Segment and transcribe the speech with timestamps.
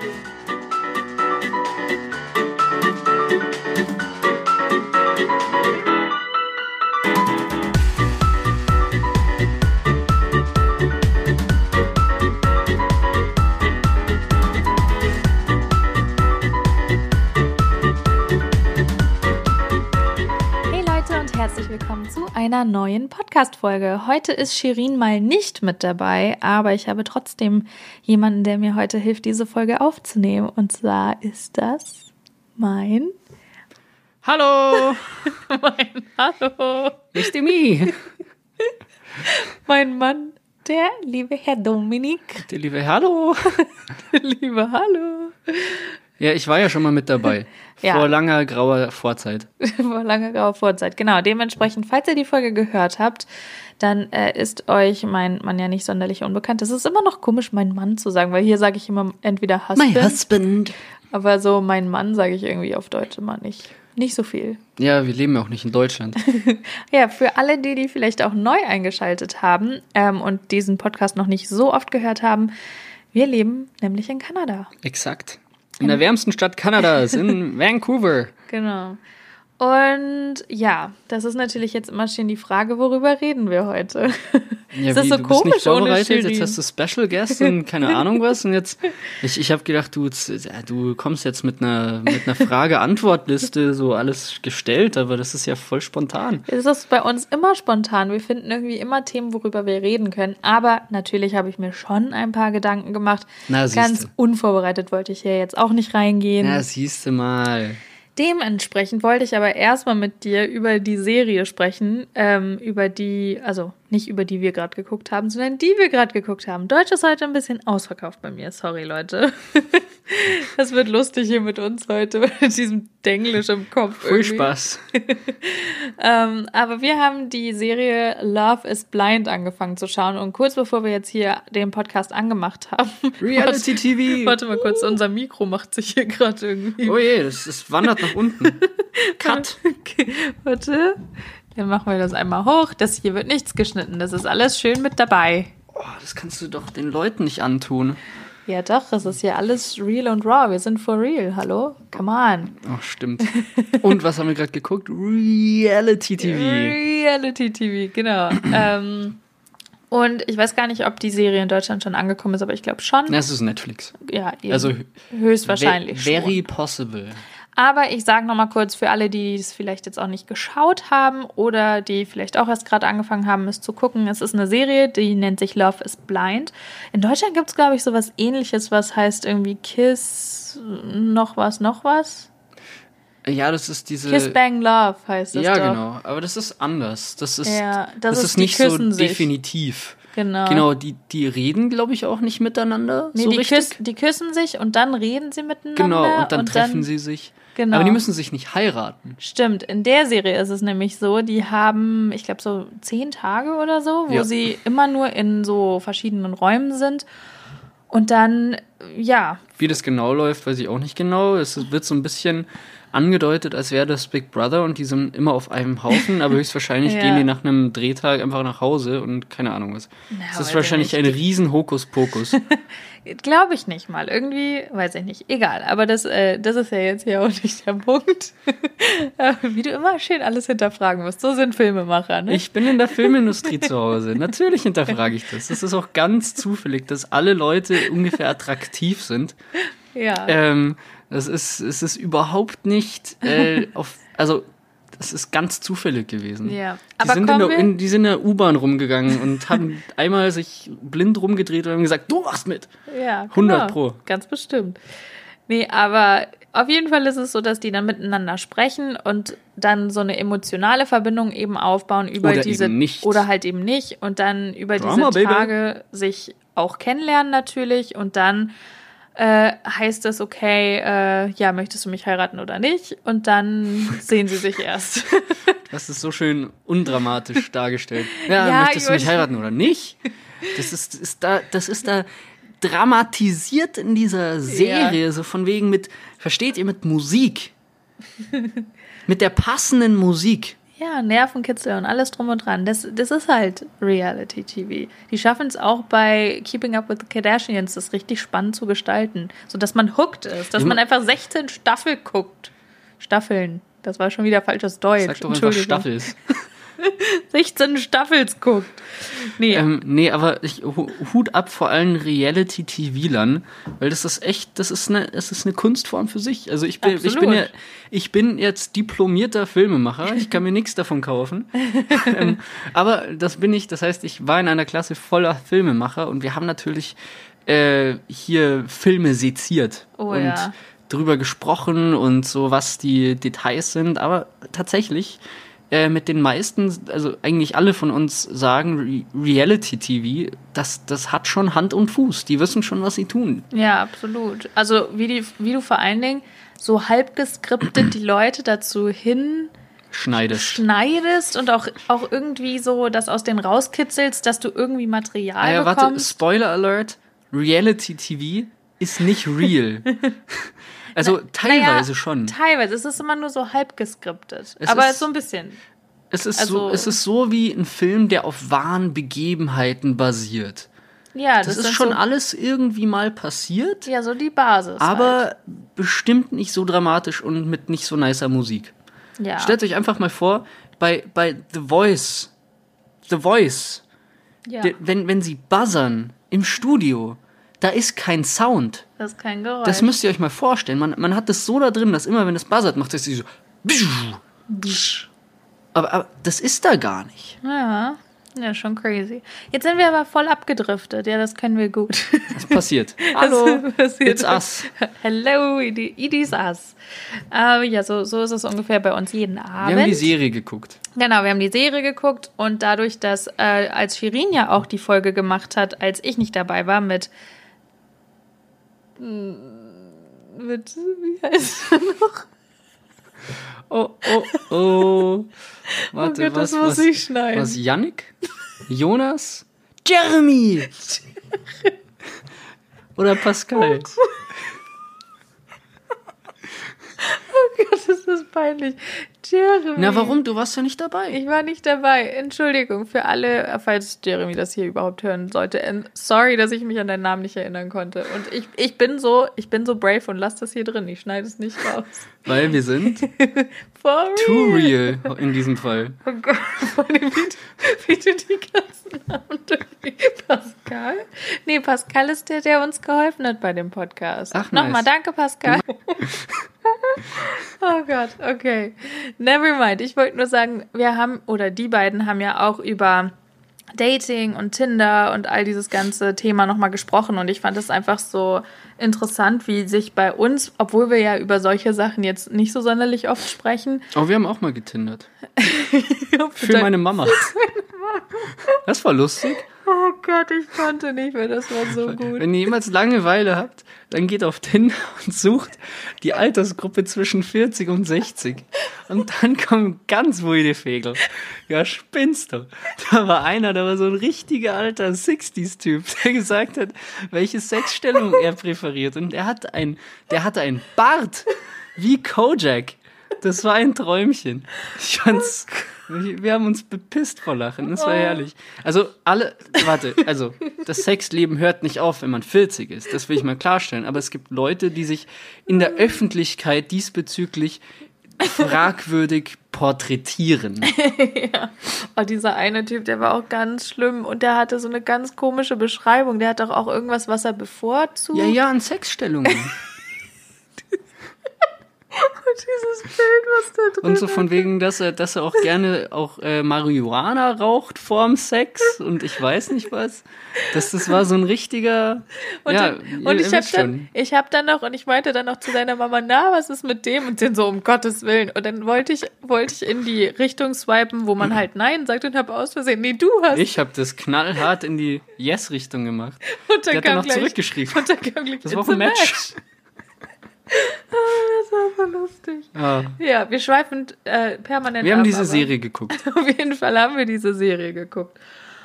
[0.00, 0.39] Hey
[22.52, 24.08] einer neuen Podcast-Folge.
[24.08, 27.68] Heute ist Shirin mal nicht mit dabei, aber ich habe trotzdem
[28.02, 30.48] jemanden, der mir heute hilft, diese Folge aufzunehmen.
[30.48, 32.12] Und zwar ist das
[32.56, 33.10] mein,
[34.24, 34.96] Hallo,
[35.48, 37.92] mein Hallo, ich me.
[39.68, 40.32] mein Mann,
[40.66, 42.48] der liebe Herr Dominik.
[42.50, 43.36] Der liebe Hallo.
[44.12, 45.30] liebe Hallo.
[46.20, 47.46] Ja, ich war ja schon mal mit dabei.
[47.82, 47.94] Ja.
[47.94, 49.48] Vor langer grauer Vorzeit.
[49.78, 50.98] Vor langer grauer Vorzeit.
[50.98, 53.26] Genau, dementsprechend, falls ihr die Folge gehört habt,
[53.78, 56.60] dann äh, ist euch mein Mann ja nicht sonderlich unbekannt.
[56.60, 59.66] Es ist immer noch komisch, mein Mann zu sagen, weil hier sage ich immer entweder
[59.70, 60.74] Husband, husband.
[61.10, 63.74] aber so mein Mann sage ich irgendwie auf Deutsch immer nicht.
[63.96, 64.58] Nicht so viel.
[64.78, 66.16] Ja, wir leben ja auch nicht in Deutschland.
[66.92, 71.26] Ja, für alle, die, die vielleicht auch neu eingeschaltet haben ähm, und diesen Podcast noch
[71.26, 72.52] nicht so oft gehört haben,
[73.14, 74.68] wir leben nämlich in Kanada.
[74.82, 75.39] Exakt.
[75.80, 78.28] In der wärmsten Stadt Kanadas, in Vancouver.
[78.48, 78.96] Genau.
[79.60, 84.08] Und ja, das ist natürlich jetzt immer schön die Frage, worüber reden wir heute?
[84.74, 87.42] Ja, ist das wie, so du bist nicht komisch vorbereitet, jetzt hast du Special Guest
[87.42, 88.80] und keine Ahnung was und jetzt,
[89.20, 90.08] ich, ich habe gedacht, du,
[90.64, 95.56] du kommst jetzt mit einer, mit einer Frage-Antwort-Liste, so alles gestellt, aber das ist ja
[95.56, 96.42] voll spontan.
[96.46, 98.10] Es ist bei uns immer spontan.
[98.10, 100.36] Wir finden irgendwie immer Themen, worüber wir reden können.
[100.40, 103.26] Aber natürlich habe ich mir schon ein paar Gedanken gemacht.
[103.48, 103.66] Na.
[103.66, 106.46] Ganz unvorbereitet wollte ich hier jetzt auch nicht reingehen.
[106.46, 107.76] Ja, siehst du mal.
[108.20, 113.72] Dementsprechend wollte ich aber erstmal mit dir über die Serie sprechen, ähm, über die, also
[113.92, 116.68] nicht über die wir gerade geguckt haben, sondern die wir gerade geguckt haben.
[116.68, 119.32] Deutsch ist heute ein bisschen ausverkauft bei mir, sorry Leute.
[120.56, 124.06] Das wird lustig hier mit uns heute, mit diesem Denglisch im Kopf.
[124.06, 124.24] Viel.
[124.24, 124.80] Spaß.
[126.02, 130.82] Ähm, aber wir haben die Serie Love is Blind angefangen zu schauen und kurz bevor
[130.82, 134.24] wir jetzt hier den Podcast angemacht haben, Reality TV.
[134.24, 136.88] Warte mal kurz, unser Mikro macht sich hier gerade irgendwie.
[136.88, 138.60] Oh je, das, das wandert nach unten.
[139.18, 139.58] Cut.
[139.64, 140.06] Okay,
[140.44, 140.96] warte.
[141.56, 142.72] Dann machen wir das einmal hoch.
[142.74, 143.98] Das hier wird nichts geschnitten.
[143.98, 145.46] Das ist alles schön mit dabei.
[145.68, 147.96] Oh, das kannst du doch den Leuten nicht antun.
[148.46, 150.50] Ja, doch, es ist hier alles real und raw.
[150.50, 151.36] Wir sind for real.
[151.36, 151.76] Hallo?
[151.90, 152.50] Come on.
[152.66, 153.22] Oh, stimmt.
[153.82, 154.88] Und was haben wir gerade geguckt?
[154.90, 156.38] Reality TV.
[156.38, 158.30] Reality TV, genau.
[158.52, 159.18] ähm,
[159.88, 162.62] und ich weiß gar nicht, ob die Serie in Deutschland schon angekommen ist, aber ich
[162.62, 163.04] glaube schon.
[163.08, 163.92] Na, es ist Netflix.
[164.10, 164.52] Ja, eben.
[164.52, 164.72] Also
[165.10, 165.98] höchstwahrscheinlich.
[166.04, 166.44] ve- Very schon.
[166.44, 167.08] possible.
[167.56, 171.24] Aber ich sage nochmal kurz für alle, die es vielleicht jetzt auch nicht geschaut haben
[171.36, 174.06] oder die vielleicht auch erst gerade angefangen haben, es zu gucken.
[174.08, 176.52] Es ist eine Serie, die nennt sich Love is Blind.
[176.92, 181.84] In Deutschland gibt es, glaube ich, sowas ähnliches, was heißt irgendwie Kiss, noch was, noch
[181.84, 182.30] was.
[183.26, 184.08] Ja, das ist diese.
[184.10, 185.68] Kiss Bang Love heißt das ja, doch.
[185.74, 186.00] genau.
[186.04, 187.16] Aber das ist anders.
[187.16, 189.08] Das ist, Ja, das das ist, ist nicht so sich.
[189.08, 189.96] definitiv.
[190.14, 190.48] Genau.
[190.48, 193.10] Genau, die, die reden, glaube ich, auch nicht miteinander.
[193.14, 193.58] Nee, so die, richtig.
[193.58, 195.82] küss, die küssen sich und dann reden sie miteinander.
[195.82, 197.32] genau, und dann treffen sie sich.
[197.60, 197.76] Genau.
[197.76, 199.16] Aber die müssen sich nicht heiraten.
[199.18, 203.50] Stimmt, in der Serie ist es nämlich so, die haben, ich glaube, so zehn Tage
[203.62, 204.24] oder so, wo Ja.
[204.24, 207.04] sie immer nur in so verschiedenen Räumen sind.
[207.88, 208.56] Und dann,
[208.96, 211.36] ja, Wie das genau läuft, weiß ich auch nicht genau.
[211.36, 212.46] Es wird so ein bisschen
[212.92, 216.94] angedeutet, als wäre das Big Brother und die sind immer auf einem Haufen, aber höchstwahrscheinlich
[216.94, 217.00] Ja.
[217.00, 219.88] gehen die nach einem Drehtag einfach nach Hause und keine Ahnung was.
[220.10, 220.98] weiß Es ist ich wahrscheinlich nicht.
[221.06, 222.32] ein riesen Hokuspokus.
[223.22, 224.08] glaube ich nicht mal.
[224.08, 225.24] Irgendwie, weiß ich nicht.
[225.28, 228.32] Egal, aber das, äh, das ist ja jetzt hier auch nicht der Punkt.
[229.42, 231.20] Wie du immer schön alles hinterfragen musst.
[231.20, 232.34] So sind Filmemacher, ne?
[232.34, 234.14] Ich bin in der Filmindustrie zu Hause.
[234.14, 235.50] Natürlich hinterfrage ich das.
[235.50, 239.34] Es ist auch ganz zufällig, dass alle Leute ungefähr attraktiv sind.
[239.94, 240.26] ja.
[240.28, 240.76] Ähm,
[241.10, 244.44] das ist, es ist überhaupt nicht äh, auf, also
[245.00, 246.50] das ist ganz zufällig gewesen.
[246.50, 246.74] Ja.
[246.74, 250.30] Die Aber sind in der, in, die sind in der U-Bahn rumgegangen und haben einmal
[250.30, 252.68] sich blind rumgedreht und haben gesagt, du machst mit.
[253.02, 253.66] Ja, 100 genau.
[253.72, 253.94] Pro.
[254.04, 254.78] Ganz bestimmt.
[255.48, 259.88] Nee, aber auf jeden Fall ist es so, dass die dann miteinander sprechen und dann
[259.88, 263.02] so eine emotionale Verbindung eben aufbauen über Oder diese eben nicht.
[263.06, 265.32] oder halt eben nicht und dann über Drama, diese Baby.
[265.32, 268.50] Tage sich auch kennenlernen natürlich und dann
[269.20, 272.96] äh, heißt es okay, äh, ja, möchtest du mich heiraten oder nicht?
[273.04, 275.04] Und dann sehen sie sich erst.
[275.72, 278.06] Das ist so schön undramatisch dargestellt.
[278.26, 279.98] Ja, Ja, möchtest du mich ich- heiraten oder nicht?
[280.56, 282.04] Das ist, ist da, das ist da
[282.60, 285.88] dramatisiert in dieser Serie, so von wegen mit,
[286.18, 287.52] versteht ihr, mit Musik.
[289.06, 290.56] mit der passenden Musik.
[290.80, 292.64] Ja, Nervenkitzel und alles drum und dran.
[292.64, 294.90] Das, das ist halt Reality TV.
[295.10, 299.28] Die schaffen es auch bei Keeping Up with the Kardashians, das richtig spannend zu gestalten,
[299.46, 302.50] sodass man hooked ist, dass man einfach 16 Staffel guckt.
[302.98, 303.60] Staffeln.
[303.82, 305.06] Das war schon wieder falsches Deutsch.
[305.06, 306.16] Sag doch einfach Staffels.
[307.32, 308.66] 16 Staffels guckt.
[309.38, 309.54] Nee.
[309.54, 310.62] Ähm, nee, aber ich,
[311.12, 313.44] Hut ab vor allen Reality-TV-Lern,
[313.78, 316.50] weil das ist echt, das ist eine, das ist eine Kunstform für sich.
[316.50, 317.44] Also ich bin, ich bin ja,
[317.90, 321.46] ich bin jetzt diplomierter Filmemacher, ich kann mir nichts davon kaufen.
[322.16, 322.38] ähm,
[322.72, 326.34] aber das bin ich, das heißt, ich war in einer Klasse voller Filmemacher und wir
[326.34, 326.96] haben natürlich
[327.46, 329.86] äh, hier Filme seziert.
[329.96, 330.52] Oh und ja.
[330.88, 333.98] drüber gesprochen und so, was die Details sind.
[333.98, 335.18] Aber tatsächlich
[335.70, 341.12] äh, mit den meisten, also eigentlich alle von uns sagen, Re Reality TV, das, das
[341.12, 342.24] hat schon Hand und Fuß.
[342.24, 343.44] Die wissen schon, was sie tun.
[343.52, 344.50] Ja, absolut.
[344.56, 346.22] Also wie, die, wie du vor allen Dingen
[346.58, 349.48] so halb geskriptet die Leute dazu hin
[349.90, 350.42] schneidest.
[350.42, 355.52] schneidest und auch, auch irgendwie so das aus denen rauskitzelst, dass du irgendwie Material ah
[355.52, 355.80] ja, bekommst.
[355.82, 356.98] warte, Spoiler Alert,
[357.32, 358.48] Reality TV
[358.80, 359.82] ist nicht real.
[361.00, 362.26] Also teilweise naja, schon.
[362.26, 362.74] Teilweise.
[362.74, 364.56] Es ist immer nur so halb geskriptet.
[364.58, 365.52] Es aber ist- so ein bisschen.
[366.10, 370.68] Es ist, Also- so, es ist so wie ein Film, der auf wahren Begebenheiten basiert.
[371.14, 374.72] Ja, Das, das, ist schon so, alles irgendwie mal passiert, Ja, so die Basis.
[374.80, 374.82] halt.
[374.82, 375.36] aber
[375.74, 378.72] bestimmt nicht so dramatisch und mit nicht so nicer Musik.
[379.18, 379.38] ja.
[379.40, 380.46] Stellt euch einfach mal vor,
[380.78, 382.30] bei, bei The Voice,
[383.08, 383.82] The Voice,
[384.46, 387.16] ja, wenn, wenn sie buzzern im Studio,
[387.58, 388.86] da ist kein Sound.
[389.00, 389.64] Das ist kein Geräusch.
[389.64, 390.78] Das müsst ihr euch mal vorstellen.
[390.78, 393.24] Man, man hat das so da drin, dass immer, wenn es buzzert, macht es so.
[395.72, 397.38] Aber, aber das ist da gar nicht.
[397.42, 397.96] ja.
[398.38, 399.22] ja, schon crazy.
[399.52, 401.06] Jetzt sind wir aber voll abgedriftet.
[401.06, 401.96] Ja, das können wir gut.
[402.34, 402.94] Was passiert?
[403.14, 404.10] Hallo, Das passiert.
[404.10, 404.64] it's us.
[405.00, 406.74] Hello, it it is us.
[407.32, 409.76] Äh, ja, so, so ist es ungefähr bei uns jeden Abend.
[409.76, 410.78] Wir haben die Serie geguckt.
[410.94, 414.76] Genau, wir haben die Serie geguckt und dadurch, dass äh, als Shirin ja auch die
[414.78, 417.08] Folge gemacht hat, als ich nicht dabei war, mit.
[419.00, 422.26] Mit wie heißt er noch?
[423.68, 425.24] Oh, oh, oh.
[425.92, 427.40] Warte, oh Gott, was, das muss was, ich schneiden.
[427.40, 428.14] was, Yannick?
[428.68, 429.46] Jonas?
[429.86, 430.68] Jeremy!
[432.96, 433.78] Oder Pascal?
[433.78, 434.00] Oh
[437.56, 438.74] Gott, ist das peinlich.
[439.24, 439.74] Jeremy.
[439.76, 440.24] Na, warum?
[440.24, 441.10] Du warst ja nicht dabei.
[441.10, 442.04] Ich war nicht dabei.
[442.08, 445.62] Entschuldigung für alle, falls Jeremy das hier überhaupt hören sollte.
[445.66, 448.04] And sorry, dass ich mich an deinen Namen nicht erinnern konnte.
[448.14, 450.88] Und ich, ich bin so, ich bin so brave und lass das hier drin.
[450.88, 451.84] Ich schneide es nicht raus.
[452.24, 452.98] Weil wir sind
[453.82, 454.14] For real.
[454.26, 455.90] too real in diesem Fall.
[456.06, 456.36] Oh Gott,
[456.88, 457.00] wie,
[457.88, 459.60] wie du die ganzen Namen durch-
[460.26, 460.96] Pascal?
[461.46, 464.34] Nee, Pascal ist der, der uns geholfen hat bei dem Podcast.
[464.34, 464.84] Ach, Nochmal, nice.
[464.84, 465.60] danke, Pascal.
[467.60, 468.74] oh Gott, okay.
[469.18, 469.80] Never mind.
[469.80, 473.12] Ich wollte nur sagen, wir haben, oder die beiden haben ja auch über
[473.76, 477.18] Dating und Tinder und all dieses ganze Thema nochmal gesprochen.
[477.18, 478.42] Und ich fand es einfach so
[478.78, 483.08] interessant, wie sich bei uns, obwohl wir ja über solche Sachen jetzt nicht so sonderlich
[483.08, 485.08] oft sprechen, Oh, wir haben auch mal getindert.
[486.32, 487.06] Für meine Mama.
[488.66, 489.36] Das war lustig.
[489.72, 492.18] Oh Gott, ich konnte nicht mehr, das war so gut.
[492.18, 494.74] Wenn ihr jemals Langeweile habt, dann geht auf Tinder
[495.06, 495.58] und sucht
[496.02, 498.38] die Altersgruppe zwischen 40 und 60.
[498.88, 500.94] Und dann kommen ganz wilde Fegel.
[501.46, 502.48] Ja, spinnst du.
[502.90, 506.70] Da war einer, da war so ein richtiger alter 60s-Typ, der gesagt hat,
[507.12, 508.96] welche Sexstellung er präferiert.
[508.96, 509.78] Und er hat ein,
[510.10, 511.26] der hatte einen Bart
[511.76, 512.72] wie Kojak.
[513.22, 514.46] Das war ein Träumchen.
[514.80, 515.46] Ich fand's.
[515.90, 517.70] Wir haben uns bepisst vor Lachen.
[517.70, 518.34] Das war herrlich.
[518.64, 520.34] Also alle, warte, also
[520.66, 522.92] das Sexleben hört nicht auf, wenn man 40 ist.
[522.92, 523.84] Das will ich mal klarstellen.
[523.84, 525.06] Aber es gibt Leute, die sich
[525.46, 527.60] in der Öffentlichkeit diesbezüglich
[528.20, 530.64] fragwürdig porträtieren.
[531.96, 535.16] Oh, dieser eine Typ, der war auch ganz schlimm und der hatte so eine ganz
[535.16, 536.18] komische Beschreibung.
[536.18, 538.18] Der hat doch auch irgendwas, was er bevorzugt.
[538.18, 539.36] Ja, ja, an Sexstellungen.
[542.40, 545.34] Und dieses Bild, was da drin Und so von wegen, dass er, dass er auch
[545.42, 550.04] gerne auch äh, Marihuana raucht vorm Sex und ich weiß nicht was.
[550.54, 552.02] Das, das war so ein richtiger.
[552.44, 555.26] Und, ja, dann, und ich habe dann, ich hab dann noch, und ich meinte dann
[555.26, 557.08] noch zu seiner Mama, na, was ist mit dem?
[557.08, 558.30] Und den so, um Gottes Willen.
[558.30, 562.04] Und dann wollte ich, wollte ich in die Richtung swipen, wo man halt Nein sagt
[562.04, 563.38] und habe aus Versehen, nee, du hast.
[563.38, 566.20] Ich habe das knallhart in die Yes-Richtung gemacht.
[566.48, 567.74] und dann hat dann noch gleich, zurückgeschrieben.
[567.76, 569.34] Und dann kam gleich, Das war "It's auch ein a Match.
[570.90, 570.94] Ah,
[571.42, 572.44] das war voll lustig.
[572.54, 575.94] Ah, Ja, wir schweifen äh, permanent wir haben ab, diese aber Serie geguckt.
[576.14, 578.18] Auf jeden Fall haben wir diese Serie geguckt.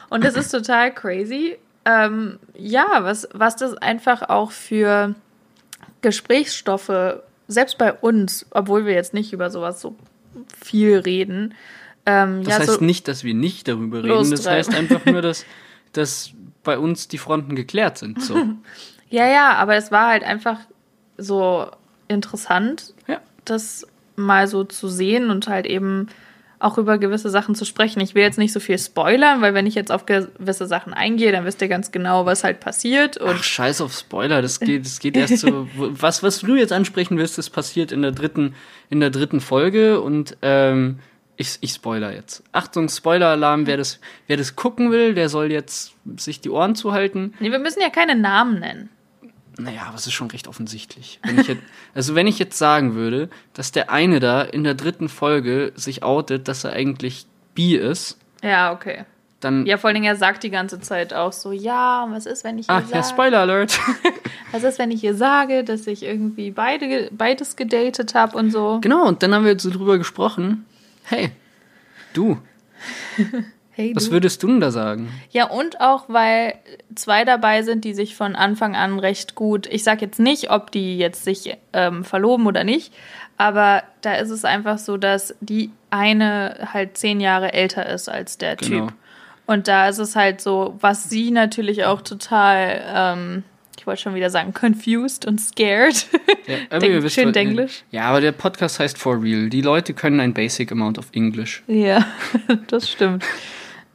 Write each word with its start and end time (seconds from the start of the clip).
Und 0.10 0.24
das 0.24 0.36
ist 0.36 0.50
total 0.50 0.94
crazy. 0.94 1.58
Ähm, 1.86 2.40
ja, 2.58 2.86
was, 3.02 3.28
was 3.34 3.56
das 3.56 3.76
einfach 3.78 4.24
auch 4.30 4.52
für 4.52 5.14
Gesprächsstoffe, 6.02 6.92
selbst 7.48 7.78
bei 7.78 7.94
uns, 7.94 8.46
obwohl 8.52 8.86
wir 8.86 8.94
jetzt 8.94 9.14
nicht 9.14 9.34
über 9.34 9.50
sowas 9.50 9.82
so 9.82 9.96
viel 10.64 10.98
reden, 10.98 11.54
Ähm, 12.08 12.44
Das 12.44 12.54
ja, 12.54 12.60
heißt 12.60 12.80
so, 12.80 12.84
nicht, 12.86 13.08
dass 13.08 13.24
wir 13.24 13.34
nicht 13.34 13.68
darüber 13.68 14.04
reden. 14.04 14.10
Das 14.18 14.30
Lostreiben. 14.30 14.58
heißt 14.60 14.76
einfach 14.76 15.06
nur, 15.06 15.22
dass, 15.24 15.46
dass 15.94 16.32
bei 16.64 16.78
uns 16.78 17.08
die 17.08 17.18
Fronten 17.18 17.56
geklärt 17.56 17.98
sind. 17.98 18.22
So. 18.22 18.36
ja, 19.10 19.28
ja, 19.28 19.54
aber 19.56 19.76
es 19.76 19.92
war 19.92 20.10
halt 20.10 20.24
einfach 20.24 20.60
so 21.18 21.68
interessant, 22.08 22.94
Ja. 23.08 23.20
das 23.46 23.88
mal 24.16 24.48
so 24.48 24.64
zu 24.64 24.88
sehen 24.88 25.30
und 25.30 25.48
halt 25.48 25.66
eben 25.66 26.08
auch 26.58 26.78
über 26.78 26.98
gewisse 26.98 27.30
Sachen 27.30 27.54
zu 27.54 27.66
sprechen. 27.66 28.00
Ich 28.00 28.16
will 28.16 28.24
jetzt 28.24 28.38
nicht 28.38 28.54
so 28.54 28.60
viel 28.62 28.80
spoilern, 28.80 29.42
weil 29.42 29.54
wenn 29.54 29.68
ich 29.68 29.76
jetzt 29.76 29.92
auf 29.92 30.06
gewisse 30.06 30.66
Sachen 30.68 30.94
eingehe, 30.94 31.32
dann 31.34 31.44
wisst 31.44 31.62
ihr 31.62 31.68
ganz 31.68 31.92
genau, 31.92 32.26
was 32.26 32.44
halt 32.46 32.62
passiert. 32.62 33.18
Und 33.18 33.36
Ach, 33.40 33.44
scheiß 33.44 33.82
auf 33.82 33.94
Spoiler, 33.94 34.42
das 34.42 34.60
geht, 34.62 34.86
das 34.86 35.00
geht 35.00 35.18
erst 35.18 35.40
so. 35.40 35.68
Was, 35.78 36.24
was 36.24 36.40
du 36.40 36.56
jetzt 36.56 36.72
ansprechen 36.72 37.18
willst, 37.18 37.38
das 37.38 37.50
passiert 37.50 37.92
in 37.92 38.02
der 38.02 38.14
dritten, 38.14 38.56
in 38.90 39.02
der 39.02 39.10
dritten 39.10 39.42
Folge 39.42 40.00
und 40.00 40.38
ähm, 40.42 41.00
ich, 41.38 41.58
ich 41.60 41.72
spoiler 41.74 42.14
jetzt. 42.14 42.42
Achtung, 42.54 42.88
Spoiler-Alarm, 42.88 43.68
wer 43.68 43.76
das, 43.76 44.00
wer 44.28 44.38
das 44.38 44.56
gucken 44.56 44.90
will, 44.92 45.14
der 45.14 45.28
soll 45.28 45.52
jetzt 45.52 45.94
sich 46.16 46.40
die 46.40 46.50
Ohren 46.50 46.76
zuhalten. 46.76 47.34
nee, 47.42 47.52
wir 47.52 47.60
müssen 47.60 47.82
ja 47.82 47.90
keine 47.90 48.16
Namen 48.16 48.60
nennen. 48.62 48.90
Naja, 49.58 49.84
aber 49.88 49.96
es 49.96 50.06
ist 50.06 50.14
schon 50.14 50.30
recht 50.32 50.48
offensichtlich. 50.48 51.20
Wenn 51.24 51.38
jetzt, 51.38 51.62
also 51.94 52.16
wenn 52.16 52.28
ich 52.28 52.40
jetzt 52.40 52.58
sagen 52.58 52.96
würde, 52.96 53.30
dass 53.54 53.72
der 53.72 53.90
eine 53.90 54.20
da 54.20 54.42
in 54.42 54.64
der 54.64 54.74
dritten 54.74 55.08
Folge 55.10 55.72
sich 55.76 56.04
outet, 56.04 56.48
dass 56.48 56.64
er 56.64 56.74
eigentlich 56.74 57.26
bi 57.54 57.76
ist, 57.76 58.18
Ja, 58.44 58.74
okay. 58.74 59.06
dann. 59.40 59.66
Ja, 59.66 59.78
vor 59.78 59.88
allen 59.88 59.96
Dingen, 59.96 60.08
er 60.08 60.18
sagt 60.18 60.44
die 60.44 60.50
ganze 60.50 60.82
Zeit 60.82 61.14
auch 61.14 61.32
so, 61.32 61.52
ja, 61.54 62.04
und 62.04 62.12
was 62.12 62.26
ist, 62.26 62.44
wenn 62.44 62.58
ich 62.58 62.68
ihr 62.68 62.74
ah, 62.74 62.80
ja, 62.82 63.02
sage, 63.02 63.08
Spoiler 63.14 63.40
Alert. 63.40 63.80
was 64.52 64.64
ist, 64.64 64.78
wenn 64.78 64.92
ich 64.92 65.04
ihr 65.04 65.16
sage, 65.16 65.64
dass 65.64 65.88
ich 65.88 66.04
irgendwie 66.04 66.52
beide, 66.52 67.10
beides 67.14 67.56
gedatet 67.56 68.14
habe 68.14 68.38
und 68.38 68.52
so. 68.52 68.80
genau, 68.82 69.08
und 69.08 69.24
dann 69.24 69.34
haben 69.34 69.46
wir 69.46 69.52
jetzt 69.54 69.64
so 69.64 69.70
drüber 69.72 69.98
gesprochen. 69.98 70.66
Hey, 71.04 71.32
du, 72.14 72.40
Hey, 73.76 73.92
was 73.94 74.10
würdest 74.10 74.42
du 74.42 74.48
denn 74.48 74.62
da 74.62 74.72
sagen? 74.72 75.10
Ja, 75.32 75.48
und 75.50 75.82
auch, 75.82 76.06
weil 76.08 76.56
zwei 76.96 77.26
dabei 77.26 77.62
sind, 77.62 77.84
die 77.84 77.94
sich 77.94 78.16
von 78.16 78.36
Anfang 78.36 78.76
an 78.76 79.00
recht 79.00 79.36
gut, 79.36 79.68
ich 79.68 79.84
sag 79.84 80.02
jetzt 80.02 80.20
nicht, 80.20 80.50
ob 80.50 80.72
die 80.72 80.98
jetzt 80.98 81.26
sich 81.26 81.58
ähm, 81.74 82.04
verloben 82.06 82.48
oder 82.48 82.64
nicht, 82.64 82.94
aber 83.38 83.84
da 84.02 84.14
ist 84.16 84.30
es 84.30 84.46
einfach 84.46 84.78
so, 84.78 84.96
dass 84.96 85.36
die 85.42 85.72
eine 85.90 86.70
halt 86.74 86.98
zehn 86.98 87.20
Jahre 87.20 87.52
älter 87.54 87.86
ist 87.90 88.08
als 88.08 88.38
der 88.38 88.56
Genau. 88.56 88.86
Typ. 88.88 88.94
Und 89.46 89.68
da 89.68 89.90
ist 89.90 90.00
es 90.00 90.16
halt 90.16 90.40
so, 90.42 90.76
was 90.80 91.10
sie 91.10 91.30
natürlich 91.32 91.84
auch 91.84 92.02
total, 92.02 92.82
ähm, 92.88 93.44
ich 93.78 93.86
wollte 93.86 94.02
schon 94.02 94.16
wieder 94.16 94.30
sagen, 94.30 94.54
confused 94.54 95.26
und 95.28 95.40
scared. 95.40 96.08
Ja, 96.72 96.80
Denk- 96.80 97.12
schön 97.12 97.28
was- 97.28 97.34
Denglisch. 97.34 97.84
Ja, 97.92 98.04
aber 98.06 98.22
der 98.22 98.32
Podcast 98.32 98.80
heißt 98.80 98.98
For 98.98 99.22
Real. 99.22 99.50
Die 99.50 99.62
Leute 99.62 99.94
können 99.94 100.20
ein 100.22 100.34
Basic 100.34 100.72
Amount 100.72 100.98
of 100.98 101.08
English. 101.12 101.62
Ja, 101.68 102.06
das 102.68 102.90
stimmt. 102.90 103.24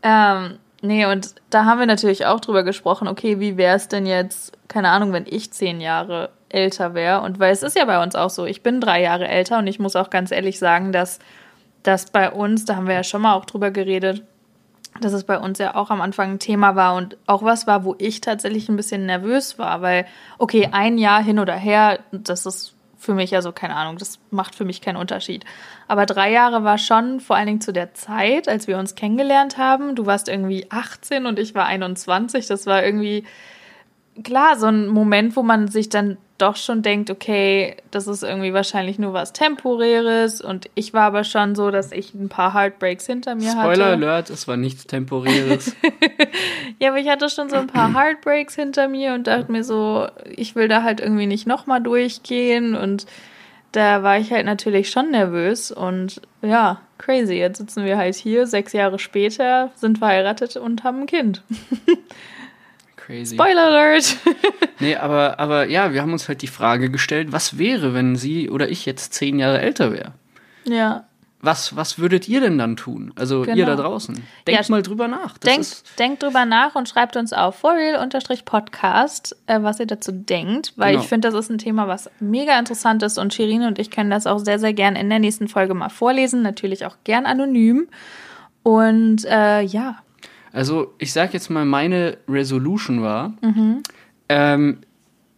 Ähm, 0.02 0.58
nee, 0.82 1.06
und 1.06 1.34
da 1.50 1.64
haben 1.64 1.78
wir 1.78 1.86
natürlich 1.86 2.26
auch 2.26 2.40
drüber 2.40 2.62
gesprochen, 2.62 3.08
okay, 3.08 3.40
wie 3.40 3.56
wäre 3.56 3.76
es 3.76 3.88
denn 3.88 4.06
jetzt, 4.06 4.52
keine 4.68 4.90
Ahnung, 4.90 5.12
wenn 5.12 5.26
ich 5.26 5.52
zehn 5.52 5.80
Jahre 5.80 6.30
älter 6.48 6.94
wäre? 6.94 7.20
Und 7.20 7.38
weil 7.38 7.52
es 7.52 7.62
ist 7.62 7.76
ja 7.76 7.84
bei 7.84 8.02
uns 8.02 8.14
auch 8.14 8.30
so, 8.30 8.46
ich 8.46 8.62
bin 8.62 8.80
drei 8.80 9.02
Jahre 9.02 9.28
älter 9.28 9.58
und 9.58 9.66
ich 9.66 9.78
muss 9.78 9.96
auch 9.96 10.10
ganz 10.10 10.30
ehrlich 10.30 10.58
sagen, 10.58 10.92
dass 10.92 11.18
das 11.82 12.10
bei 12.10 12.30
uns, 12.30 12.64
da 12.64 12.76
haben 12.76 12.86
wir 12.86 12.94
ja 12.94 13.04
schon 13.04 13.22
mal 13.22 13.34
auch 13.34 13.44
drüber 13.44 13.70
geredet, 13.70 14.22
dass 15.00 15.12
es 15.12 15.24
bei 15.24 15.38
uns 15.38 15.58
ja 15.58 15.76
auch 15.76 15.90
am 15.90 16.00
Anfang 16.00 16.32
ein 16.32 16.38
Thema 16.38 16.74
war 16.76 16.94
und 16.96 17.16
auch 17.26 17.42
was 17.42 17.66
war, 17.66 17.84
wo 17.84 17.94
ich 17.98 18.20
tatsächlich 18.20 18.68
ein 18.68 18.76
bisschen 18.76 19.06
nervös 19.06 19.58
war, 19.58 19.82
weil, 19.82 20.06
okay, 20.38 20.68
ein 20.72 20.98
Jahr 20.98 21.22
hin 21.22 21.38
oder 21.38 21.54
her, 21.54 22.00
das 22.10 22.44
ist 22.44 22.74
für 23.00 23.14
mich, 23.14 23.34
also 23.34 23.50
keine 23.50 23.74
Ahnung, 23.74 23.96
das 23.96 24.18
macht 24.30 24.54
für 24.54 24.66
mich 24.66 24.82
keinen 24.82 24.96
Unterschied. 24.96 25.44
Aber 25.88 26.04
drei 26.04 26.30
Jahre 26.30 26.64
war 26.64 26.76
schon 26.76 27.18
vor 27.18 27.34
allen 27.34 27.46
Dingen 27.46 27.60
zu 27.62 27.72
der 27.72 27.94
Zeit, 27.94 28.46
als 28.46 28.66
wir 28.66 28.78
uns 28.78 28.94
kennengelernt 28.94 29.56
haben. 29.56 29.96
Du 29.96 30.04
warst 30.04 30.28
irgendwie 30.28 30.66
18 30.70 31.24
und 31.24 31.38
ich 31.38 31.54
war 31.54 31.64
21. 31.64 32.46
Das 32.46 32.66
war 32.66 32.84
irgendwie, 32.84 33.24
klar, 34.22 34.58
so 34.58 34.66
ein 34.66 34.88
Moment, 34.88 35.36
wo 35.36 35.42
man 35.42 35.68
sich 35.68 35.88
dann 35.88 36.16
doch 36.40 36.56
schon 36.56 36.82
denkt, 36.82 37.10
okay, 37.10 37.76
das 37.90 38.06
ist 38.06 38.22
irgendwie 38.22 38.54
wahrscheinlich 38.54 38.98
nur 38.98 39.12
was 39.12 39.32
Temporäres. 39.32 40.40
Und 40.40 40.70
ich 40.74 40.94
war 40.94 41.02
aber 41.02 41.24
schon 41.24 41.54
so, 41.54 41.70
dass 41.70 41.92
ich 41.92 42.14
ein 42.14 42.28
paar 42.28 42.54
Heartbreaks 42.54 43.06
hinter 43.06 43.34
mir 43.34 43.54
hatte. 43.54 43.74
Spoiler 43.74 43.86
Alert, 43.86 44.30
es 44.30 44.48
war 44.48 44.56
nichts 44.56 44.86
Temporäres. 44.86 45.76
Ja, 46.78 46.88
aber 46.88 46.98
ich 46.98 47.08
hatte 47.10 47.28
schon 47.28 47.50
so 47.50 47.56
ein 47.56 47.66
paar 47.66 47.92
Heartbreaks 47.92 48.54
hinter 48.54 48.88
mir 48.88 49.12
und 49.12 49.26
dachte 49.26 49.52
mir 49.52 49.62
so, 49.64 50.08
ich 50.34 50.54
will 50.54 50.66
da 50.66 50.82
halt 50.82 51.00
irgendwie 51.00 51.26
nicht 51.26 51.46
nochmal 51.46 51.82
durchgehen. 51.82 52.74
Und 52.74 53.04
da 53.72 54.02
war 54.02 54.18
ich 54.18 54.32
halt 54.32 54.46
natürlich 54.46 54.88
schon 54.90 55.10
nervös. 55.10 55.70
Und 55.70 56.22
ja, 56.40 56.80
crazy. 56.96 57.34
Jetzt 57.34 57.58
sitzen 57.58 57.84
wir 57.84 57.98
halt 57.98 58.14
hier, 58.14 58.46
sechs 58.46 58.72
Jahre 58.72 58.98
später, 58.98 59.72
sind 59.74 59.98
verheiratet 59.98 60.56
und 60.56 60.82
haben 60.82 61.00
ein 61.00 61.06
Kind. 61.06 61.42
Crazy. 63.10 63.34
Spoiler 63.34 63.66
Alert! 63.66 64.16
Nee, 64.82 64.96
aber, 64.96 65.38
aber 65.38 65.66
ja, 65.68 65.92
wir 65.92 66.00
haben 66.00 66.12
uns 66.14 66.26
halt 66.26 66.40
die 66.40 66.46
Frage 66.46 66.88
gestellt, 66.90 67.32
was 67.32 67.58
wäre, 67.58 67.92
wenn 67.92 68.16
sie 68.16 68.48
oder 68.48 68.70
ich 68.70 68.86
jetzt 68.86 69.12
zehn 69.12 69.38
Jahre 69.38 69.60
älter 69.60 69.92
wäre? 69.92 70.12
ja. 70.64 71.04
Was, 71.42 71.74
was 71.74 71.98
würdet 71.98 72.28
ihr 72.28 72.42
denn 72.42 72.58
dann 72.58 72.76
tun? 72.76 73.14
Also 73.16 73.44
ihr 73.46 73.54
Genau. 73.54 73.68
da 73.68 73.76
draußen. 73.76 74.14
Denkt 74.46 74.68
Ja, 74.68 74.70
mal 74.70 74.82
drüber 74.82 75.08
nach. 75.08 75.38
Das 75.38 75.50
Denkt, 75.54 75.98
denkt 75.98 76.22
drüber 76.22 76.44
nach 76.44 76.74
und 76.74 76.86
schreibt 76.86 77.16
uns 77.16 77.32
auf 77.32 77.56
forreal-podcast, 77.56 79.36
äh, 79.46 79.62
was 79.62 79.80
ihr 79.80 79.86
dazu 79.86 80.12
denkt, 80.12 80.74
weil 80.76 80.90
Genau. 80.92 81.02
ich 81.02 81.08
finde, 81.08 81.30
das 81.30 81.38
ist 81.38 81.50
ein 81.50 81.56
Thema, 81.56 81.88
was 81.88 82.10
mega 82.20 82.58
interessant 82.58 83.02
ist 83.02 83.16
und 83.18 83.32
Shirin 83.32 83.62
und 83.62 83.78
ich 83.78 83.90
können 83.90 84.10
das 84.10 84.26
auch 84.26 84.38
sehr, 84.38 84.58
sehr 84.58 84.74
gern 84.74 84.96
in 84.96 85.08
der 85.08 85.18
nächsten 85.18 85.48
Folge 85.48 85.72
mal 85.72 85.88
vorlesen, 85.88 86.42
natürlich 86.42 86.84
auch 86.84 86.96
gern 87.04 87.24
anonym. 87.24 87.88
Und 88.62 89.24
äh, 89.24 89.62
ja, 89.62 89.96
also 90.52 90.94
ich 90.98 91.12
sag 91.12 91.32
jetzt 91.32 91.50
mal, 91.50 91.64
meine 91.64 92.18
Resolution 92.28 93.02
war, 93.02 93.34
ähm, 94.28 94.78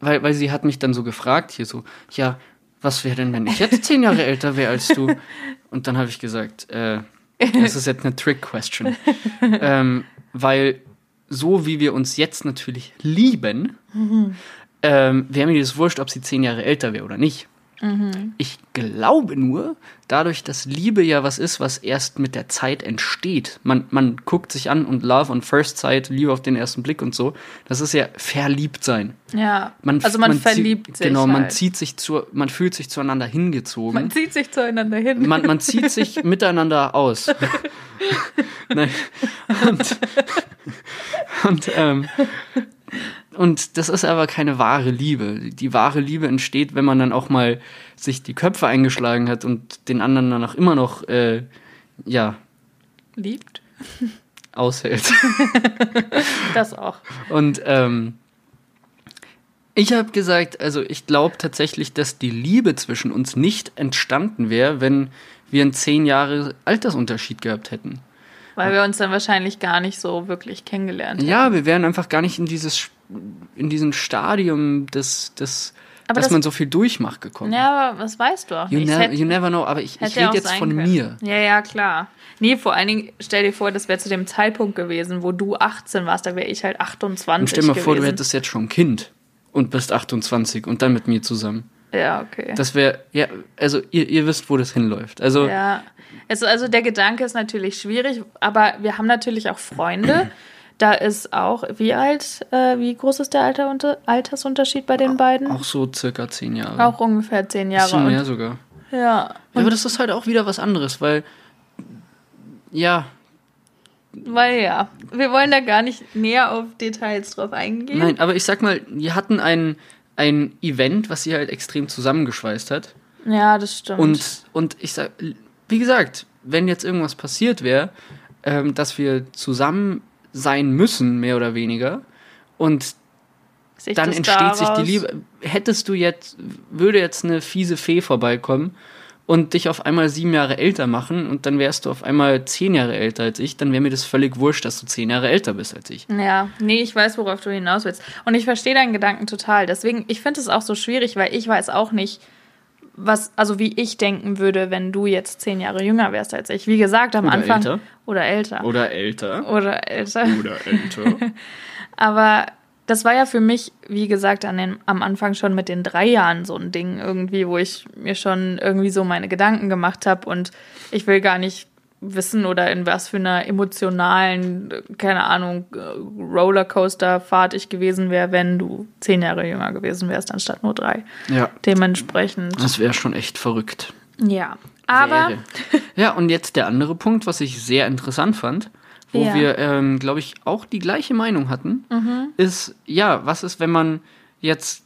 weil, 0.01 0.23
weil 0.23 0.35
sie 0.35 0.51
hat 0.51 0.65
mich 0.65 0.79
dann 0.79 0.95
so 0.95 1.03
gefragt 1.03 1.51
hier 1.51 1.67
so, 1.67 1.85
ja, 2.11 2.39
was 2.81 3.05
wäre 3.05 3.17
denn, 3.17 3.33
wenn 3.33 3.47
ich 3.47 3.59
jetzt 3.59 3.85
zehn 3.85 4.03
Jahre 4.03 4.25
älter 4.25 4.57
wäre 4.57 4.71
als 4.71 4.89
du? 4.89 5.15
Und 5.71 5.87
dann 5.87 5.97
habe 5.97 6.09
ich 6.09 6.19
gesagt, 6.19 6.69
äh, 6.71 7.01
das 7.39 7.77
ist 7.77 7.87
jetzt 7.87 8.05
eine 8.05 8.15
Trick-Question. 8.17 8.97
ähm, 9.41 10.05
weil 10.33 10.81
so 11.29 11.65
wie 11.65 11.81
wir 11.81 11.95
uns 11.95 12.17
jetzt 12.17 12.45
natürlich 12.45 12.93
lieben, 13.01 13.79
ähm, 14.83 15.27
wäre 15.29 15.47
mir 15.47 15.59
das 15.59 15.77
wurscht, 15.77 16.01
ob 16.01 16.11
sie 16.11 16.21
zehn 16.21 16.43
Jahre 16.43 16.65
älter 16.65 16.93
wäre 16.93 17.05
oder 17.05 17.17
nicht. 17.17 17.49
Ich 18.39 18.59
glaube 18.75 19.37
nur, 19.37 19.75
dadurch, 20.07 20.45
dass 20.45 20.67
Liebe 20.67 21.03
ja 21.03 21.25
was 21.25 21.41
ist, 21.41 21.59
was 21.59 21.79
erst 21.79 22.21
mit 22.21 22.37
der 22.37 22.49
Zeit 22.49 22.85
entsteht. 22.85 23.59
Man, 23.65 23.87
man 23.91 24.19
guckt 24.25 24.53
sich 24.53 24.71
an 24.71 24.87
und 24.87 25.03
Love 25.03 25.33
on 25.33 25.43
First 25.43 25.79
Sight, 25.79 26.09
Liebe 26.09 26.33
auf 26.33 26.41
den 26.41 26.55
ersten 26.55 26.85
Blick 26.85 27.03
und 27.03 27.13
so. 27.13 27.35
Das 27.67 27.81
ist 27.81 27.93
ja 27.93 28.07
verliebt 28.17 28.85
sein. 28.85 29.15
ja. 29.35 29.73
Man, 29.83 30.01
also 30.05 30.19
man, 30.21 30.33
zieht- 30.35 30.43
verliebt 30.43 30.97
sich. 30.97 31.09
Genau, 31.09 31.27
man 31.27 31.43
halt. 31.43 31.53
zieht 31.53 31.77
sich 31.77 31.97
zu, 31.97 32.23
man 32.33 32.49
fühlt 32.49 32.75
sich 32.75 32.89
zueinander 32.89 33.27
hingezogen. 33.27 33.95
Man 33.95 34.11
zieht 34.13 34.33
sich 34.33 34.53
zueinander 34.53 34.99
hin. 34.99 35.27
Man, 35.27 35.43
man 35.45 35.59
zieht 35.59 35.91
sich 35.91 36.23
miteinander 36.25 36.95
aus. 36.95 37.35
Nein. 38.73 38.91
Und, 39.69 39.97
und, 41.49 41.71
ähm, 41.77 42.09
und 43.37 43.77
das 43.77 43.89
ist 43.89 44.05
aber 44.05 44.27
keine 44.27 44.59
wahre 44.59 44.91
Liebe. 44.91 45.51
Die 45.51 45.73
wahre 45.73 46.01
Liebe 46.01 46.27
entsteht, 46.27 46.75
wenn 46.75 46.85
man 46.85 46.99
dann 46.99 47.13
auch 47.13 47.29
mal 47.29 47.61
sich 47.97 48.23
die 48.23 48.35
Köpfe 48.35 48.67
eingeschlagen 48.67 49.29
hat 49.29 49.45
und 49.45 49.89
den 49.89 50.01
anderen 50.01 50.31
danach 50.31 50.55
immer 50.55 50.75
noch, 50.75 51.09
äh, 51.09 51.45
ja, 52.05 52.37
Liebt. 53.15 53.61
aushält. 54.53 55.13
Das 56.55 56.75
auch. 56.75 56.99
Und 57.31 57.63
ähm, 57.65 58.15
ich 59.75 59.95
habe 59.95 60.13
gesagt, 60.13 60.61
also 60.61 60.83
ich 60.83 61.07
glaube 61.07 61.39
tatsächlich, 61.39 61.95
dass 61.95 62.19
die 62.19 62.31
Liebe 62.31 62.75
zwischen 62.75 63.11
uns 63.11 63.37
nicht 63.37 63.73
entstanden 63.77 64.51
wäre, 64.51 64.83
wenn 64.83 65.09
wir 65.51 65.63
einen 65.63 65.73
zehn 65.73 66.05
Jahre 66.05 66.55
Altersunterschied 66.67 67.41
gehabt 67.41 67.71
hätten. 67.71 68.01
Weil 68.55 68.75
wir 68.75 68.83
uns 68.83 68.99
dann 68.99 69.11
wahrscheinlich 69.11 69.61
gar 69.61 69.81
nicht 69.81 69.99
so 69.99 70.29
wirklich 70.29 70.67
kennengelernt 70.67 71.21
haben. 71.21 71.29
Ja, 71.29 71.53
wir 71.55 71.65
wären 71.65 71.87
einfach 71.87 72.11
gar 72.11 72.21
nicht 72.21 72.39
in 72.39 72.45
dieses 72.45 72.91
in 73.57 73.69
diesem 73.71 73.93
Stadium 73.93 74.87
des, 74.87 75.35
des 75.35 75.75
dass 76.09 76.17
das- 76.27 76.31
man 76.31 76.43
so 76.43 76.51
viel 76.51 76.67
durchmacht 76.67 77.21
gekommen. 77.21 77.53
Ja, 77.53 77.91
aber 77.91 77.99
was 78.01 78.19
weißt 78.19 78.51
du 78.51 78.57
auch 78.61 78.71
You, 78.71 78.79
nicht? 78.81 78.89
Never, 78.89 79.01
hätte- 79.03 79.15
you 79.15 79.25
never 79.25 79.49
know, 79.49 79.65
aber 79.65 79.81
ich, 79.83 80.01
ich 80.01 80.17
rede 80.17 80.31
jetzt 80.35 80.51
von 80.53 80.77
können. 80.77 80.91
mir. 80.93 81.17
Ja, 81.23 81.37
ja, 81.37 81.63
klar. 81.63 82.09
Nee, 82.41 82.57
vor 82.57 82.75
allen 82.75 82.89
Dingen, 82.89 83.13
stell 83.21 83.45
dir 83.45 83.53
vor, 83.53 83.71
das 83.71 83.89
wäre 83.89 83.99
zu 83.99 84.09
dem 84.09 84.27
Zeitpunkt 84.27 84.75
gewesen, 84.75 85.23
wo 85.23 85.33
du 85.33 85.55
18 85.57 86.05
warst, 86.05 86.27
da 86.27 86.35
wäre 86.37 86.49
ich 86.49 86.65
halt 86.65 86.81
28 86.81 87.41
Und 87.41 87.49
stell 87.49 87.65
mal 87.65 87.75
vor, 87.81 87.95
du 87.97 88.05
hättest 88.05 88.33
jetzt 88.33 88.49
schon 88.49 88.65
ein 88.65 88.69
Kind 88.69 89.13
und 89.53 89.71
bist 89.71 89.93
28 89.93 90.67
und 90.67 90.83
dann 90.83 90.93
mit 90.93 91.07
mir 91.07 91.23
zusammen. 91.23 91.71
Ja, 91.95 92.23
okay. 92.23 92.53
Das 92.57 92.75
wäre, 92.75 93.01
ja, 93.13 93.27
also 93.59 93.81
ihr, 93.91 94.09
ihr 94.09 94.27
wisst, 94.27 94.51
wo 94.51 94.57
das 94.57 94.73
hinläuft. 94.73 95.21
Also 95.21 95.47
ja. 95.47 95.83
Also, 96.29 96.47
also 96.47 96.67
der 96.69 96.83
Gedanke 96.83 97.25
ist 97.25 97.35
natürlich 97.35 97.81
schwierig, 97.81 98.23
aber 98.41 98.75
wir 98.81 98.97
haben 98.99 99.07
natürlich 99.07 99.51
auch 99.51 99.59
Freunde. 99.59 100.31
Da 100.79 100.93
ist 100.93 101.33
auch, 101.33 101.65
wie 101.77 101.95
alt, 101.95 102.47
äh, 102.51 102.79
wie 102.79 102.95
groß 102.95 103.21
ist 103.21 103.35
der 103.35 103.43
Alter, 103.43 103.71
unter, 103.71 103.99
Altersunterschied 104.07 104.87
bei 104.87 104.97
den 104.97 105.17
beiden? 105.17 105.51
auch 105.51 105.65
so 105.65 105.91
circa 105.93 106.29
zehn 106.29 106.57
Jahre. 106.57 106.85
Auch 106.85 106.99
ungefähr 107.01 107.49
zehn 107.49 107.71
Jahre. 107.71 107.91
Bisschen 107.91 108.07
mehr 108.07 108.25
sogar. 108.25 108.59
ja. 108.91 108.99
Ja, 108.99 109.35
aber 109.55 109.71
das 109.71 109.85
ist 109.85 109.99
halt 109.99 110.11
auch 110.11 110.27
wieder 110.27 110.45
was 110.47 110.59
anderes, 110.59 111.01
weil 111.01 111.25
ja, 112.71 113.07
Weil 114.13 114.63
ja, 114.63 114.89
wir 115.11 115.31
wollen 115.31 115.51
da 115.51 115.61
gar 115.61 115.83
nicht 115.83 116.15
näher 116.15 116.53
auf 116.53 116.65
Details 116.81 117.31
drauf 117.31 117.53
eingehen. 117.53 117.99
nein, 117.99 118.19
aber 118.19 118.35
ich 118.35 118.45
sag 118.45 118.61
mal, 118.63 118.81
die 118.89 119.13
hatten 119.13 119.41
ein, 119.41 119.77
ein 120.17 120.57
Event, 120.61 121.09
was 121.09 121.23
sie 121.23 121.35
halt 121.35 121.49
extrem 121.51 121.89
zusammengeschweißt 121.89 122.71
hat. 122.71 122.95
Ja, 123.25 123.59
das 123.59 123.79
stimmt. 123.79 124.01
Und, 124.01 124.45
und 124.53 124.77
ich 124.81 124.93
sag, 124.93 125.13
wie 125.69 125.79
gesagt, 125.79 126.27
wenn 126.43 126.69
jetzt 126.69 126.85
irgendwas 126.85 127.15
passiert 127.15 127.63
wäre, 127.63 127.91
ähm, 128.43 128.75
dass 128.75 128.99
wir 128.99 129.33
zusammen 129.33 130.03
sein 130.33 130.71
müssen, 130.73 131.19
mehr 131.21 131.37
oder 131.37 131.55
weniger, 131.55 132.03
und 132.59 132.95
Sich 133.77 133.95
dann 133.95 134.13
entsteht 134.13 134.57
sich 134.57 134.69
die 134.69 134.75
daraus- 134.75 134.87
Liebe. 134.87 135.23
Hättest 135.41 135.89
du 135.89 135.95
jetzt, 135.95 136.37
würde 136.71 136.99
jetzt 137.01 137.25
eine 137.25 137.41
fiese 137.41 137.77
Fee 137.77 138.01
vorbeikommen 138.01 138.77
und 139.27 139.55
dich 139.55 139.69
auf 139.69 139.85
einmal 139.87 140.09
sieben 140.09 140.33
Jahre 140.35 140.59
älter 140.59 140.87
machen 140.87 141.29
und 141.29 141.47
dann 141.47 141.59
wärst 141.59 141.87
du 141.87 141.91
auf 141.91 142.03
einmal 142.05 142.45
zehn 142.45 142.75
Jahre 142.75 142.97
älter 142.97 143.25
als 143.25 143.39
ich, 143.41 143.57
dann 143.57 143.73
wäre 143.73 143.81
mir 143.81 143.91
das 143.91 144.05
völlig 144.05 144.37
wurscht, 144.39 144.65
dass 144.65 144.81
du 144.81 144.87
zehn 144.87 145.11
Jahre 145.11 145.29
älter 145.29 145.55
bist 145.55 145.75
als 145.75 145.91
ich. 145.91 146.07
Ja, 146.09 146.49
nee, 146.61 146.81
ich 146.83 146.95
weiß, 146.95 147.19
worauf 147.19 147.41
du 147.41 147.51
hinaus 147.51 147.85
willst. 147.85 148.03
Und 148.25 148.35
ich 148.35 148.45
verstehe 148.45 148.75
deinen 148.75 148.93
Gedanken 148.93 149.27
total. 149.27 149.67
Deswegen, 149.67 150.05
ich 150.09 150.21
finde 150.21 150.41
es 150.41 150.49
auch 150.49 150.63
so 150.63 150.75
schwierig, 150.75 151.17
weil 151.17 151.35
ich 151.35 151.47
weiß 151.49 151.69
auch 151.71 151.93
nicht, 151.93 152.21
was, 152.95 153.33
also 153.37 153.59
wie 153.59 153.73
ich 153.81 153.97
denken 153.97 154.39
würde, 154.39 154.71
wenn 154.71 154.93
du 154.93 155.07
jetzt 155.07 155.41
zehn 155.41 155.61
Jahre 155.61 155.83
jünger 155.83 156.13
wärst 156.13 156.35
als 156.35 156.51
ich. 156.51 156.67
Wie 156.67 156.79
gesagt, 156.79 157.17
am 157.17 157.27
Oder 157.27 157.35
Anfang. 157.35 157.57
älter. 157.59 157.79
Oder 158.07 158.25
älter. 158.25 158.65
Oder 158.65 158.91
älter. 158.91 159.51
Oder 159.51 159.89
älter. 159.91 160.27
Oder 160.41 160.67
älter. 160.67 161.31
Aber 161.97 162.47
das 162.87 163.05
war 163.05 163.15
ja 163.15 163.27
für 163.27 163.41
mich, 163.41 163.73
wie 163.89 164.09
gesagt, 164.09 164.45
an 164.45 164.59
den, 164.59 164.77
am 164.87 165.03
Anfang 165.03 165.35
schon 165.35 165.55
mit 165.55 165.69
den 165.69 165.83
drei 165.83 166.07
Jahren 166.07 166.45
so 166.45 166.57
ein 166.57 166.73
Ding 166.73 166.99
irgendwie, 166.99 167.47
wo 167.47 167.57
ich 167.57 167.87
mir 167.97 168.15
schon 168.15 168.59
irgendwie 168.59 168.91
so 168.91 169.05
meine 169.05 169.29
Gedanken 169.29 169.69
gemacht 169.69 170.05
habe 170.07 170.29
und 170.29 170.51
ich 170.91 171.07
will 171.07 171.21
gar 171.21 171.39
nicht 171.39 171.69
wissen 172.05 172.45
oder 172.47 172.71
in 172.71 172.85
was 172.85 173.09
für 173.09 173.17
einer 173.19 173.47
emotionalen, 173.47 174.73
keine 174.99 175.25
Ahnung, 175.25 175.67
Rollercoaster-Fahrt 176.19 177.55
ich 177.55 177.69
gewesen 177.69 178.11
wäre, 178.11 178.33
wenn 178.33 178.59
du 178.59 178.87
zehn 179.01 179.23
Jahre 179.23 179.47
jünger 179.49 179.73
gewesen 179.73 180.09
wärst, 180.09 180.33
anstatt 180.33 180.63
nur 180.63 180.75
drei. 180.75 181.05
ja, 181.29 181.49
Dementsprechend, 181.65 182.63
das 182.63 182.79
wäre 182.79 182.93
schon 182.93 183.13
echt 183.15 183.39
verrückt. 183.39 183.93
ja. 184.19 184.57
Aber, 184.89 185.29
wäre. 185.29 185.39
Ja, 185.95 186.11
und 186.11 186.29
jetzt 186.29 186.57
der 186.57 186.67
andere 186.67 186.95
Punkt, 186.97 187.27
was 187.27 187.41
ich 187.41 187.63
sehr 187.63 187.87
interessant 187.87 188.35
fand, 188.37 188.69
wo 189.13 189.23
Ja. 189.25 189.35
wir, 189.35 189.57
ähm, 189.59 189.99
glaube 190.01 190.19
ich, 190.19 190.35
auch 190.45 190.65
die 190.67 190.81
gleiche 190.81 191.15
Meinung 191.15 191.49
hatten, 191.49 191.85
ist, 192.37 192.75
ja, 192.85 193.25
was 193.25 193.43
ist, 193.45 193.61
wenn 193.61 193.71
man 193.71 194.01
jetzt 194.41 194.83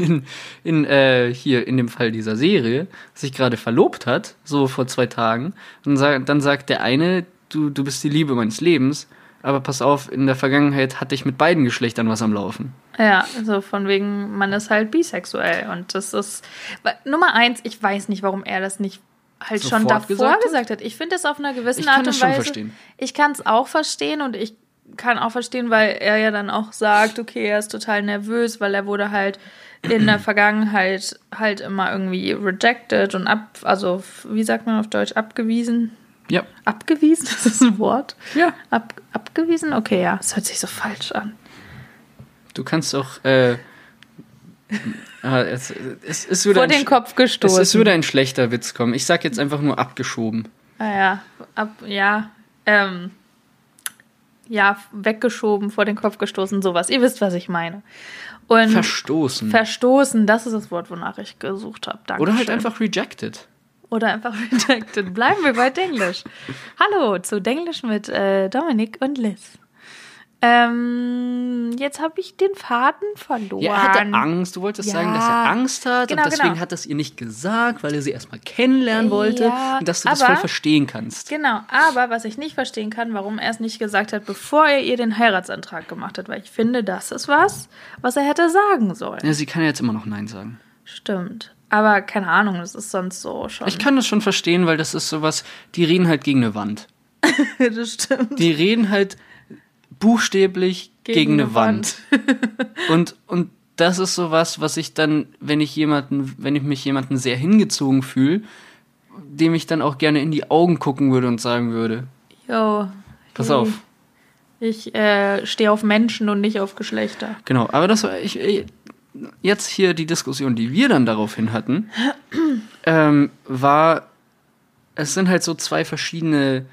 in, 0.00 0.24
in 0.64 0.84
äh, 0.84 1.32
hier 1.32 1.66
in 1.66 1.76
dem 1.76 1.88
Fall 1.88 2.10
dieser 2.10 2.36
Serie 2.36 2.86
sich 3.14 3.32
gerade 3.32 3.56
verlobt 3.56 4.06
hat, 4.06 4.34
so 4.44 4.66
vor 4.66 4.86
zwei 4.86 5.06
Tagen, 5.06 5.54
und 5.84 5.96
sa 5.96 6.18
dann 6.18 6.40
sagt 6.40 6.70
der 6.70 6.82
eine, 6.82 7.26
du, 7.48 7.70
du 7.70 7.84
bist 7.84 8.02
die 8.04 8.08
Liebe 8.08 8.34
meines 8.34 8.60
Lebens, 8.60 9.08
aber 9.42 9.60
pass 9.60 9.80
auf, 9.80 10.10
in 10.12 10.26
der 10.26 10.36
Vergangenheit 10.36 11.00
hatte 11.00 11.14
ich 11.14 11.24
mit 11.24 11.38
beiden 11.38 11.64
Geschlechtern 11.64 12.08
was 12.08 12.20
am 12.20 12.32
Laufen. 12.32 12.74
Ja, 12.98 13.24
also 13.38 13.60
von 13.62 13.88
wegen, 13.88 14.36
man 14.36 14.52
ist 14.52 14.68
halt 14.68 14.90
bisexuell. 14.90 15.70
Und 15.70 15.94
das 15.94 16.12
ist. 16.12 16.44
Nummer 17.06 17.34
eins, 17.34 17.60
ich 17.62 17.82
weiß 17.82 18.10
nicht, 18.10 18.22
warum 18.22 18.44
er 18.44 18.60
das 18.60 18.80
nicht 18.80 19.00
halt 19.40 19.62
schon 19.62 19.82
Sofort 19.82 19.90
davor 19.90 20.16
gesagt 20.16 20.42
gesagt, 20.42 20.70
hat? 20.70 20.80
Ich 20.82 20.96
finde 20.96 21.16
das 21.16 21.24
auf 21.24 21.38
einer 21.38 21.54
gewissen 21.54 21.88
Art 21.88 22.06
und 22.06 22.14
schon 22.14 22.28
Weise. 22.28 22.42
verstehen. 22.42 22.76
Ich 22.98 23.14
kann 23.14 23.32
es 23.32 23.46
auch 23.46 23.68
verstehen 23.68 24.20
und 24.20 24.36
ich 24.36 24.54
kann 24.96 25.18
auch 25.18 25.30
verstehen, 25.30 25.70
weil 25.70 25.96
er 26.00 26.18
ja 26.18 26.30
dann 26.30 26.50
auch 26.50 26.72
sagt, 26.72 27.18
okay, 27.18 27.46
er 27.46 27.60
ist 27.60 27.68
total 27.68 28.02
nervös, 28.02 28.60
weil 28.60 28.74
er 28.74 28.84
wurde 28.84 29.10
halt 29.10 29.38
in 29.82 30.06
der 30.06 30.18
Vergangenheit 30.18 31.18
halt 31.34 31.60
immer 31.60 31.90
irgendwie 31.92 32.32
rejected 32.32 33.14
und 33.14 33.26
ab, 33.26 33.58
also 33.62 34.02
wie 34.28 34.44
sagt 34.44 34.66
man 34.66 34.78
auf 34.78 34.88
Deutsch, 34.88 35.12
abgewiesen. 35.12 35.92
Ja. 36.28 36.44
Abgewiesen, 36.64 37.26
ist 37.26 37.46
das 37.46 37.60
ein 37.60 37.78
Wort? 37.78 38.14
Ja. 38.34 38.52
Ab, 38.70 38.94
abgewiesen? 39.12 39.72
Okay, 39.72 40.02
ja, 40.02 40.18
es 40.20 40.36
hört 40.36 40.46
sich 40.46 40.60
so 40.60 40.66
falsch 40.66 41.12
an. 41.12 41.34
Du 42.54 42.64
kannst 42.64 42.94
auch, 42.94 43.24
äh, 43.24 43.56
ah, 45.22 45.40
es, 45.40 45.72
es, 46.06 46.26
es 46.26 46.44
würde 46.44 46.60
Vor 46.60 46.66
den 46.66 46.84
Kopf 46.84 47.10
Es, 47.10 47.16
gestoßen. 47.16 47.62
es 47.62 47.74
würde 47.74 47.92
ein 47.92 48.02
schlechter 48.02 48.50
Witz 48.50 48.74
kommen. 48.74 48.92
Ich 48.94 49.06
sag 49.06 49.24
jetzt 49.24 49.38
einfach 49.38 49.60
nur 49.60 49.78
abgeschoben. 49.78 50.48
Ah 50.78 50.90
ja, 50.90 51.22
ab, 51.54 51.70
ja, 51.86 52.30
ähm, 52.66 53.12
ja, 54.48 54.76
weggeschoben, 54.92 55.70
vor 55.70 55.84
den 55.84 55.94
Kopf 55.94 56.18
gestoßen, 56.18 56.60
sowas. 56.60 56.90
Ihr 56.90 57.00
wisst, 57.00 57.20
was 57.20 57.34
ich 57.34 57.48
meine. 57.48 57.82
Und 58.50 58.70
Verstoßen. 58.70 59.48
verstoßen, 59.48 60.26
das 60.26 60.44
ist 60.44 60.54
das 60.54 60.72
Wort, 60.72 60.90
wonach 60.90 61.18
ich 61.18 61.38
gesucht 61.38 61.86
habe. 61.86 62.00
Danke. 62.08 62.20
Oder 62.20 62.36
halt 62.36 62.50
einfach 62.50 62.80
rejected. 62.80 63.46
Oder 63.90 64.08
einfach 64.08 64.34
rejected. 64.34 65.14
Bleiben 65.14 65.44
wir 65.44 65.52
bei 65.52 65.70
Denglisch. 65.70 66.24
Hallo 66.80 67.20
zu 67.20 67.40
Denglisch 67.40 67.84
mit 67.84 68.08
äh, 68.08 68.48
Dominik 68.48 68.98
und 69.00 69.18
Liz. 69.18 69.59
Ähm, 70.42 71.72
jetzt 71.78 72.00
habe 72.00 72.20
ich 72.20 72.36
den 72.36 72.54
Faden 72.54 73.06
verloren. 73.14 73.62
Ja, 73.62 73.74
er 73.74 73.82
hatte 73.82 74.14
Angst. 74.14 74.56
Du 74.56 74.62
wolltest 74.62 74.88
Ja. 74.88 74.94
sagen, 74.94 75.12
dass 75.14 75.24
er 75.28 75.50
Angst 75.50 75.86
hat 75.86 76.08
Genau, 76.08 76.22
und 76.24 76.32
deswegen 76.32 76.48
genau. 76.50 76.60
hat 76.60 76.72
er 76.72 76.76
es 76.76 76.86
ihr 76.86 76.94
nicht 76.94 77.16
gesagt, 77.16 77.82
weil 77.82 77.94
er 77.94 78.02
sie 78.02 78.10
erstmal 78.10 78.40
kennenlernen 78.40 79.10
wollte 79.10 79.44
Ja, 79.44 79.78
und 79.78 79.88
dass 79.88 80.02
du 80.02 80.08
das 80.08 80.20
aber- 80.22 80.32
voll 80.32 80.40
verstehen 80.40 80.86
kannst. 80.86 81.28
Genau, 81.28 81.60
aber 81.68 82.10
was 82.10 82.24
ich 82.24 82.38
nicht 82.38 82.54
verstehen 82.54 82.90
kann, 82.90 83.12
warum 83.14 83.38
er 83.38 83.50
es 83.50 83.60
nicht 83.60 83.78
gesagt 83.78 84.12
hat, 84.12 84.24
bevor 84.24 84.66
er 84.66 84.80
ihr 84.82 84.96
den 84.96 85.18
Heiratsantrag 85.18 85.88
gemacht 85.88 86.16
hat, 86.18 86.28
weil 86.28 86.40
ich 86.42 86.50
finde, 86.50 86.82
das 86.84 87.10
ist 87.12 87.28
was, 87.28 87.68
was 88.00 88.16
er 88.16 88.22
hätte 88.22 88.48
sagen 88.50 88.94
sollen. 88.94 89.20
Ja, 89.22 89.32
sie 89.34 89.46
kann 89.46 89.62
ja 89.62 89.68
jetzt 89.68 89.80
immer 89.80 89.92
noch 89.92 90.06
Nein 90.06 90.26
sagen. 90.26 90.58
Stimmt. 90.84 91.54
Aber 91.68 92.00
keine 92.02 92.26
Ahnung, 92.28 92.56
das 92.56 92.74
ist 92.74 92.90
sonst 92.90 93.20
so 93.22 93.48
schon. 93.48 93.68
Ich 93.68 93.78
kann 93.78 93.94
das 93.94 94.06
schon 94.06 94.20
verstehen, 94.22 94.66
weil 94.66 94.76
das 94.76 94.94
ist 94.94 95.08
sowas, 95.08 95.44
die 95.76 95.84
reden 95.84 96.08
halt 96.08 96.24
gegen 96.24 96.42
eine 96.42 96.54
Wand. 96.54 96.88
das 97.58 97.92
stimmt. 97.92 98.38
Die 98.40 98.50
reden 98.50 98.88
halt 98.90 99.16
buchstäblich 100.00 100.90
gegen, 101.04 101.34
eine 101.34 101.54
Wand. 101.54 101.96
und, 102.90 103.14
und 103.26 103.50
das 103.76 103.98
ist 103.98 104.14
sowas, 104.14 104.60
was 104.60 104.76
ich 104.76 104.94
dann, 104.94 105.26
wenn 105.38 105.60
ich 105.60 105.74
jemanden, 105.76 106.34
wenn 106.38 106.56
ich 106.56 106.62
mich 106.62 106.84
jemanden 106.84 107.16
sehr 107.16 107.36
hingezogen 107.36 108.02
fühle, 108.02 108.42
dem 109.22 109.54
ich 109.54 109.66
dann 109.66 109.80
auch 109.80 109.98
gerne 109.98 110.20
in 110.20 110.30
die 110.30 110.50
Augen 110.50 110.78
gucken 110.78 111.12
würde 111.12 111.28
und 111.28 111.40
sagen 111.40 111.72
würde, 111.72 112.04
Jo. 112.48 112.88
pass 113.34 113.48
hey, 113.48 113.56
auf. 113.56 113.68
Ich 114.58 114.94
äh, 114.94 115.46
stehe 115.46 115.72
auf 115.72 115.82
Menschen 115.82 116.28
und 116.28 116.40
nicht 116.40 116.60
auf 116.60 116.74
Geschlechter. 116.74 117.36
Genau, 117.46 117.68
aber 117.72 117.88
das 117.88 118.02
war 118.02 118.18
ich, 118.18 118.38
ich, 118.38 118.66
jetzt 119.40 119.66
hier 119.66 119.94
die 119.94 120.06
Diskussion, 120.06 120.54
die 120.54 120.72
wir 120.72 120.88
dann 120.88 121.06
daraufhin 121.06 121.52
hatten, 121.52 121.90
ähm, 122.84 123.30
war, 123.46 124.08
es 124.94 125.14
sind 125.14 125.28
halt 125.28 125.42
so 125.42 125.54
zwei 125.54 125.84
verschiedene 125.84 126.66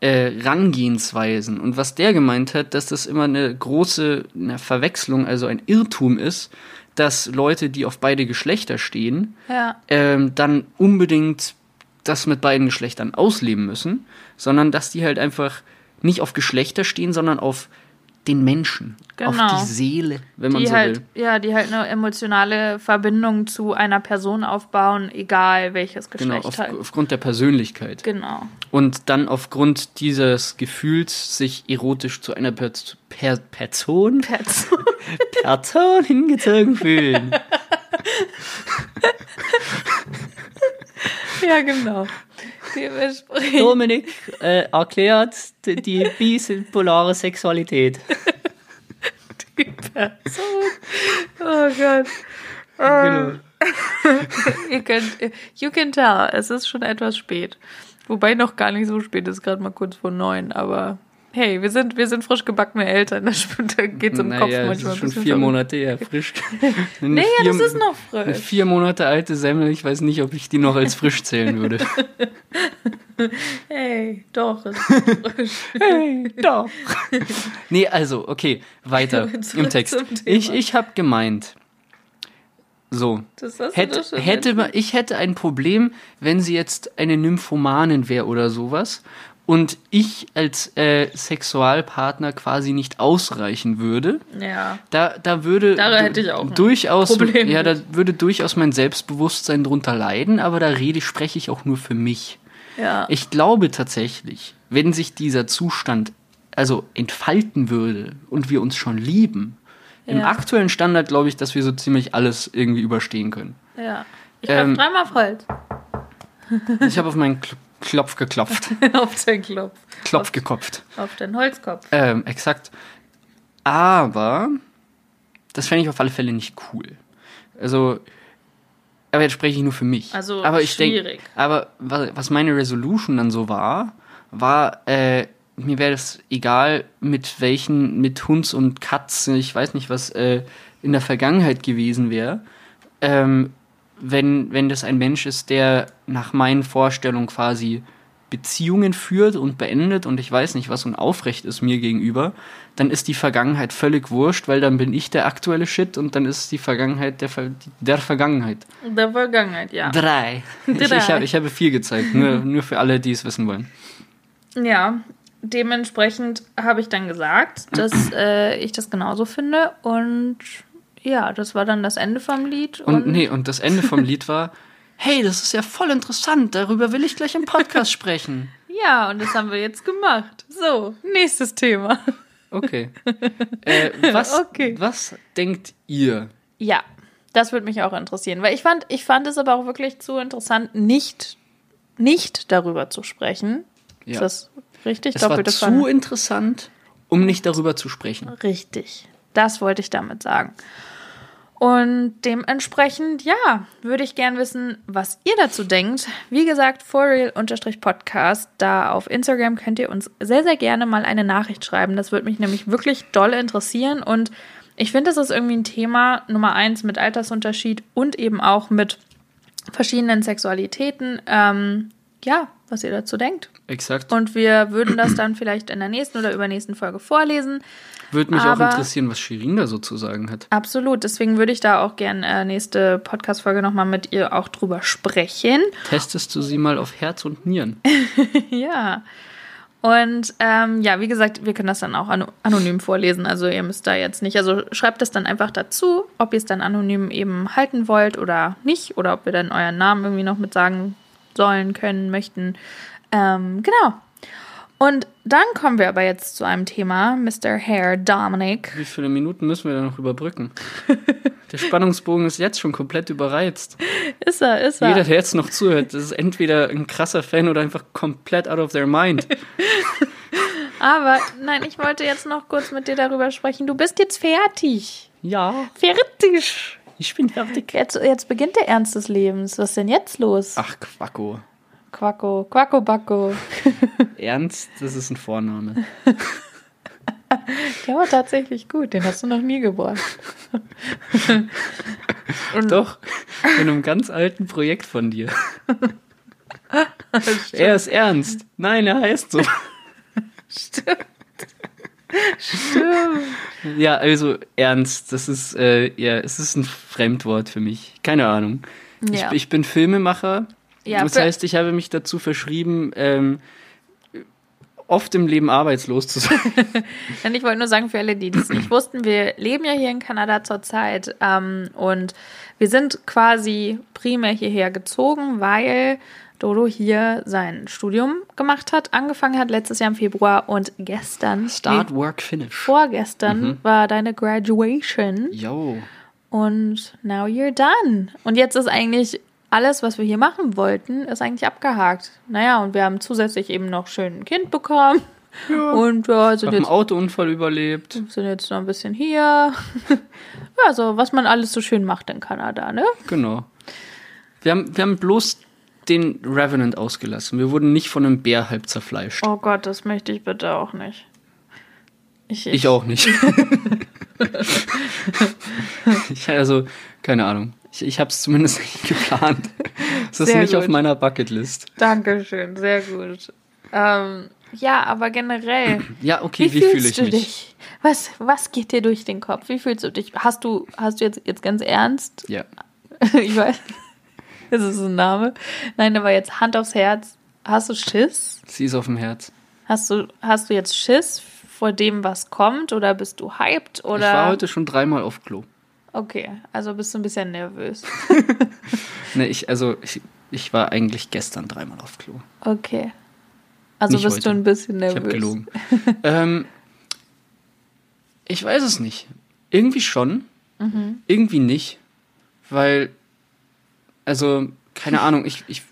äh, 0.00 0.32
Rangehensweisen. 0.42 1.58
Und 1.60 1.76
was 1.76 1.94
der 1.94 2.12
gemeint 2.12 2.54
hat, 2.54 2.74
dass 2.74 2.86
das 2.86 3.06
immer 3.06 3.24
eine 3.24 3.54
große 3.54 4.24
eine 4.34 4.58
Verwechslung, 4.58 5.26
also 5.26 5.46
ein 5.46 5.62
Irrtum 5.66 6.18
ist, 6.18 6.52
dass 6.94 7.26
Leute, 7.26 7.70
die 7.70 7.84
auf 7.84 7.98
beide 7.98 8.26
Geschlechter 8.26 8.78
stehen, 8.78 9.34
Ja. 9.48 9.76
ähm, 9.88 10.34
dann 10.34 10.64
unbedingt 10.78 11.54
das 12.04 12.26
mit 12.26 12.40
beiden 12.40 12.66
Geschlechtern 12.66 13.14
ausleben 13.14 13.66
müssen, 13.66 14.06
sondern 14.36 14.70
dass 14.70 14.90
die 14.90 15.04
halt 15.04 15.18
einfach 15.18 15.62
nicht 16.02 16.20
auf 16.20 16.34
Geschlechter 16.34 16.84
stehen, 16.84 17.12
sondern 17.12 17.38
auf 17.40 17.68
den 18.28 18.42
Menschen, 18.44 18.96
Genau. 19.16 19.30
auf 19.46 19.60
die 19.62 19.66
Seele, 19.66 20.20
wenn 20.36 20.52
man 20.52 20.60
Die 20.60 20.66
so 20.68 20.74
halt, 20.74 20.96
will. 21.14 21.22
ja, 21.22 21.38
die 21.38 21.54
halt 21.54 21.72
eine 21.72 21.86
emotionale 21.88 22.78
Verbindung 22.78 23.46
zu 23.46 23.72
einer 23.72 23.98
Person 24.00 24.44
aufbauen, 24.44 25.10
egal 25.10 25.72
welches 25.74 26.10
Genau, 26.10 26.34
Geschlecht 26.36 26.44
auf, 26.46 26.58
halt. 26.58 26.78
aufgrund 26.78 27.10
der 27.10 27.16
Persönlichkeit. 27.16 28.02
Genau. 28.04 28.42
Und 28.70 29.08
dann 29.08 29.28
aufgrund 29.28 30.00
dieses 30.00 30.56
Gefühls, 30.58 31.38
sich 31.38 31.64
erotisch 31.68 32.20
zu 32.20 32.34
einer 32.34 32.52
per 32.52 32.70
per 33.08 33.36
Person, 33.38 34.20
Person. 34.20 34.84
Person 35.42 36.04
hingezogen 36.04 36.76
fühlen. 36.76 37.30
ja, 41.46 41.60
genau. 41.62 42.06
Dominik 43.58 44.12
äh, 44.40 44.68
erklärt 44.70 45.34
die, 45.64 45.76
die 45.76 46.10
bipolare 46.18 47.14
Sexualität. 47.14 48.00
Person. 49.56 50.62
Oh 51.40 51.68
Gott. 51.68 52.06
Genau. 52.78 53.38
Ihr 54.70 54.82
könnt, 54.82 55.16
you 55.56 55.70
can 55.70 55.92
tell, 55.92 56.28
es 56.32 56.50
ist 56.50 56.68
schon 56.68 56.82
etwas 56.82 57.16
spät. 57.16 57.56
Wobei 58.06 58.34
noch 58.34 58.56
gar 58.56 58.70
nicht 58.70 58.86
so 58.86 59.00
spät 59.00 59.26
ist, 59.26 59.42
gerade 59.42 59.62
mal 59.62 59.70
kurz 59.70 59.96
vor 59.96 60.10
neun, 60.10 60.52
aber 60.52 60.98
hey, 61.36 61.60
wir 61.60 61.70
sind, 61.70 61.96
wir 61.98 62.08
sind 62.08 62.24
frisch 62.24 62.44
gebackene 62.44 62.86
Eltern, 62.86 63.24
da 63.76 63.86
geht 63.86 64.14
es 64.14 64.18
im 64.18 64.30
Kopf 64.30 64.40
Naja, 64.40 64.66
das 64.66 64.68
manchmal 64.68 64.74
ist 64.74 64.86
ein 64.86 64.96
schon 64.96 65.10
vier 65.10 65.22
verrückt. 65.22 65.40
Monate 65.40 65.76
her, 65.76 65.98
frisch. 65.98 66.32
Eine 67.00 67.10
Nee, 67.10 67.20
ja, 67.20 67.26
vier, 67.42 67.52
das 67.52 67.60
ist 67.60 67.76
noch 67.78 67.94
Eine 68.12 68.34
frisch. 68.34 68.44
vier 68.44 68.64
Monate 68.64 69.06
alte 69.06 69.36
Semmel, 69.36 69.68
ich 69.68 69.84
weiß 69.84 70.00
nicht, 70.00 70.22
ob 70.22 70.32
ich 70.32 70.48
die 70.48 70.58
noch 70.58 70.74
als 70.74 70.94
frisch 70.94 71.22
zählen 71.22 71.60
würde. 71.60 71.78
Hey, 73.68 74.26
doch, 74.34 74.66
es 74.66 74.76
ist 74.76 75.22
frisch. 75.34 75.50
hey, 75.80 76.30
doch. 76.42 76.68
nee, 77.70 77.88
also, 77.88 78.28
okay, 78.28 78.60
weiter 78.84 79.30
im 79.54 79.70
Text. 79.70 79.96
Ich, 80.26 80.52
ich 80.52 80.74
habe 80.74 80.88
gemeint, 80.94 81.54
so, 82.90 83.22
Das 83.36 83.58
hätte, 83.72 84.02
hätte 84.20 84.52
man, 84.54 84.70
ich 84.74 84.92
hätte 84.92 85.16
ein 85.16 85.34
Problem, 85.34 85.92
wenn 86.20 86.40
sie 86.40 86.54
jetzt 86.54 86.98
eine 86.98 87.16
Nymphomanin 87.16 88.10
wäre 88.10 88.26
oder 88.26 88.50
sowas 88.50 89.02
und 89.46 89.78
ich 89.90 90.26
als 90.34 90.76
äh, 90.76 91.08
Sexualpartner 91.16 92.32
quasi 92.32 92.72
nicht 92.72 92.98
ausreichen 93.00 93.78
würde, 93.78 94.20
Ja. 94.40 94.78
da, 94.90 95.14
da 95.22 95.44
würde 95.44 95.76
durchaus 96.54 97.16
ja, 97.46 97.62
da 97.62 97.76
würde 97.92 98.12
durchaus 98.12 98.56
mein 98.56 98.72
Selbstbewusstsein 98.72 99.62
drunter 99.64 99.94
leiden, 99.94 100.40
aber 100.40 100.58
da 100.60 100.68
rede 100.68 101.00
spreche 101.00 101.38
ich 101.38 101.48
auch 101.50 101.64
nur 101.64 101.76
für 101.76 101.94
mich. 101.94 102.38
Ja. 102.76 103.06
Ich 103.08 103.30
glaube 103.30 103.70
tatsächlich, 103.70 104.54
wenn 104.68 104.92
sich 104.92 105.14
dieser 105.14 105.46
Zustand 105.46 106.12
also 106.54 106.84
entfalten 106.94 107.70
würde 107.70 108.12
und 108.30 108.50
wir 108.50 108.60
uns 108.62 108.76
schon 108.76 108.98
lieben, 108.98 109.56
im 110.06 110.18
Ja. 110.18 110.28
aktuellen 110.28 110.68
Standard 110.68 111.08
glaube 111.08 111.28
ich, 111.28 111.36
dass 111.36 111.54
wir 111.54 111.62
so 111.62 111.72
ziemlich 111.72 112.14
alles 112.14 112.50
irgendwie 112.52 112.80
überstehen 112.82 113.30
können. 113.30 113.54
ja. 113.76 114.04
Ich 114.42 114.50
Ähm, 114.50 114.76
dreimal 114.76 115.04
Holz. 115.14 115.46
Ich 116.86 116.98
habe 116.98 117.08
auf 117.08 117.14
meinen 117.16 117.40
Kl 117.40 117.56
Klopf 117.86 118.16
geklopft, 118.16 118.68
auf 118.94 119.24
den 119.24 119.42
Klopf. 119.42 119.78
Klopf 120.04 120.32
gekopft. 120.32 120.82
Auf 120.96 121.14
den 121.16 121.36
Holzkopf. 121.36 121.86
Ähm, 121.92 122.24
exakt. 122.26 122.70
Aber 123.64 124.48
das 125.52 125.68
fände 125.68 125.82
ich 125.82 125.88
auf 125.88 125.98
alle 126.00 126.10
Fälle 126.10 126.32
nicht 126.32 126.54
cool. 126.72 126.84
Also, 127.60 128.00
aber 129.12 129.22
jetzt 129.22 129.32
spreche 129.32 129.56
ich 129.56 129.62
nur 129.62 129.72
für 129.72 129.84
mich. 129.84 130.14
Also, 130.14 130.44
aber 130.44 130.60
ich 130.62 130.76
denk- 130.76 130.92
schwierig. 130.92 131.20
aber 131.34 131.68
wa- 131.78 132.08
was 132.14 132.30
meine 132.30 132.54
Resolution 132.54 133.16
dann 133.16 133.30
so 133.30 133.48
war, 133.48 133.92
war, 134.30 134.82
äh, 134.86 135.26
mir 135.56 135.78
wäre 135.78 135.92
es 135.92 136.18
egal, 136.30 136.84
mit 137.00 137.40
welchen, 137.40 138.00
mit 138.00 138.28
Hunds 138.28 138.52
und 138.52 138.80
Katzen, 138.80 139.36
ich 139.36 139.54
weiß 139.54 139.72
nicht, 139.74 139.88
was 139.88 140.10
äh, 140.10 140.42
in 140.82 140.92
der 140.92 141.00
Vergangenheit 141.00 141.62
gewesen 141.62 142.10
wäre, 142.10 142.40
ähm, 143.00 143.52
wenn, 144.00 144.52
wenn 144.52 144.68
das 144.68 144.84
ein 144.84 144.98
Mensch 144.98 145.26
ist, 145.26 145.50
der 145.50 145.86
nach 146.06 146.32
meinen 146.32 146.62
Vorstellungen 146.62 147.26
quasi 147.26 147.82
Beziehungen 148.28 148.92
führt 148.92 149.36
und 149.36 149.56
beendet 149.56 150.04
und 150.04 150.18
ich 150.18 150.30
weiß 150.30 150.56
nicht 150.56 150.68
was 150.68 150.84
und 150.84 150.96
aufrecht 150.96 151.44
ist 151.44 151.62
mir 151.62 151.78
gegenüber, 151.78 152.32
dann 152.74 152.90
ist 152.90 153.06
die 153.06 153.14
Vergangenheit 153.14 153.72
völlig 153.72 154.10
wurscht, 154.10 154.48
weil 154.48 154.60
dann 154.60 154.78
bin 154.78 154.92
ich 154.92 155.10
der 155.10 155.26
aktuelle 155.26 155.66
Shit 155.66 155.96
und 155.96 156.16
dann 156.16 156.26
ist 156.26 156.50
die 156.50 156.58
Vergangenheit 156.58 157.20
der, 157.20 157.28
Ver 157.28 157.52
der 157.80 157.98
Vergangenheit. 157.98 158.58
Der 158.84 159.12
Vergangenheit, 159.12 159.72
ja. 159.72 159.90
Drei. 159.90 160.42
Ich, 160.66 160.80
ich, 160.80 160.88
Drei. 160.88 161.00
habe, 161.00 161.24
ich 161.24 161.34
habe 161.34 161.48
vier 161.50 161.70
gezeigt, 161.70 162.14
nur, 162.14 162.38
nur 162.38 162.62
für 162.62 162.78
alle, 162.78 162.98
die 162.98 163.12
es 163.12 163.24
wissen 163.24 163.46
wollen. 163.46 163.70
Ja, 164.56 165.00
dementsprechend 165.42 166.42
habe 166.60 166.80
ich 166.80 166.88
dann 166.88 167.06
gesagt, 167.06 167.66
dass 167.72 168.10
äh, 168.12 168.56
ich 168.58 168.72
das 168.72 168.90
genauso 168.90 169.24
finde. 169.24 169.72
Und 169.82 170.38
ja, 171.06 171.32
das 171.32 171.54
war 171.54 171.64
dann 171.64 171.84
das 171.84 171.96
Ende 171.96 172.18
vom 172.18 172.46
Lied. 172.46 172.80
Und, 172.80 173.06
nee, 173.06 173.28
und 173.28 173.46
das 173.46 173.60
Ende 173.60 173.82
vom 173.82 174.02
Lied 174.02 174.26
war, 174.26 174.50
hey, 174.96 175.22
das 175.22 175.40
ist 175.42 175.52
ja 175.52 175.62
voll 175.62 175.90
interessant, 175.90 176.54
darüber 176.56 176.90
will 176.90 177.04
ich 177.04 177.14
gleich 177.14 177.34
im 177.36 177.44
Podcast 177.44 177.90
sprechen. 177.92 178.48
Ja, 178.84 179.08
und 179.08 179.22
das 179.22 179.32
haben 179.32 179.50
wir 179.50 179.58
jetzt 179.58 179.86
gemacht. 179.86 180.44
So, 180.50 180.94
nächstes 181.14 181.54
Thema. 181.54 181.98
Okay. 182.50 182.90
Äh, 183.62 183.90
was, 184.12 184.38
Okay. 184.50 184.74
was 184.78 185.14
denkt 185.34 185.72
ihr? 185.86 186.28
Ja, 186.58 186.82
das 187.32 187.52
würde 187.52 187.64
mich 187.64 187.80
auch 187.80 187.94
interessieren, 187.94 188.42
weil 188.42 188.54
ich 188.54 188.60
fand, 188.60 188.84
ich 188.90 189.06
fand 189.06 189.26
es 189.28 189.38
aber 189.38 189.54
auch 189.54 189.64
wirklich 189.64 190.00
zu 190.00 190.18
interessant, 190.18 190.74
nicht, 190.74 191.38
nicht 191.96 192.52
darüber 192.52 192.90
zu 192.90 193.02
sprechen. 193.02 193.64
Ja. 194.04 194.12
Ist 194.12 194.20
das 194.20 194.50
richtig? 194.84 195.16
Es 195.16 195.22
war 195.22 195.30
Doppelte 195.30 195.52
zu 195.52 195.58
Pfanne. 195.60 195.88
interessant, 195.88 196.70
um 197.08 197.24
nicht 197.24 197.46
darüber 197.46 197.76
zu 197.76 197.88
sprechen. 197.88 198.28
Richtig. 198.28 199.08
Das 199.32 199.62
wollte 199.62 199.80
ich 199.80 199.88
damit 199.88 200.22
sagen. 200.22 200.52
Und 201.58 202.16
dementsprechend, 202.24 203.24
ja, 203.24 203.66
würde 203.80 204.04
ich 204.04 204.14
gern 204.14 204.36
wissen, 204.36 204.76
was 204.86 205.18
ihr 205.24 205.32
dazu 205.38 205.64
denkt. 205.64 206.06
Wie 206.28 206.44
gesagt, 206.44 206.82
forreal-podcast. 206.82 208.50
Da 208.58 208.92
auf 208.92 209.10
Instagram 209.10 209.56
könnt 209.56 209.78
ihr 209.78 209.88
uns 209.88 210.10
sehr, 210.20 210.42
sehr 210.42 210.56
gerne 210.56 210.84
mal 210.84 211.06
eine 211.06 211.24
Nachricht 211.24 211.64
schreiben. 211.64 211.96
Das 211.96 212.12
würde 212.12 212.26
mich 212.26 212.38
nämlich 212.38 212.68
wirklich 212.70 213.06
doll 213.12 213.32
interessieren. 213.32 214.02
Und 214.02 214.30
ich 214.76 214.92
finde, 214.92 215.08
das 215.10 215.16
ist 215.16 215.30
irgendwie 215.30 215.56
ein 215.56 215.64
Thema 215.64 216.24
Nummer 216.28 216.52
eins 216.52 216.82
mit 216.82 216.98
Altersunterschied 216.98 217.82
und 217.94 218.18
eben 218.18 218.42
auch 218.42 218.68
mit 218.68 218.98
verschiedenen 219.72 220.22
Sexualitäten. 220.22 221.22
Ähm, 221.26 221.88
ja, 222.26 222.48
was 222.68 222.82
ihr 222.84 222.90
dazu 222.90 223.16
denkt. 223.16 223.48
Exakt. 223.68 224.12
Und 224.12 224.34
wir 224.34 224.72
würden 224.72 224.96
das 224.96 225.14
dann 225.14 225.36
vielleicht 225.36 225.70
in 225.70 225.78
der 225.78 225.88
nächsten 225.88 226.18
oder 226.18 226.34
übernächsten 226.34 226.74
Folge 226.74 226.98
vorlesen. 226.98 227.62
Würde 228.10 228.32
mich 228.34 228.40
aber- 228.42 228.66
auch 228.68 228.70
interessieren, 228.72 229.08
was 229.08 229.18
Shirin 229.18 229.56
da 229.56 229.66
so 229.66 229.78
zu 229.78 229.96
sagen 229.96 230.30
hat. 230.30 230.46
Absolut, 230.50 231.04
deswegen 231.04 231.38
würde 231.38 231.52
ich 231.52 231.60
da 231.60 231.80
auch 231.82 231.96
gern 231.96 232.22
äh, 232.24 232.44
nächste 232.44 232.98
Podcast-Folge 232.98 233.62
nochmal 233.62 233.86
mit 233.86 234.12
ihr 234.12 234.32
auch 234.32 234.48
drüber 234.48 234.82
sprechen. 234.82 235.60
Testest 235.88 236.34
du 236.34 236.42
sie 236.42 236.58
mal 236.58 236.78
auf 236.78 237.00
Herz 237.00 237.24
und 237.24 237.46
Nieren? 237.46 237.80
ja. 238.50 239.02
Und 239.82 240.34
ähm, 240.40 240.82
ja, 240.82 240.98
wie 240.98 241.06
gesagt, 241.06 241.46
wir 241.46 241.54
können 241.54 241.68
das 241.68 241.78
dann 241.80 241.94
auch 241.94 242.08
ano 242.08 242.26
anonym 242.42 242.80
vorlesen. 242.80 243.24
Also 243.24 243.46
ihr 243.46 243.62
müsst 243.62 243.86
da 243.86 243.94
jetzt 243.94 244.20
nicht, 244.20 244.36
also 244.36 244.62
schreibt 244.72 245.00
das 245.00 245.12
dann 245.12 245.26
einfach 245.26 245.52
dazu, 245.52 246.06
ob 246.18 246.32
ihr 246.32 246.38
es 246.38 246.44
dann 246.44 246.60
anonym 246.60 247.12
eben 247.12 247.54
halten 247.54 247.86
wollt 247.86 248.18
oder 248.18 248.56
nicht. 248.64 248.96
Oder 248.96 249.12
ob 249.12 249.26
wir 249.26 249.32
dann 249.32 249.52
euren 249.52 249.78
Namen 249.78 250.02
irgendwie 250.04 250.24
noch 250.24 250.38
mit 250.38 250.52
sagen 250.52 250.96
sollen, 251.36 251.72
können, 251.72 252.10
möchten. 252.10 252.56
Ähm, 253.12 253.62
genau. 253.62 253.94
Und 254.78 255.06
dann 255.24 255.44
kommen 255.54 255.78
wir 255.78 255.88
aber 255.88 256.02
jetzt 256.02 256.36
zu 256.36 256.44
einem 256.44 256.66
Thema, 256.66 257.16
Mr. 257.16 257.56
Hair 257.58 257.96
Dominic. 257.96 258.76
Wie 258.76 258.84
viele 258.84 259.08
Minuten 259.08 259.46
müssen 259.46 259.70
wir 259.70 259.76
da 259.76 259.82
noch 259.82 259.98
überbrücken? 259.98 260.50
Der 261.52 261.58
Spannungsbogen 261.58 262.26
ist 262.26 262.38
jetzt 262.38 262.60
schon 262.60 262.72
komplett 262.72 263.08
überreizt. 263.08 263.78
Ist 264.24 264.42
er, 264.42 264.60
ist 264.62 264.82
er. 264.82 264.88
Jeder, 264.88 265.04
der 265.04 265.14
jetzt 265.14 265.34
noch 265.34 265.48
zuhört, 265.48 265.94
das 265.94 266.02
ist 266.02 266.12
entweder 266.12 266.68
ein 266.68 266.86
krasser 266.86 267.22
Fan 267.22 267.48
oder 267.48 267.60
einfach 267.60 267.84
komplett 267.92 268.48
out 268.48 268.58
of 268.58 268.72
their 268.72 268.86
mind. 268.86 269.28
Aber 270.80 271.18
nein, 271.40 271.62
ich 271.66 271.78
wollte 271.78 272.04
jetzt 272.04 272.26
noch 272.26 272.48
kurz 272.48 272.72
mit 272.72 272.88
dir 272.88 272.96
darüber 272.96 273.30
sprechen. 273.30 273.66
Du 273.66 273.74
bist 273.74 273.98
jetzt 273.98 274.18
fertig. 274.18 275.10
Ja, 275.22 275.68
Fertig. 275.74 276.78
ich 276.98 277.14
bin 277.14 277.28
fertig. 277.28 277.72
Jetzt, 277.72 277.96
jetzt 277.96 278.28
beginnt 278.28 278.56
der 278.56 278.68
Ernst 278.68 278.94
des 278.94 279.08
Lebens. 279.08 279.58
Was 279.58 279.70
ist 279.70 279.76
denn 279.76 279.88
jetzt 279.88 280.18
los? 280.18 280.54
Ach, 280.56 280.78
Quacko. 280.80 281.40
Quacko, 281.92 282.44
Quacko 282.50 282.80
Backo. 282.80 283.34
Ernst, 284.18 284.68
das 284.80 284.96
ist 284.96 285.10
ein 285.10 285.16
Vorname. 285.16 285.86
Der 287.86 287.94
war 287.96 288.06
tatsächlich 288.06 288.68
gut. 288.68 288.92
Den 288.92 289.02
hast 289.04 289.22
du 289.22 289.26
noch 289.26 289.40
nie 289.40 289.60
gebracht. 289.60 290.00
Doch, 292.68 292.98
in 293.60 293.68
einem 293.68 293.82
ganz 293.82 294.10
alten 294.10 294.46
Projekt 294.46 294.86
von 294.86 295.10
dir. 295.10 295.30
er 297.52 297.74
ist 297.74 297.88
ernst. 297.88 298.46
Nein, 298.56 298.86
er 298.86 299.00
heißt 299.00 299.32
so. 299.32 299.42
Stimmt. 300.48 301.06
Ja, 303.76 303.96
also 303.96 304.36
ernst, 304.54 305.12
das 305.12 305.28
ist, 305.28 305.56
äh, 305.56 305.90
ja, 305.96 306.18
es 306.18 306.38
ist 306.38 306.56
ein 306.56 306.64
Fremdwort 306.64 307.48
für 307.48 307.60
mich. 307.60 307.94
Keine 308.02 308.28
Ahnung. 308.28 308.62
Ja. 309.10 309.30
Ich, 309.30 309.36
ich 309.36 309.48
bin 309.48 309.64
Filmemacher. 309.64 310.46
Ja, 310.84 311.02
das 311.02 311.16
heißt, 311.16 311.42
ich 311.42 311.56
habe 311.56 311.72
mich 311.72 311.90
dazu 311.90 312.18
verschrieben, 312.18 312.92
ähm, 312.94 313.40
oft 314.88 315.14
im 315.14 315.26
Leben 315.26 315.50
arbeitslos 315.50 316.06
zu 316.06 316.20
sein. 316.20 316.38
Ich 317.32 317.42
wollte 317.42 317.58
nur 317.58 317.68
sagen, 317.68 317.90
für 317.90 317.98
alle, 317.98 318.16
die 318.16 318.30
das 318.30 318.48
nicht 318.48 318.70
wussten, 318.70 319.04
wir 319.04 319.34
leben 319.36 319.64
ja 319.64 319.72
hier 319.72 319.90
in 319.90 319.98
Kanada 319.98 320.44
zurzeit 320.44 321.14
ähm, 321.20 321.70
und 321.74 322.14
wir 322.58 322.68
sind 322.68 323.00
quasi 323.04 323.78
primär 323.94 324.32
hierher 324.32 324.70
gezogen, 324.70 325.40
weil 325.40 325.98
Dodo 326.38 326.66
hier 326.66 327.22
sein 327.26 327.68
Studium 327.68 328.16
gemacht 328.36 328.72
hat, 328.72 328.92
angefangen 328.92 329.38
hat 329.38 329.50
letztes 329.50 329.78
Jahr 329.78 329.90
im 329.90 329.96
Februar 329.96 330.48
und 330.48 330.72
gestern, 330.78 331.48
Start, 331.48 331.90
nee, 331.90 331.96
Work, 331.96 332.22
Finish. 332.22 332.54
vorgestern 332.54 333.58
war 333.62 333.88
deine 333.88 334.14
Graduation 334.14 335.28
Yo. 335.32 335.78
und 336.30 336.94
now 337.02 337.24
you're 337.24 337.54
done. 337.54 338.08
Und 338.24 338.36
jetzt 338.36 338.56
ist 338.56 338.68
eigentlich 338.68 339.20
alles, 339.50 339.82
was 339.82 339.98
wir 339.98 340.04
hier 340.04 340.18
machen 340.18 340.56
wollten, 340.56 341.02
ist 341.02 341.22
eigentlich 341.22 341.46
abgehakt. 341.46 342.10
Naja, 342.28 342.62
und 342.62 342.74
wir 342.74 342.84
haben 342.84 343.00
zusätzlich 343.00 343.50
eben 343.50 343.66
noch 343.66 343.86
schön 343.86 344.20
ein 344.20 344.24
Kind 344.24 344.50
bekommen. 344.50 345.00
Und 345.48 346.08
ja, 346.08 346.36
sind 346.36 346.48
einen 346.48 346.62
jetzt 346.62 346.70
Autounfall 346.70 347.28
überlebt. 347.28 347.92
sind 348.08 348.24
jetzt 348.24 348.50
noch 348.50 348.58
ein 348.58 348.66
bisschen 348.66 348.94
hier. 348.94 349.52
ja, 350.64 350.72
so 350.72 350.96
was 350.96 351.12
man 351.12 351.26
alles 351.26 351.52
so 351.52 351.60
schön 351.60 351.84
macht 351.84 352.10
in 352.10 352.20
Kanada, 352.20 352.72
ne? 352.72 352.84
Genau. 353.06 353.44
Wir 354.42 354.52
haben, 354.52 354.76
wir 354.76 354.82
haben 354.82 354.96
bloß 354.96 355.40
den 355.88 356.20
Revenant 356.24 356.76
ausgelassen. 356.78 357.38
Wir 357.38 357.50
wurden 357.50 357.72
nicht 357.72 357.88
von 357.88 358.04
einem 358.04 358.22
Bär 358.22 358.50
halb 358.50 358.68
zerfleischt. 358.68 359.24
Oh 359.26 359.36
Gott, 359.36 359.66
das 359.66 359.84
möchte 359.84 360.12
ich 360.12 360.24
bitte 360.24 360.54
auch 360.54 360.72
nicht. 360.72 361.06
Ich, 362.28 362.46
Ich 362.46 362.66
auch 362.66 362.84
nicht. 362.84 363.08
ich, 366.10 366.28
also, 366.28 366.66
keine 367.02 367.24
Ahnung. 367.24 367.52
Ich, 367.72 367.82
ich 367.82 368.00
habe 368.00 368.10
es 368.10 368.22
zumindest 368.22 368.58
nicht 368.60 368.88
geplant. 368.88 369.48
Es 370.10 370.20
ist 370.20 370.34
nicht 370.34 370.56
auf 370.56 370.64
gut. 370.64 370.72
meiner 370.72 370.94
Bucketlist. 370.94 371.66
Dankeschön, 371.76 372.56
sehr 372.56 372.80
gut. 372.80 373.32
Ähm, 373.72 374.30
ja, 374.52 374.84
aber 374.84 375.10
generell, 375.10 375.80
Ja, 376.00 376.22
okay, 376.22 376.44
wie, 376.44 376.54
wie, 376.54 376.60
fühle 376.60 376.70
fühlst 376.72 376.88
ich 376.90 376.96
du 376.96 377.02
mich? 377.02 377.10
dich? 377.12 377.56
Was, 377.82 378.10
was 378.18 378.50
geht 378.52 378.72
dir 378.72 378.80
durch 378.82 379.04
den 379.04 379.20
Kopf? 379.20 379.48
Wie 379.48 379.58
fühlst 379.58 379.84
du 379.84 379.92
dich? 379.92 380.12
Hast 380.14 380.44
du, 380.44 380.66
hast 380.76 381.00
du 381.00 381.04
jetzt, 381.04 381.20
jetzt 381.24 381.42
ganz 381.42 381.60
ernst? 381.62 382.24
Ja. 382.28 382.44
ich 383.20 383.36
weiß, 383.36 383.60
das 384.50 384.62
ist 384.62 384.80
ein 384.80 384.94
Name. 384.94 385.34
Nein, 385.76 385.96
aber 385.96 386.10
jetzt 386.10 386.40
Hand 386.40 386.56
aufs 386.56 386.74
Herz. 386.74 387.16
Hast 387.44 387.68
du 387.68 387.74
Schiss? 387.74 388.42
Sie 388.46 388.64
ist 388.64 388.74
auf 388.74 388.86
dem 388.86 388.96
Herz. 388.96 389.32
Hast 389.66 389.90
du, 389.90 390.08
hast 390.20 390.50
du 390.50 390.54
jetzt 390.54 390.76
Schiss 390.76 391.20
vor 391.48 391.72
dem, 391.72 392.04
was 392.04 392.30
kommt, 392.30 392.72
oder 392.72 392.94
bist 392.94 393.20
du 393.20 393.38
hyped? 393.38 393.84
Oder? 393.84 393.96
Ich 394.08 394.14
war 394.14 394.28
heute 394.28 394.48
schon 394.48 394.66
dreimal 394.66 395.02
auf 395.02 395.24
Klo. 395.24 395.44
Okay, 395.92 396.30
also 396.52 396.74
bist 396.74 396.92
du 396.92 396.98
ein 396.98 397.02
bisschen 397.02 397.30
nervös. 397.30 397.82
nee, 399.14 399.26
ich, 399.26 399.48
also 399.48 399.76
ich, 399.80 400.02
ich 400.30 400.52
war 400.52 400.72
eigentlich 400.72 401.10
gestern 401.10 401.48
dreimal 401.48 401.80
auf 401.80 401.98
Klo. 401.98 402.20
Okay. 402.40 402.92
Also 403.78 403.96
Nicht 403.96 404.04
bist 404.04 404.16
heute. 404.16 404.24
du 404.24 404.30
ein 404.30 404.44
bisschen 404.44 404.76
nervös. 404.78 404.96
Ich 404.96 405.02
habe 405.02 405.12
gelogen. 405.12 405.46
ähm, 406.02 406.44
ich 408.26 408.42
weiß 408.42 408.62
es 408.62 408.80
nicht. 408.80 409.06
Irgendwie 409.50 409.80
schon, 409.80 410.24
mhm. 410.58 411.02
irgendwie 411.06 411.38
nicht. 411.38 411.78
Weil, 412.50 412.90
also, 414.06 414.48
keine 414.74 415.00
Ahnung, 415.02 415.26
ich, 415.26 415.44
ich, 415.48 415.62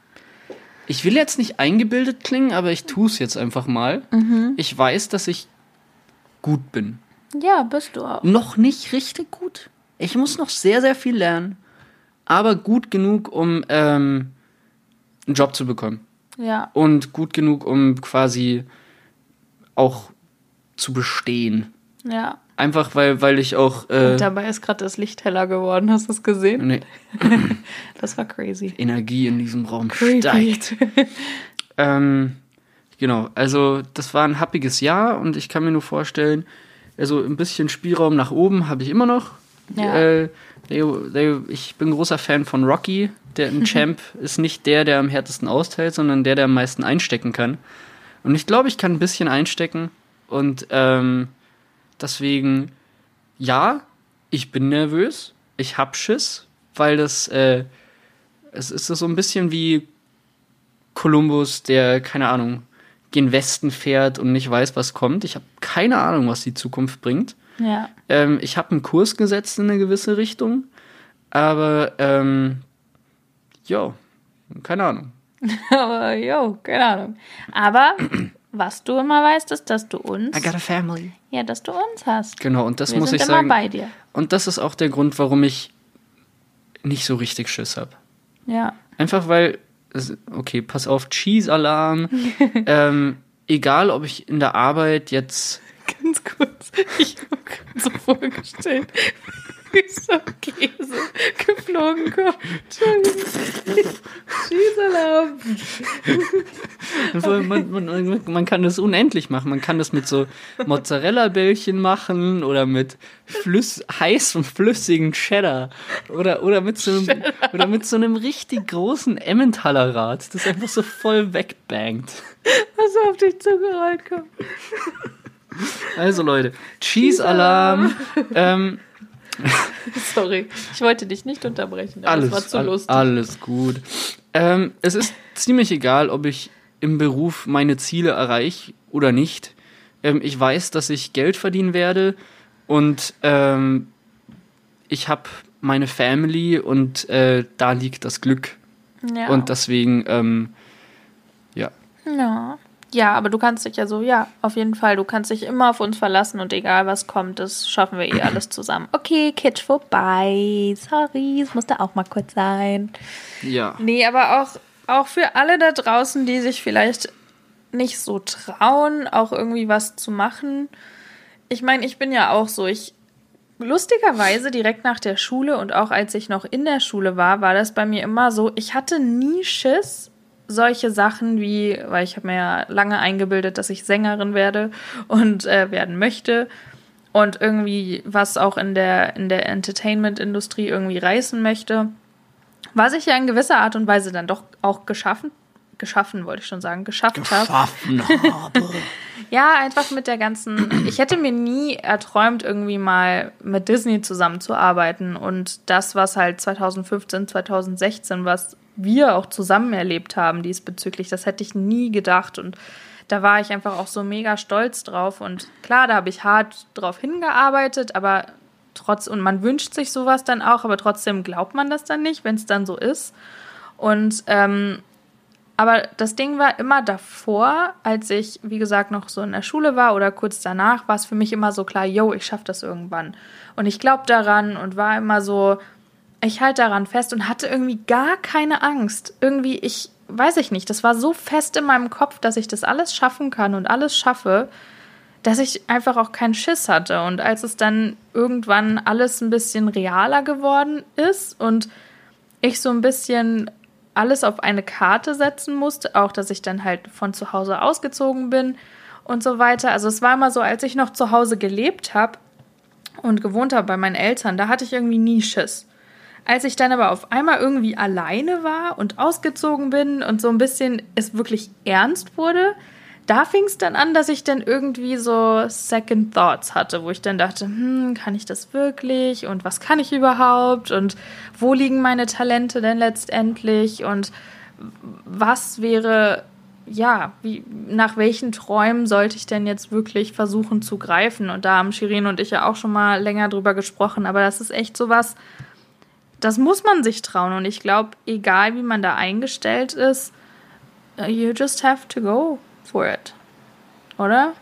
ich 0.86 1.04
will 1.04 1.14
jetzt 1.14 1.38
nicht 1.38 1.58
eingebildet 1.58 2.22
klingen, 2.22 2.52
aber 2.52 2.72
ich 2.72 2.84
tue 2.84 3.06
es 3.06 3.18
jetzt 3.18 3.38
einfach 3.38 3.66
mal. 3.66 4.02
Mhm. 4.10 4.52
Ich 4.56 4.76
weiß, 4.76 5.08
dass 5.08 5.28
ich 5.28 5.48
gut 6.42 6.72
bin. 6.72 6.98
Ja, 7.40 7.62
bist 7.62 7.96
du 7.96 8.04
auch. 8.04 8.22
Noch 8.22 8.56
nicht 8.56 8.92
richtig 8.92 9.30
gut. 9.30 9.70
Ich 9.98 10.14
muss 10.14 10.36
noch 10.36 10.50
sehr, 10.50 10.80
sehr 10.80 10.94
viel 10.94 11.16
lernen. 11.16 11.56
Aber 12.26 12.54
gut 12.56 12.90
genug, 12.90 13.28
um 13.32 13.64
ähm, 13.68 14.32
einen 15.26 15.34
Job 15.34 15.54
zu 15.54 15.66
bekommen. 15.66 16.06
Ja. 16.36 16.70
Und 16.74 17.12
gut 17.12 17.32
genug, 17.32 17.64
um 17.64 18.00
quasi 18.00 18.64
auch 19.74 20.10
zu 20.76 20.92
bestehen. 20.92 21.72
Ja. 22.04 22.38
Einfach 22.56 22.94
weil, 22.94 23.20
weil 23.20 23.38
ich 23.38 23.56
auch. 23.56 23.90
Äh, 23.90 24.12
Und 24.12 24.20
dabei 24.20 24.48
ist 24.48 24.62
gerade 24.62 24.84
das 24.84 24.96
Licht 24.96 25.24
heller 25.24 25.46
geworden, 25.46 25.90
hast 25.90 26.08
du 26.08 26.12
es 26.12 26.22
gesehen? 26.22 26.68
Nee. 26.68 26.80
das 28.00 28.16
war 28.16 28.24
crazy. 28.26 28.74
Energie 28.78 29.26
in 29.26 29.38
diesem 29.38 29.64
Raum 29.64 29.88
Creepy. 29.88 30.20
steigt. 30.20 30.76
ähm, 31.78 32.36
genau, 32.98 33.28
also 33.34 33.82
das 33.94 34.14
war 34.14 34.24
ein 34.24 34.38
happiges 34.38 34.80
Jahr 34.80 35.20
und 35.20 35.36
ich 35.36 35.48
kann 35.48 35.64
mir 35.64 35.72
nur 35.72 35.82
vorstellen, 35.82 36.46
also 36.96 37.20
ein 37.22 37.36
bisschen 37.36 37.68
Spielraum 37.68 38.14
nach 38.14 38.30
oben 38.30 38.68
habe 38.68 38.84
ich 38.84 38.88
immer 38.88 39.06
noch. 39.06 39.32
Ja. 39.74 39.96
Äh, 39.96 40.28
ich 41.48 41.74
bin 41.76 41.90
großer 41.90 42.18
Fan 42.18 42.44
von 42.44 42.64
Rocky. 42.64 43.10
Der 43.36 43.48
ein 43.48 43.64
Champ 43.66 43.98
ist 44.20 44.38
nicht 44.38 44.64
der, 44.66 44.84
der 44.84 45.00
am 45.00 45.08
härtesten 45.08 45.48
austeilt, 45.48 45.94
sondern 45.94 46.22
der, 46.22 46.36
der 46.36 46.44
am 46.44 46.54
meisten 46.54 46.84
einstecken 46.84 47.32
kann. 47.32 47.58
Und 48.22 48.34
ich 48.34 48.46
glaube, 48.46 48.68
ich 48.68 48.78
kann 48.78 48.92
ein 48.92 48.98
bisschen 48.98 49.28
einstecken. 49.28 49.90
Und 50.28 50.68
ähm, 50.70 51.28
deswegen, 52.00 52.72
ja, 53.38 53.82
ich 54.30 54.52
bin 54.52 54.68
nervös. 54.68 55.34
Ich 55.56 55.78
hab 55.78 55.96
Schiss, 55.96 56.46
weil 56.74 56.96
das, 56.96 57.28
äh, 57.28 57.64
es 58.52 58.70
ist 58.70 58.86
so 58.86 59.06
ein 59.06 59.16
bisschen 59.16 59.50
wie 59.50 59.86
Kolumbus, 60.94 61.62
der, 61.62 62.00
keine 62.00 62.28
Ahnung, 62.28 62.62
gen 63.10 63.30
Westen 63.30 63.70
fährt 63.70 64.18
und 64.18 64.32
nicht 64.32 64.50
weiß, 64.50 64.74
was 64.74 64.94
kommt. 64.94 65.24
Ich 65.24 65.36
habe 65.36 65.44
keine 65.60 65.98
Ahnung, 65.98 66.28
was 66.28 66.42
die 66.42 66.54
Zukunft 66.54 67.00
bringt. 67.00 67.36
Ja. 67.58 67.88
Ähm, 68.08 68.38
ich 68.40 68.56
habe 68.56 68.72
einen 68.72 68.82
Kurs 68.82 69.16
gesetzt 69.16 69.58
in 69.58 69.70
eine 69.70 69.78
gewisse 69.78 70.16
Richtung, 70.16 70.64
aber 71.30 71.92
ähm, 71.98 72.62
jo, 73.66 73.94
keine 74.62 74.84
Ahnung. 74.84 75.12
aber 75.70 76.14
jo, 76.14 76.58
keine 76.62 76.84
Ahnung. 76.84 77.16
Aber 77.52 77.94
was 78.58 78.84
du 78.84 78.98
immer 78.98 79.22
weißt, 79.22 79.50
ist, 79.52 79.70
dass 79.70 79.88
du 79.88 79.98
uns. 79.98 80.36
I 80.36 80.40
got 80.40 80.54
a 80.54 80.58
family. 80.58 81.12
Ja, 81.30 81.42
dass 81.42 81.62
du 81.62 81.72
uns 81.72 82.06
hast. 82.06 82.40
Genau, 82.40 82.66
und 82.66 82.80
das 82.80 82.92
Wir 82.92 83.00
muss 83.00 83.10
sind 83.10 83.20
ich 83.20 83.28
immer 83.28 83.38
sagen. 83.38 83.48
bei 83.48 83.68
dir. 83.68 83.88
Und 84.12 84.32
das 84.32 84.46
ist 84.46 84.58
auch 84.58 84.74
der 84.74 84.88
Grund, 84.88 85.18
warum 85.18 85.42
ich 85.42 85.70
nicht 86.82 87.04
so 87.04 87.16
richtig 87.16 87.48
Schiss 87.48 87.76
habe. 87.76 87.90
Ja. 88.46 88.74
Einfach 88.98 89.28
weil, 89.28 89.58
okay, 90.30 90.62
pass 90.62 90.86
auf, 90.86 91.08
Cheese-Alarm. 91.08 92.08
ähm, 92.66 93.16
egal, 93.46 93.90
ob 93.90 94.04
ich 94.04 94.28
in 94.28 94.40
der 94.40 94.54
Arbeit 94.54 95.10
jetzt 95.10 95.60
Ganz 96.02 96.24
kurz, 96.24 96.70
ich 96.98 97.16
habe 97.30 97.80
so 97.80 97.90
vorgestellt, 97.90 98.88
wie 99.74 99.88
so 99.88 100.18
Käse 100.40 100.94
geflogen 101.46 102.12
kommt. 102.12 102.38
Schießalarm. 104.48 105.40
man, 107.48 107.70
man, 107.70 108.20
man, 108.26 108.44
kann 108.44 108.62
das 108.62 108.78
unendlich 108.78 109.30
machen. 109.30 109.50
Man 109.50 109.60
kann 109.60 109.78
das 109.78 109.92
mit 109.92 110.06
so 110.06 110.26
Mozzarella-Bällchen 110.64 111.80
machen 111.80 112.44
oder 112.44 112.66
mit 112.66 112.96
flüss, 113.24 113.84
heißem, 113.98 114.44
flüssigen 114.44 115.12
Cheddar. 115.12 115.70
Oder, 116.08 116.42
oder, 116.42 116.60
mit 116.60 116.78
so 116.78 116.92
einem, 116.92 117.24
oder 117.52 117.66
mit 117.66 117.86
so 117.86 117.96
einem 117.96 118.16
richtig 118.16 118.68
großen 118.68 119.18
Emmentaler 119.18 119.94
Rad, 119.94 120.34
das 120.34 120.46
einfach 120.46 120.68
so 120.68 120.82
voll 120.82 121.32
wegbangt. 121.32 122.10
Was 122.76 123.08
auf 123.08 123.16
dich 123.16 123.40
zugerollt 123.40 124.04
kommt. 124.08 124.28
Also 125.96 126.22
Leute, 126.22 126.52
Cheese-Alarm. 126.80 127.94
ähm, 128.34 128.80
Sorry, 130.14 130.48
ich 130.72 130.80
wollte 130.80 131.06
dich 131.06 131.24
nicht 131.24 131.44
unterbrechen, 131.44 132.04
aber 132.04 132.12
alles, 132.12 132.30
war 132.30 132.46
zu 132.46 132.62
lustig. 132.62 132.90
Alles 132.90 133.40
gut. 133.40 133.80
Ähm, 134.32 134.72
es 134.82 134.94
ist 134.94 135.14
ziemlich 135.34 135.70
egal, 135.70 136.10
ob 136.10 136.26
ich 136.26 136.50
im 136.80 136.98
Beruf 136.98 137.46
meine 137.46 137.76
Ziele 137.76 138.10
erreiche 138.10 138.72
oder 138.90 139.12
nicht. 139.12 139.54
Ähm, 140.02 140.20
ich 140.22 140.38
weiß, 140.38 140.70
dass 140.70 140.90
ich 140.90 141.12
Geld 141.12 141.36
verdienen 141.36 141.74
werde 141.74 142.14
und 142.66 143.14
ähm, 143.22 143.88
ich 144.88 145.08
habe 145.08 145.28
meine 145.60 145.86
Family 145.86 146.58
und 146.58 147.08
äh, 147.08 147.44
da 147.56 147.72
liegt 147.72 148.04
das 148.04 148.20
Glück. 148.20 148.56
Ja. 149.14 149.28
Und 149.28 149.48
deswegen, 149.48 150.04
ähm, 150.06 150.50
ja. 151.54 151.70
Ja. 152.06 152.58
Ja, 152.94 153.12
aber 153.14 153.28
du 153.28 153.38
kannst 153.38 153.64
dich 153.64 153.76
ja 153.76 153.88
so, 153.88 154.02
ja, 154.02 154.28
auf 154.40 154.54
jeden 154.54 154.76
Fall, 154.76 154.94
du 154.94 155.02
kannst 155.02 155.32
dich 155.32 155.42
immer 155.42 155.70
auf 155.70 155.80
uns 155.80 155.98
verlassen 155.98 156.38
und 156.38 156.52
egal 156.52 156.86
was 156.86 157.08
kommt, 157.08 157.40
das 157.40 157.68
schaffen 157.68 157.98
wir 157.98 158.06
eh 158.06 158.22
alles 158.22 158.50
zusammen. 158.50 158.88
Okay, 158.92 159.32
Kitsch 159.32 159.64
vorbei. 159.64 160.74
Sorry, 160.76 161.40
es 161.40 161.54
musste 161.54 161.80
auch 161.80 161.96
mal 161.96 162.04
kurz 162.08 162.34
sein. 162.34 162.92
Ja. 163.42 163.74
Nee, 163.80 164.06
aber 164.06 164.40
auch, 164.40 164.60
auch 164.86 165.08
für 165.08 165.34
alle 165.34 165.58
da 165.58 165.72
draußen, 165.72 166.24
die 166.24 166.38
sich 166.38 166.62
vielleicht 166.62 167.12
nicht 167.72 167.98
so 167.98 168.20
trauen, 168.20 169.08
auch 169.08 169.32
irgendwie 169.32 169.66
was 169.66 169.96
zu 169.96 170.12
machen. 170.12 170.68
Ich 171.48 171.62
meine, 171.62 171.84
ich 171.84 171.98
bin 171.98 172.12
ja 172.12 172.30
auch 172.30 172.46
so, 172.46 172.66
ich 172.66 172.94
lustigerweise 173.58 174.52
direkt 174.52 174.84
nach 174.84 175.00
der 175.00 175.16
Schule 175.16 175.58
und 175.58 175.72
auch 175.72 175.90
als 175.90 176.14
ich 176.14 176.28
noch 176.28 176.44
in 176.44 176.64
der 176.64 176.78
Schule 176.78 177.16
war, 177.16 177.40
war 177.40 177.54
das 177.54 177.74
bei 177.74 177.86
mir 177.86 178.04
immer 178.04 178.30
so, 178.30 178.52
ich 178.54 178.74
hatte 178.74 179.00
nie 179.00 179.42
Schiss, 179.42 180.12
solche 180.46 180.90
Sachen 180.90 181.40
wie, 181.40 181.78
weil 181.86 182.04
ich 182.04 182.16
habe 182.16 182.26
mir 182.26 182.34
ja 182.34 182.64
lange 182.68 182.98
eingebildet, 182.98 183.58
dass 183.58 183.70
ich 183.70 183.84
Sängerin 183.84 184.34
werde 184.34 184.70
und 185.08 185.46
äh, 185.46 185.70
werden 185.70 185.98
möchte 185.98 186.48
und 187.12 187.40
irgendwie 187.40 188.02
was 188.04 188.36
auch 188.36 188.56
in 188.56 188.74
der, 188.74 189.16
in 189.16 189.28
der 189.28 189.48
Entertainment-Industrie 189.48 190.68
irgendwie 190.68 190.98
reißen 190.98 191.40
möchte, 191.40 191.88
was 192.74 192.92
ich 192.92 193.06
ja 193.06 193.16
in 193.16 193.26
gewisser 193.26 193.58
Art 193.58 193.76
und 193.76 193.86
Weise 193.86 194.10
dann 194.10 194.26
doch 194.26 194.42
auch 194.62 194.84
geschaffen, 194.84 195.30
geschaffen 195.78 196.26
wollte 196.26 196.42
ich 196.42 196.48
schon 196.48 196.60
sagen, 196.60 196.84
geschafft 196.84 197.30
habe. 197.30 197.48
habe. 197.48 197.70
ja, 199.30 199.54
einfach 199.58 199.90
mit 199.92 200.06
der 200.06 200.18
ganzen, 200.18 200.86
ich 200.88 200.98
hätte 200.98 201.16
mir 201.16 201.32
nie 201.32 201.76
erträumt, 201.76 202.42
irgendwie 202.42 202.78
mal 202.78 203.32
mit 203.42 203.68
Disney 203.68 204.00
zusammenzuarbeiten 204.00 205.16
und 205.16 205.70
das, 205.70 205.94
was 205.94 206.16
halt 206.16 206.40
2015, 206.40 207.28
2016, 207.28 208.24
was 208.24 208.56
wir 208.76 209.16
auch 209.16 209.26
zusammen 209.26 209.72
erlebt 209.72 210.16
haben 210.16 210.42
diesbezüglich. 210.42 211.08
Das 211.08 211.26
hätte 211.26 211.42
ich 211.42 211.54
nie 211.54 211.90
gedacht 211.90 212.38
und 212.38 212.56
da 213.08 213.22
war 213.22 213.40
ich 213.40 213.50
einfach 213.52 213.78
auch 213.78 213.86
so 213.86 214.02
mega 214.02 214.36
stolz 214.36 214.82
drauf 214.82 215.20
und 215.20 215.48
klar, 215.62 215.86
da 215.86 215.94
habe 215.94 216.08
ich 216.08 216.24
hart 216.24 216.66
drauf 216.74 216.98
hingearbeitet, 216.98 217.94
aber 217.94 218.26
trotz 218.72 219.06
und 219.06 219.20
man 219.20 219.42
wünscht 219.42 219.74
sich 219.74 219.92
sowas 219.92 220.24
dann 220.24 220.42
auch, 220.42 220.64
aber 220.64 220.76
trotzdem 220.76 221.22
glaubt 221.22 221.54
man 221.54 221.70
das 221.70 221.84
dann 221.84 222.02
nicht, 222.02 222.24
wenn 222.24 222.34
es 222.34 222.46
dann 222.46 222.66
so 222.66 222.76
ist. 222.76 223.14
Und 223.76 224.24
ähm, 224.26 224.82
aber 225.56 225.82
das 225.96 226.16
Ding 226.16 226.38
war 226.38 226.58
immer 226.58 226.82
davor, 226.82 227.74
als 227.84 228.10
ich, 228.10 228.40
wie 228.42 228.58
gesagt, 228.58 228.90
noch 228.90 229.08
so 229.08 229.22
in 229.22 229.30
der 229.30 229.42
Schule 229.42 229.76
war 229.76 229.94
oder 229.94 230.10
kurz 230.10 230.40
danach, 230.40 230.88
war 230.88 230.96
es 230.96 231.06
für 231.06 231.14
mich 231.14 231.32
immer 231.32 231.52
so 231.52 231.64
klar, 231.64 231.84
yo, 231.84 232.12
ich 232.12 232.26
schaffe 232.26 232.44
das 232.44 232.64
irgendwann. 232.64 233.16
Und 233.54 233.66
ich 233.66 233.78
glaube 233.78 234.02
daran 234.06 234.56
und 234.56 234.74
war 234.76 234.98
immer 234.98 235.20
so, 235.20 235.58
ich 236.26 236.40
halte 236.40 236.62
daran 236.62 236.86
fest 236.86 237.12
und 237.12 237.28
hatte 237.28 237.46
irgendwie 237.46 237.78
gar 237.86 238.16
keine 238.16 238.62
Angst. 238.62 239.14
Irgendwie, 239.20 239.58
ich 239.58 239.90
weiß 240.08 240.36
ich 240.36 240.50
nicht, 240.50 240.68
das 240.70 240.84
war 240.84 240.94
so 240.94 241.12
fest 241.12 241.56
in 241.56 241.64
meinem 241.64 241.90
Kopf, 241.90 242.18
dass 242.18 242.36
ich 242.36 242.48
das 242.48 242.64
alles 242.64 242.94
schaffen 242.94 243.30
kann 243.30 243.54
und 243.54 243.66
alles 243.66 243.96
schaffe, 243.96 244.48
dass 245.22 245.38
ich 245.38 245.68
einfach 245.68 245.96
auch 245.96 246.12
keinen 246.12 246.34
Schiss 246.34 246.68
hatte. 246.68 247.02
Und 247.02 247.20
als 247.20 247.42
es 247.42 247.56
dann 247.56 247.96
irgendwann 248.12 248.78
alles 248.78 249.20
ein 249.20 249.30
bisschen 249.30 249.68
realer 249.68 250.22
geworden 250.22 250.84
ist 250.96 251.40
und 251.40 251.68
ich 252.40 252.60
so 252.60 252.70
ein 252.70 252.82
bisschen 252.82 253.50
alles 253.94 254.24
auf 254.24 254.40
eine 254.40 254.62
Karte 254.62 255.14
setzen 255.14 255.54
musste, 255.54 255.94
auch 255.94 256.12
dass 256.12 256.30
ich 256.30 256.42
dann 256.42 256.64
halt 256.64 256.88
von 256.88 257.14
zu 257.14 257.32
Hause 257.32 257.62
ausgezogen 257.62 258.28
bin 258.28 258.56
und 259.04 259.22
so 259.22 259.38
weiter. 259.38 259.70
Also 259.70 259.88
es 259.88 260.02
war 260.02 260.14
immer 260.14 260.30
so, 260.30 260.40
als 260.40 260.62
ich 260.62 260.74
noch 260.74 260.90
zu 260.90 261.10
Hause 261.10 261.38
gelebt 261.38 261.94
habe 261.94 262.18
und 263.02 263.22
gewohnt 263.22 263.52
habe 263.52 263.66
bei 263.66 263.76
meinen 263.76 263.94
Eltern, 263.94 264.36
da 264.36 264.48
hatte 264.48 264.64
ich 264.64 264.72
irgendwie 264.72 264.98
nie 264.98 265.22
Schiss. 265.22 265.66
Als 266.24 266.44
ich 266.44 266.56
dann 266.56 266.72
aber 266.72 266.90
auf 266.90 267.12
einmal 267.12 267.38
irgendwie 267.38 267.76
alleine 267.76 268.42
war 268.42 268.78
und 268.78 268.98
ausgezogen 268.98 269.70
bin 269.70 270.02
und 270.02 270.20
so 270.20 270.28
ein 270.28 270.38
bisschen 270.38 270.82
es 270.94 271.14
wirklich 271.14 271.50
ernst 271.64 272.16
wurde, 272.16 272.54
da 273.06 273.26
fing 273.26 273.44
es 273.44 273.58
dann 273.58 273.76
an, 273.76 273.92
dass 273.92 274.08
ich 274.08 274.24
dann 274.24 274.40
irgendwie 274.40 274.96
so 274.96 275.44
Second 275.48 276.14
Thoughts 276.14 276.54
hatte, 276.54 276.82
wo 276.82 276.90
ich 276.90 277.02
dann 277.02 277.18
dachte, 277.18 277.44
hm, 277.44 277.94
kann 277.94 278.14
ich 278.14 278.24
das 278.24 278.54
wirklich? 278.54 279.26
Und 279.26 279.44
was 279.44 279.60
kann 279.60 279.78
ich 279.78 279.92
überhaupt? 279.92 280.70
Und 280.70 280.96
wo 281.38 281.52
liegen 281.52 281.82
meine 281.82 282.06
Talente 282.06 282.62
denn 282.62 282.78
letztendlich? 282.78 283.84
Und 283.84 284.10
was 285.04 285.60
wäre, 285.60 286.24
ja, 286.64 287.12
wie, 287.20 287.44
nach 287.68 287.98
welchen 287.98 288.32
Träumen 288.32 288.86
sollte 288.86 289.16
ich 289.16 289.26
denn 289.26 289.46
jetzt 289.46 289.70
wirklich 289.70 290.14
versuchen 290.14 290.62
zu 290.62 290.78
greifen? 290.78 291.28
Und 291.28 291.44
da 291.44 291.58
haben 291.58 291.72
Shirin 291.72 292.06
und 292.06 292.20
ich 292.20 292.30
ja 292.30 292.46
auch 292.46 292.56
schon 292.56 292.72
mal 292.72 293.02
länger 293.02 293.28
drüber 293.28 293.52
gesprochen, 293.52 294.06
aber 294.06 294.20
das 294.20 294.40
ist 294.40 294.50
echt 294.50 294.78
so 294.78 294.88
was, 294.88 295.14
das 296.24 296.38
muss 296.38 296.64
man 296.64 296.82
sich 296.82 297.02
trauen 297.02 297.34
und 297.34 297.44
ich 297.44 297.60
glaube, 297.60 297.90
egal 298.06 298.54
wie 298.54 298.62
man 298.62 298.80
da 298.80 298.94
eingestellt 298.94 299.74
ist, 299.74 300.14
you 301.06 301.32
just 301.32 301.62
have 301.62 301.86
to 301.88 302.00
go 302.00 302.38
for 302.64 302.86
it. 302.88 303.12
Oder? 303.98 304.32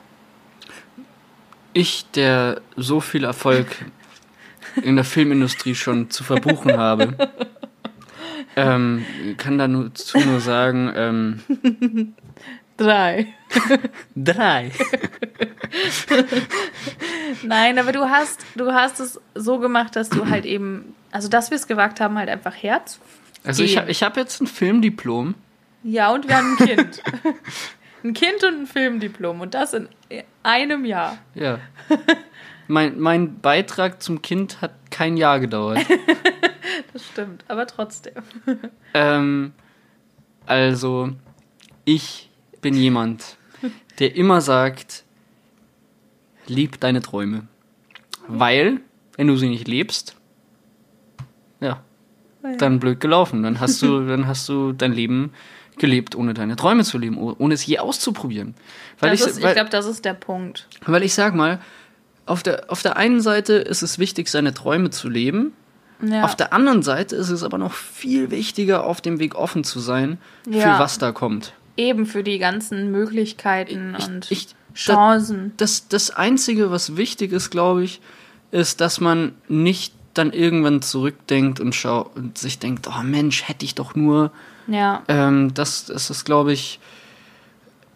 Ich, 1.72 2.06
der 2.12 2.60
so 2.76 3.00
viel 3.00 3.24
Erfolg 3.24 3.66
in 4.82 4.94
der 4.94 5.04
Filmindustrie 5.04 5.74
schon 5.74 6.08
zu 6.08 6.22
verbuchen 6.22 6.76
habe, 6.76 7.16
ähm, 8.56 9.04
kann 9.36 9.58
da 9.58 9.66
nur, 9.66 9.92
zu 9.92 10.18
nur 10.20 10.38
sagen, 10.38 10.92
ähm, 10.94 12.14
Drei. 12.82 13.32
drei. 14.16 14.72
Nein, 17.44 17.78
aber 17.78 17.92
du 17.92 18.10
hast, 18.10 18.44
du 18.56 18.72
hast 18.72 18.98
es 18.98 19.20
so 19.34 19.58
gemacht, 19.58 19.94
dass 19.94 20.08
du 20.08 20.28
halt 20.28 20.44
eben, 20.44 20.96
also 21.12 21.28
dass 21.28 21.50
wir 21.50 21.56
es 21.56 21.68
gewagt 21.68 22.00
haben, 22.00 22.18
halt 22.18 22.28
einfach 22.28 22.54
Herz. 22.54 22.98
Also 23.44 23.62
ich, 23.62 23.76
ich 23.76 24.02
habe 24.02 24.18
jetzt 24.18 24.40
ein 24.40 24.48
Filmdiplom. 24.48 25.36
Ja, 25.84 26.12
und 26.12 26.28
wir 26.28 26.36
haben 26.36 26.56
ein 26.58 26.66
Kind. 26.66 27.02
ein 28.04 28.14
Kind 28.14 28.42
und 28.42 28.62
ein 28.62 28.66
Filmdiplom 28.66 29.40
und 29.40 29.54
das 29.54 29.74
in 29.74 29.88
einem 30.42 30.84
Jahr. 30.84 31.18
Ja. 31.34 31.60
Mein, 32.66 32.98
mein 32.98 33.40
Beitrag 33.40 34.02
zum 34.02 34.22
Kind 34.22 34.60
hat 34.60 34.72
kein 34.90 35.16
Jahr 35.16 35.40
gedauert. 35.40 35.80
Das 36.92 37.06
stimmt, 37.06 37.44
aber 37.48 37.66
trotzdem. 37.66 38.14
ähm, 38.92 39.52
also, 40.46 41.10
ich 41.84 42.30
bin 42.62 42.74
jemand, 42.74 43.36
der 43.98 44.16
immer 44.16 44.40
sagt, 44.40 45.04
lieb 46.46 46.80
deine 46.80 47.02
Träume. 47.02 47.46
Weil, 48.28 48.80
wenn 49.16 49.26
du 49.26 49.36
sie 49.36 49.48
nicht 49.48 49.68
lebst, 49.68 50.16
ja, 51.60 51.82
dann 52.58 52.80
blöd 52.80 52.98
gelaufen. 53.00 53.42
Dann 53.42 53.60
hast 53.60 53.82
du, 53.82 54.00
dann 54.06 54.26
hast 54.26 54.48
du 54.48 54.72
dein 54.72 54.92
Leben 54.92 55.32
gelebt, 55.78 56.14
ohne 56.14 56.34
deine 56.34 56.56
Träume 56.56 56.84
zu 56.84 56.98
leben, 56.98 57.18
oh- 57.18 57.34
ohne 57.38 57.54
es 57.54 57.64
je 57.66 57.78
auszuprobieren. 57.78 58.54
Weil 58.98 59.10
Das 59.10 59.20
ich, 59.38 59.44
ich 59.44 59.52
glaube, 59.52 59.70
das 59.70 59.86
ist 59.86 60.04
der 60.04 60.14
Punkt. 60.14 60.68
weil 60.86 61.02
ich 61.02 61.14
sag 61.14 61.34
mal, 61.34 61.60
auf 62.26 62.42
der, 62.42 62.70
auf 62.70 62.82
der 62.82 62.96
einen 62.96 63.20
Seite 63.20 63.54
ist 63.54 63.82
es 63.82 63.98
wichtig, 63.98 64.28
seine 64.28 64.54
Träume 64.54 64.90
zu 64.90 65.08
leben. 65.08 65.52
Ja. 66.04 66.24
Auf 66.24 66.34
der 66.36 66.52
anderen 66.52 66.82
Seite 66.82 67.14
ist 67.16 67.30
es 67.30 67.42
aber 67.44 67.58
noch 67.58 67.72
viel 67.72 68.30
wichtiger, 68.30 68.84
auf 68.84 69.00
dem 69.00 69.18
Weg 69.20 69.34
offen 69.36 69.62
zu 69.64 69.78
sein, 69.80 70.18
Ja. 70.48 70.74
für 70.76 70.82
was 70.82 70.98
da 70.98 71.12
kommt. 71.12 71.54
Eben 71.76 72.06
für 72.06 72.22
die 72.22 72.38
ganzen 72.38 72.90
Möglichkeiten 72.90 73.96
Ich- 73.98 74.06
und 74.06 74.30
ich- 74.30 74.48
Chancen. 74.74 75.52
Das, 75.58 75.88
das 75.88 76.10
Einzige, 76.10 76.70
was 76.70 76.96
wichtig 76.96 77.32
ist, 77.32 77.50
glaube 77.50 77.84
ich, 77.84 78.00
ist, 78.52 78.80
dass 78.80 79.00
man 79.00 79.32
nicht 79.48 79.94
dann 80.14 80.32
irgendwann 80.32 80.82
zurückdenkt 80.82 81.60
und, 81.60 81.74
schau 81.74 82.10
und 82.14 82.36
sich 82.38 82.58
denkt, 82.58 82.88
oh 82.88 83.02
Mensch, 83.02 83.48
hätte 83.48 83.64
ich 83.64 83.74
doch 83.74 83.94
nur. 83.94 84.30
Ja. 84.66 85.02
Ähm, 85.08 85.54
das, 85.54 85.86
das 85.86 86.10
ist, 86.10 86.24
glaube 86.24 86.52
ich, 86.52 86.78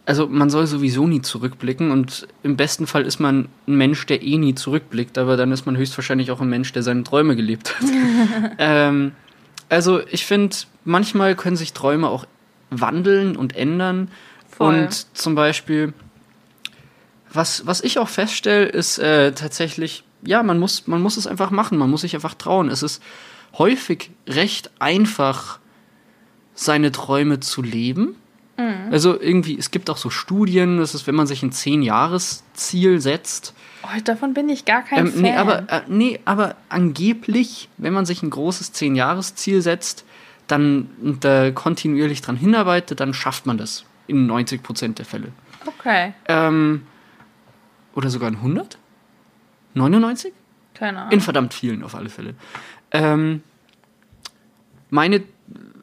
also 0.07 0.29
man 0.29 0.51
soll 0.51 0.67
sowieso 0.67 1.07
nie 1.07 1.21
zurückblicken 1.21 1.91
und 1.91 2.29
im 2.43 2.57
besten 2.57 2.87
Fall 2.87 3.03
ist 3.03 3.19
man 3.19 3.49
ein 3.67 3.75
Mensch, 3.75 4.07
der 4.07 4.23
eh 4.23 4.39
nie 4.39 4.55
zurückblickt, 4.55 5.19
aber 5.19 5.37
dann 5.37 5.53
ist 5.53 5.67
man 5.67 5.77
höchstwahrscheinlich 5.77 6.31
auch 6.31 6.41
ein 6.41 6.49
Mensch, 6.49 6.73
der 6.73 6.83
seine 6.83 7.03
Träume 7.03 7.37
gelebt 7.37 7.75
hat. 7.75 7.89
ähm, 8.59 9.13
also 9.69 10.01
ich 10.11 10.25
finde, 10.25 10.57
manchmal 10.85 11.35
können 11.35 11.57
sich 11.57 11.73
Träume 11.73 12.09
auch 12.09 12.25
wandeln 12.71 13.37
und 13.37 13.57
ändern. 13.57 14.11
Voll. 14.49 14.75
Und 14.75 15.17
zum 15.17 15.35
Beispiel, 15.35 15.93
was, 17.33 17.67
was 17.67 17.81
ich 17.83 17.99
auch 17.99 18.09
feststelle, 18.09 18.67
ist 18.67 18.99
äh, 18.99 19.33
tatsächlich, 19.33 20.05
ja, 20.23 20.43
man 20.43 20.59
muss, 20.59 20.87
man 20.87 21.03
muss 21.03 21.17
es 21.17 21.27
einfach 21.27 21.51
machen, 21.51 21.79
man 21.79 21.91
muss 21.91 22.01
sich 22.03 22.15
einfach 22.15 22.35
trauen. 22.35 22.69
Es 22.69 22.83
ist 22.83 23.03
häufig 23.59 24.11
recht 24.27 24.71
einfach, 24.79 25.59
seine 26.55 26.91
Träume 26.91 27.41
zu 27.41 27.63
leben. 27.63 28.17
Also 28.91 29.21
irgendwie, 29.21 29.59
es 29.59 29.71
gibt 29.71 29.91
auch 29.91 29.99
so 29.99 30.09
Studien, 30.09 30.79
das 30.79 30.95
ist, 30.95 31.07
wenn 31.07 31.15
man 31.15 31.27
sich 31.27 31.43
ein 31.43 31.53
Zehn-Jahres-Ziel 31.53 33.03
setzt. 33.03 33.53
Oh, 33.83 34.01
davon 34.03 34.33
bin 34.33 34.49
ich 34.49 34.65
gar 34.65 34.83
kein 34.83 35.09
Ähm, 35.09 35.13
Fan. 35.13 35.21
nee, 35.21 35.35
aber, 35.37 35.59
äh, 35.71 35.83
nee, 35.89 36.21
aber 36.25 36.57
angeblich, 36.71 37.69
wenn 37.77 37.93
man 37.93 38.07
sich 38.07 38.23
ein 38.23 38.31
großes 38.31 38.73
Zehn-Jahres-Ziel 38.73 39.61
setzt, 39.61 40.07
dann 40.47 40.89
da 41.21 41.51
kontinuierlich 41.51 42.23
dran 42.23 42.37
hinarbeitet, 42.37 43.01
dann 43.01 43.15
schafft 43.15 43.47
man 43.47 43.59
das 43.59 43.85
in 44.07 44.27
90 44.27 44.63
Prozent 44.63 44.99
der 44.99 45.07
Fälle. 45.07 45.29
okay, 45.67 46.15
Ähm, 46.29 46.83
oder 47.95 48.11
sogar 48.11 48.29
in 48.29 48.37
100? 48.37 48.79
99? 49.75 50.33
keine 50.75 50.99
Ahnung. 50.99 51.13
In 51.13 51.21
verdammt 51.21 51.55
vielen 51.55 51.83
auf 51.83 51.95
alle 51.95 52.09
Fälle. 52.09 52.35
Ähm, 52.93 53.43
meine 54.91 55.23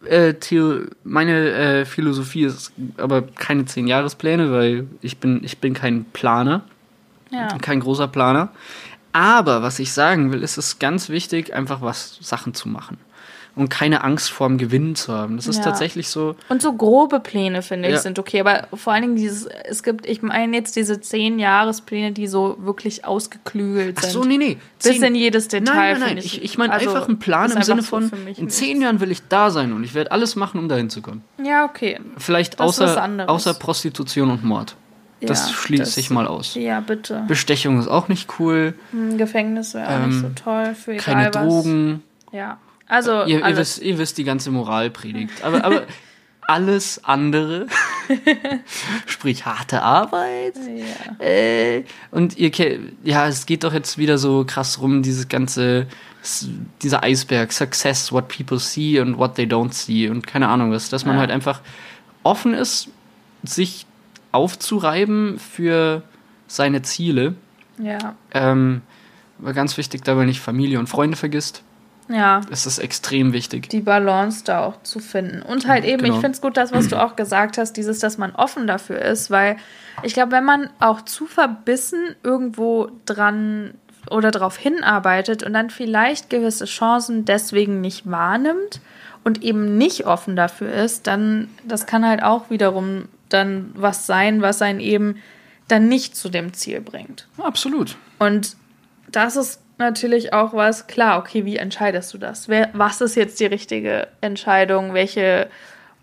äh, 0.06 0.34
Theo 0.36 0.82
meine 1.04 1.50
äh, 1.52 1.86
Philosophie 1.86 2.44
ist 2.44 2.72
aber 2.98 3.22
keine 3.24 3.66
zehn 3.66 3.88
Jahrespläne, 3.88 4.52
weil 4.52 4.88
ich 5.02 5.18
bin, 5.18 5.44
ich 5.44 5.58
bin 5.60 5.74
kein 5.74 6.06
Planer, 6.06 6.64
ja. 7.32 7.48
kein 7.60 7.80
großer 7.80 8.08
Planer. 8.08 8.50
Aber 9.12 9.62
was 9.62 9.80
ich 9.80 9.92
sagen 9.94 10.32
will, 10.32 10.42
ist 10.42 10.58
es 10.58 10.80
ganz 10.80 11.10
wichtig, 11.10 11.54
einfach 11.54 11.82
was 11.82 12.18
Sachen 12.22 12.54
zu 12.54 12.68
machen. 12.68 12.98
Und 13.56 13.70
keine 13.70 14.04
Angst 14.04 14.32
vorm 14.32 14.58
Gewinnen 14.58 14.96
zu 14.96 15.14
haben. 15.14 15.36
Das 15.36 15.46
ist 15.46 15.58
Ja. 15.58 15.64
tatsächlich 15.66 16.08
so. 16.08 16.36
Und 16.50 16.64
so 16.64 16.74
grobe 16.74 17.20
Pläne, 17.20 17.62
finde 17.62 17.88
ich, 17.90 17.94
Ja. 17.94 18.00
sind 18.02 18.18
okay. 18.18 18.40
Aber 18.40 18.68
vor 18.74 18.94
allen 18.94 19.04
Dingen 19.04 19.16
dieses, 19.16 19.46
es 19.46 19.84
gibt, 19.84 20.08
ich 20.08 20.24
meine 20.24 20.58
jetzt 20.58 20.76
diese 20.76 21.00
zehn 21.02 21.38
Jahrespläne, 21.38 22.14
die 22.14 22.26
so 22.26 22.58
wirklich 22.62 23.06
ausgeklügelt 23.06 23.96
Ach 24.00 24.04
sind. 24.04 24.12
so, 24.12 24.24
nee, 24.24 24.38
nee. 24.38 24.58
Bis 24.82 24.94
Zehn- 24.94 25.04
in 25.04 25.14
jedes 25.14 25.50
Detail. 25.50 25.76
Nein, 25.76 26.00
nein, 26.00 26.10
nein. 26.16 26.18
Ich, 26.18 26.42
ich 26.44 26.58
meine 26.58 26.74
also, 26.74 26.90
einfach 26.90 27.08
einen 27.08 27.20
Plan 27.20 27.52
im 27.52 27.62
Sinne 27.62 27.84
so 27.84 27.88
von, 27.90 28.12
mich 28.26 28.40
in 28.40 28.50
zehn 28.50 28.82
Jahren 28.82 29.00
will 29.02 29.12
ich 29.12 29.22
da 29.30 29.52
sein 29.52 29.72
und 29.74 29.84
ich 29.84 29.94
werde 29.94 30.12
alles 30.12 30.36
machen, 30.36 30.60
um 30.60 30.68
dahin 30.68 30.90
zu 30.90 31.04
kommen. 31.04 31.22
Ja, 31.44 31.66
okay. 31.66 32.00
Vielleicht 32.18 32.60
Das 32.60 32.80
außer, 32.82 33.30
außer 33.30 33.54
Prostitution 33.54 34.32
und 34.32 34.44
Mord. 34.44 34.76
Das 35.22 35.48
Ja, 35.50 35.54
schließe 35.54 35.84
das- 35.84 35.98
ich 35.98 36.10
mal 36.10 36.26
aus. 36.26 36.56
Ja, 36.56 36.80
bitte. 36.80 37.24
Bestechung 37.28 37.80
ist 37.80 37.88
auch 37.88 38.08
nicht 38.08 38.30
cool. 38.40 38.74
Hm, 38.92 39.18
Gefängnis 39.20 39.74
wäre 39.76 39.88
auch 39.88 40.08
nicht 40.08 40.20
so 40.20 40.26
Ähm, 40.26 40.36
toll 40.36 40.74
für 40.76 40.94
egal 40.94 41.04
Keine 41.06 41.34
was. 41.36 41.44
Drogen. 41.48 42.04
Ja. 42.32 42.58
Also, 42.88 43.24
Ihr, 43.24 43.46
ihr, 43.46 43.58
wisst, 43.58 43.82
ihr 43.82 43.98
wisst 43.98 44.18
die 44.18 44.24
ganze 44.24 44.52
Moralpredigt. 44.52 45.44
Aber, 45.44 45.64
aber 45.64 45.84
alles 46.48 47.04
andere, 47.04 47.68
sprich 49.06 49.46
harte 49.46 49.82
Arbeit, 49.82 50.56
ja. 50.58 51.26
äh, 51.26 51.86
und 52.12 52.38
ihr 52.38 52.52
ja, 53.04 53.28
es 53.28 53.46
geht 53.46 53.64
doch 53.64 53.74
jetzt 53.74 53.98
wieder 53.98 54.18
so 54.18 54.44
krass 54.46 54.82
rum, 54.82 55.02
dieses 55.04 55.30
ganze, 55.30 55.88
dieser 56.82 57.04
Eisberg, 57.04 57.52
Success, 57.54 58.12
what 58.12 58.28
people 58.28 58.60
see 58.60 59.00
and 59.00 59.18
what 59.18 59.36
they 59.36 59.46
don't 59.46 59.72
see 59.74 60.10
und 60.10 60.28
keine 60.28 60.50
Ahnung 60.50 60.72
was, 60.72 60.90
dass 60.90 61.06
man 61.06 61.16
Ja. 61.16 61.22
halt 61.22 61.32
einfach 61.32 61.62
offen 62.24 62.54
ist, 62.54 62.90
sich 63.44 63.86
aufzureiben 64.32 65.40
für 65.40 66.04
seine 66.48 66.82
Ziele. 66.82 67.36
ja. 67.78 68.16
Ähm, 68.34 68.82
aber 69.42 69.54
ganz 69.54 69.78
wichtig, 69.78 70.04
dabei 70.04 70.26
nicht 70.26 70.40
Familie 70.40 70.80
und 70.80 70.88
Freunde 70.88 71.18
vergisst. 71.18 71.64
Ja. 72.10 72.42
Das 72.50 72.66
ist 72.66 72.80
extrem 72.80 73.34
wichtig. 73.34 73.70
die 73.70 73.82
Balance 73.82 74.44
da 74.44 74.66
auch 74.66 74.82
zu 74.84 75.00
finden. 75.00 75.42
Und 75.42 75.68
halt 75.68 75.86
eben, 75.86 76.04
Genau. 76.04 76.16
ich 76.16 76.22
finde 76.22 76.36
es 76.36 76.42
gut, 76.42 76.58
das, 76.58 76.72
was 76.74 76.88
du 76.88 77.02
auch 77.02 77.16
gesagt 77.16 77.58
hast, 77.58 77.74
dieses, 77.74 78.00
dass 78.00 78.18
man 78.18 78.36
offen 78.36 78.68
dafür 78.68 79.00
ist, 79.02 79.32
weil 79.32 79.58
ich 80.04 80.14
glaube, 80.14 80.32
wenn 80.34 80.44
man 80.44 80.70
auch 80.80 81.02
zu 81.02 81.26
verbissen 81.26 82.16
irgendwo 82.24 82.90
dran 83.06 83.74
oder 84.10 84.32
darauf 84.32 84.58
hinarbeitet 84.58 85.44
und 85.44 85.54
dann 85.54 85.70
vielleicht 85.70 86.30
gewisse 86.30 86.66
Chancen 86.66 87.24
deswegen 87.26 87.80
nicht 87.80 88.10
wahrnimmt 88.10 88.82
und 89.24 89.42
eben 89.44 89.78
nicht 89.78 90.06
offen 90.06 90.36
dafür 90.36 90.74
ist, 90.74 91.08
dann 91.08 91.48
das 91.64 91.86
kann 91.86 92.06
halt 92.06 92.22
auch 92.22 92.50
wiederum 92.50 93.08
dann 93.30 93.72
was 93.76 94.06
sein, 94.06 94.42
was 94.42 94.62
einen 94.62 94.82
eben 94.82 95.16
dann 95.70 95.88
nicht 95.88 96.18
zu 96.18 96.28
dem 96.28 96.54
Ziel 96.54 96.82
bringt. 96.82 97.28
Absolut. 97.38 97.96
Und 98.20 98.58
das 99.10 99.38
ist 99.38 99.62
natürlich 99.78 100.34
auch 100.34 100.54
was, 100.54 100.88
klar, 100.88 101.20
okay, 101.20 101.46
wie 101.46 101.58
entscheidest 101.58 102.14
du 102.14 102.18
das? 102.18 102.48
Wer, 102.50 102.70
was 102.74 103.02
ist 103.02 103.16
jetzt 103.16 103.40
die 103.40 103.46
richtige 103.46 104.08
Entscheidung? 104.22 104.94
Welche 104.94 105.48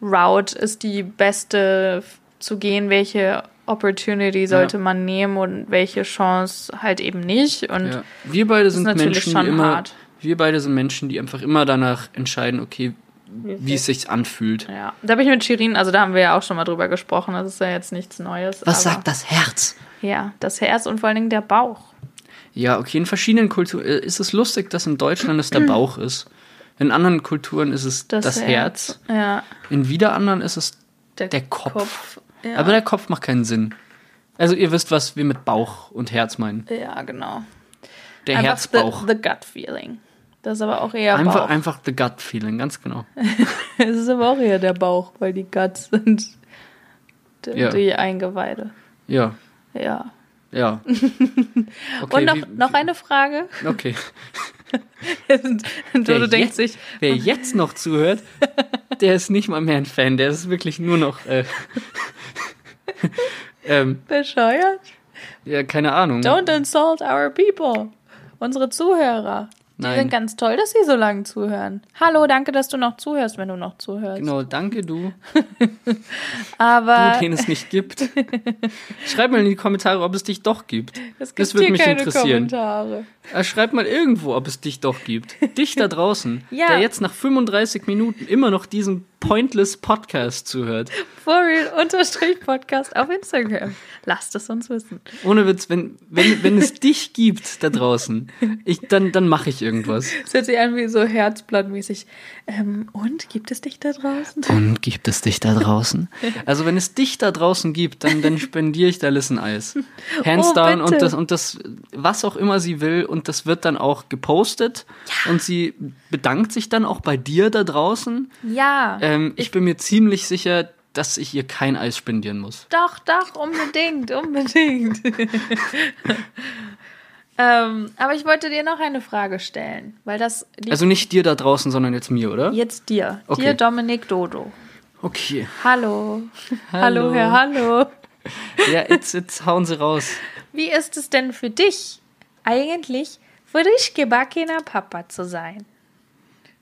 Route 0.02 0.58
ist 0.58 0.82
die 0.82 1.02
beste 1.02 2.02
zu 2.38 2.58
gehen? 2.58 2.90
Welche 2.90 3.42
Opportunity 3.66 4.46
sollte 4.46 4.76
Ja. 4.78 4.82
man 4.82 5.04
nehmen 5.04 5.36
und 5.36 5.66
welche 5.70 6.02
Chance 6.02 6.72
halt 6.82 7.00
eben 7.00 7.20
nicht? 7.20 7.70
Und 7.70 7.86
Ja. 7.92 8.02
Wir 8.24 8.46
beide 8.46 8.70
sind 8.70 8.82
natürlich 8.84 9.06
Menschen, 9.26 9.32
schon 9.32 9.42
die 9.44 9.48
immer, 9.50 9.76
hart. 9.76 9.94
wir 10.20 10.36
beide 10.36 10.58
sind 10.60 10.74
Menschen, 10.74 11.08
die 11.08 11.18
einfach 11.20 11.42
immer 11.42 11.64
danach 11.64 12.08
entscheiden, 12.14 12.60
okay, 12.60 12.94
wie 13.32 13.74
es 13.74 13.86
sich 13.86 14.10
anfühlt. 14.10 14.66
Ja, 14.68 14.92
da 15.02 15.14
bin 15.14 15.24
ich 15.26 15.30
mit 15.30 15.44
Shirin, 15.44 15.76
also 15.76 15.92
da 15.92 16.00
haben 16.00 16.14
wir 16.14 16.20
ja 16.20 16.36
auch 16.36 16.42
schon 16.42 16.56
mal 16.56 16.64
drüber 16.64 16.88
gesprochen, 16.88 17.34
das 17.34 17.46
ist 17.46 17.60
ja 17.60 17.68
jetzt 17.70 17.92
nichts 17.92 18.18
Neues. 18.18 18.62
Was 18.66 18.84
aber- 18.84 18.94
sagt 18.96 19.06
das 19.06 19.30
Herz? 19.30 19.76
Ja, 20.02 20.32
das 20.40 20.60
Herz 20.60 20.86
und 20.86 20.98
vor 20.98 21.08
allen 21.08 21.16
Dingen 21.16 21.30
der 21.30 21.42
Bauch. 21.42 21.78
Ja, 22.52 22.78
okay, 22.78 22.98
in 22.98 23.06
verschiedenen 23.06 23.48
Kulturen 23.48 23.84
äh, 23.84 23.98
ist 23.98 24.20
es 24.20 24.32
lustig, 24.32 24.70
dass 24.70 24.86
in 24.86 24.98
Deutschland 24.98 25.38
es 25.40 25.50
der 25.50 25.60
Bauch 25.60 25.98
ist. 25.98 26.28
In 26.78 26.90
anderen 26.90 27.22
Kulturen 27.22 27.72
ist 27.72 27.84
es 27.84 28.08
das, 28.08 28.40
Herz. 28.40 29.00
Ja, 29.08 29.42
In 29.68 29.88
wieder 29.88 30.14
anderen 30.14 30.40
ist 30.40 30.56
es 30.56 30.72
der, 31.18 31.28
der 31.28 31.42
Kopf. 31.42 32.20
Ja. 32.42 32.56
Aber 32.56 32.72
der 32.72 32.82
Kopf 32.82 33.08
macht 33.08 33.22
keinen 33.22 33.44
Sinn. 33.44 33.74
Also 34.38 34.54
ihr 34.54 34.72
wisst, 34.72 34.90
was 34.90 35.14
wir 35.16 35.24
mit 35.26 35.44
Bauch 35.44 35.90
und 35.90 36.10
Herz 36.12 36.38
meinen. 36.38 36.66
ja, 36.70 37.00
genau. 37.02 37.42
Der 38.26 38.38
Einfach 38.38 38.50
Herzbauch. 38.50 39.02
The, 39.06 39.14
the 39.14 39.22
gut 39.22 39.44
feeling. 39.44 39.98
Das 40.42 40.54
ist 40.58 40.62
aber 40.62 40.80
auch 40.80 40.94
eher 40.94 41.16
Einfach, 41.16 41.34
Bauch. 41.42 41.48
einfach 41.50 41.80
the 41.84 41.94
gut 41.94 42.20
feeling, 42.22 42.56
ganz 42.58 42.82
genau. 42.82 43.04
Es 43.78 43.96
ist 43.96 44.08
aber 44.08 44.30
auch 44.30 44.38
eher 44.38 44.58
der 44.58 44.72
Bauch, 44.72 45.12
weil 45.18 45.34
die 45.34 45.44
Guts 45.44 45.90
sind 45.90 46.24
die, 47.44 47.50
Ja. 47.50 47.68
die 47.70 47.92
Eingeweide. 47.94 48.70
Ja, 49.06 49.34
Ja. 49.74 50.10
Ja. 50.52 50.80
Okay, 52.02 52.16
und 52.16 52.24
noch, 52.24 52.36
wie- 52.36 52.44
noch 52.56 52.72
eine 52.74 52.94
Frage. 52.94 53.48
Okay. 53.66 53.94
Denkst 55.28 56.32
jetzt, 56.32 56.56
sich, 56.56 56.78
wer 57.00 57.14
jetzt 57.16 57.54
noch 57.54 57.72
zuhört, 57.72 58.22
der 59.00 59.14
ist 59.14 59.30
nicht 59.30 59.48
mal 59.48 59.60
mehr 59.60 59.76
ein 59.76 59.86
Fan, 59.86 60.16
der 60.16 60.28
ist 60.30 60.48
wirklich 60.48 60.78
nur 60.78 60.96
noch. 60.98 61.24
Äh, 61.26 61.44
ähm, 63.64 64.02
bescheuert? 64.06 64.80
ja, 65.44 65.62
keine 65.62 65.92
Ahnung. 65.92 66.20
Don't 66.20 66.50
insult 66.54 67.00
our 67.00 67.30
people. 67.30 67.90
Unsere 68.38 68.70
Zuhörer. 68.70 69.50
Die 69.80 69.86
Nein. 69.86 69.98
sind 70.00 70.10
ganz 70.10 70.36
toll, 70.36 70.56
dass 70.58 70.72
sie 70.72 70.84
so 70.84 70.94
lange 70.94 71.22
zuhören. 71.22 71.80
Hallo, 71.98 72.26
danke, 72.26 72.52
dass 72.52 72.68
du 72.68 72.76
noch 72.76 72.98
zuhörst, 72.98 73.38
wenn 73.38 73.48
du 73.48 73.56
noch 73.56 73.78
zuhörst. 73.78 74.20
Genau, 74.20 74.42
danke 74.42 74.82
du, 74.82 75.12
Aber 76.58 77.12
du, 77.14 77.20
den 77.20 77.32
es 77.32 77.48
nicht 77.48 77.70
gibt. 77.70 78.04
Schreib 79.06 79.30
mal 79.30 79.38
in 79.40 79.46
die 79.46 79.56
Kommentare, 79.56 80.02
ob 80.02 80.14
es 80.14 80.22
dich 80.22 80.42
doch 80.42 80.66
gibt. 80.66 81.00
es 81.18 81.30
gibt 81.34 81.38
das 81.40 81.54
würde 81.54 81.70
mich 81.72 81.86
interessieren. 81.86 82.48
Kommentare. 82.48 83.04
Äh, 83.32 83.44
Schreib 83.44 83.72
mal 83.72 83.86
irgendwo, 83.86 84.34
ob 84.34 84.46
es 84.46 84.60
dich 84.60 84.80
doch 84.80 85.02
gibt. 85.04 85.36
Dich 85.56 85.74
da 85.76 85.88
draußen, 85.88 86.44
Ja. 86.50 86.68
der 86.68 86.80
jetzt 86.80 87.00
nach 87.00 87.12
35 87.12 87.86
Minuten 87.86 88.26
immer 88.26 88.50
noch 88.50 88.66
diesen 88.66 89.06
pointless 89.20 89.76
Podcast 89.76 90.48
zuhört. 90.48 90.90
For 91.22 91.34
real 91.34 91.80
unterstrich 91.80 92.40
Podcast 92.40 92.96
auf 92.96 93.10
Instagram. 93.10 93.74
Lasst 94.06 94.34
es 94.34 94.48
uns 94.48 94.70
wissen. 94.70 95.00
Ohne 95.24 95.46
Witz, 95.46 95.68
wenn, 95.68 95.96
wenn, 96.08 96.42
wenn 96.42 96.56
es 96.58 96.72
dich 96.74 97.12
gibt 97.12 97.62
da 97.62 97.68
draußen, 97.68 98.32
ich, 98.64 98.80
dann, 98.88 99.12
dann 99.12 99.28
mache 99.28 99.50
ich 99.50 99.60
irgendwas. 99.60 100.08
Es 100.24 100.32
hört 100.32 100.46
sich 100.46 100.58
an 100.58 100.74
wie 100.74 100.88
so 100.88 101.02
herzblattmäßig. 101.04 102.06
Ähm, 102.46 102.88
und 102.92 103.28
gibt 103.28 103.50
es 103.50 103.60
dich 103.60 103.78
da 103.78 103.92
draußen? 103.92 104.44
Und 104.48 104.80
gibt 104.82 105.06
es 105.06 105.20
dich 105.20 105.38
da 105.40 105.54
draußen? 105.54 106.08
Also 106.46 106.64
wenn 106.64 106.76
es 106.76 106.94
dich 106.94 107.18
da 107.18 107.30
draußen 107.30 107.72
gibt, 107.74 108.02
dann, 108.02 108.22
dann 108.22 108.38
spendiere 108.38 108.88
ich 108.88 108.98
der 108.98 109.10
Listen 109.10 109.38
Eis. 109.38 109.76
Hands 110.24 110.48
Oh, 110.50 110.54
down 110.54 110.78
bitte. 110.78 110.84
und 110.84 111.02
das, 111.02 111.14
und 111.14 111.30
das, 111.30 111.58
was 111.94 112.24
auch 112.24 112.34
immer 112.36 112.58
sie 112.60 112.80
will 112.80 113.04
und 113.04 113.28
das 113.28 113.44
wird 113.46 113.64
dann 113.66 113.76
auch 113.76 114.08
gepostet 114.08 114.86
und 115.28 115.42
sie 115.42 115.74
bedankt 116.10 116.52
sich 116.52 116.68
dann 116.70 116.84
auch 116.84 117.00
bei 117.02 117.16
dir 117.16 117.50
da 117.50 117.62
draußen. 117.62 118.30
Ja. 118.42 118.98
Ähm, 119.14 119.32
ich 119.36 119.50
bin 119.50 119.64
mir 119.64 119.76
ziemlich 119.76 120.26
sicher, 120.26 120.70
dass 120.92 121.18
ich 121.18 121.34
ihr 121.34 121.46
kein 121.46 121.76
Eis 121.76 121.96
spendieren 121.96 122.38
muss. 122.38 122.66
Doch, 122.70 122.98
doch, 122.98 123.34
unbedingt, 123.36 124.10
unbedingt. 124.10 125.00
ähm, 127.38 127.90
aber 127.96 128.14
ich 128.14 128.24
wollte 128.24 128.50
dir 128.50 128.62
noch 128.62 128.80
eine 128.80 129.00
Frage 129.00 129.38
stellen, 129.38 129.96
weil 130.04 130.18
das 130.18 130.46
Also 130.68 130.84
nicht 130.86 131.12
dir 131.12 131.22
da 131.22 131.34
draußen, 131.34 131.70
sondern 131.70 131.94
jetzt 131.94 132.10
mir, 132.10 132.30
oder? 132.32 132.52
jetzt 132.52 132.88
dir, 132.88 133.22
Okay. 133.28 133.42
dir 133.42 133.54
Dominik 133.54 134.08
Dodo. 134.08 134.52
Okay. 135.02 135.48
Hallo. 135.64 136.22
Hallo. 136.72 136.82
Hallo, 137.04 137.14
Herr 137.14 137.30
Hallo. 137.32 137.86
Ja, 138.70 138.84
jetzt, 138.88 139.14
jetzt 139.14 139.46
hauen 139.46 139.64
sie 139.64 139.78
raus. 139.78 140.10
Wie 140.52 140.70
ist 140.70 140.96
es 140.98 141.08
denn 141.08 141.32
für 141.32 141.48
dich, 141.48 142.02
eigentlich 142.44 143.18
frisch 143.46 143.94
gebackener 143.94 144.60
Papa 144.62 145.08
zu 145.08 145.24
sein? 145.24 145.64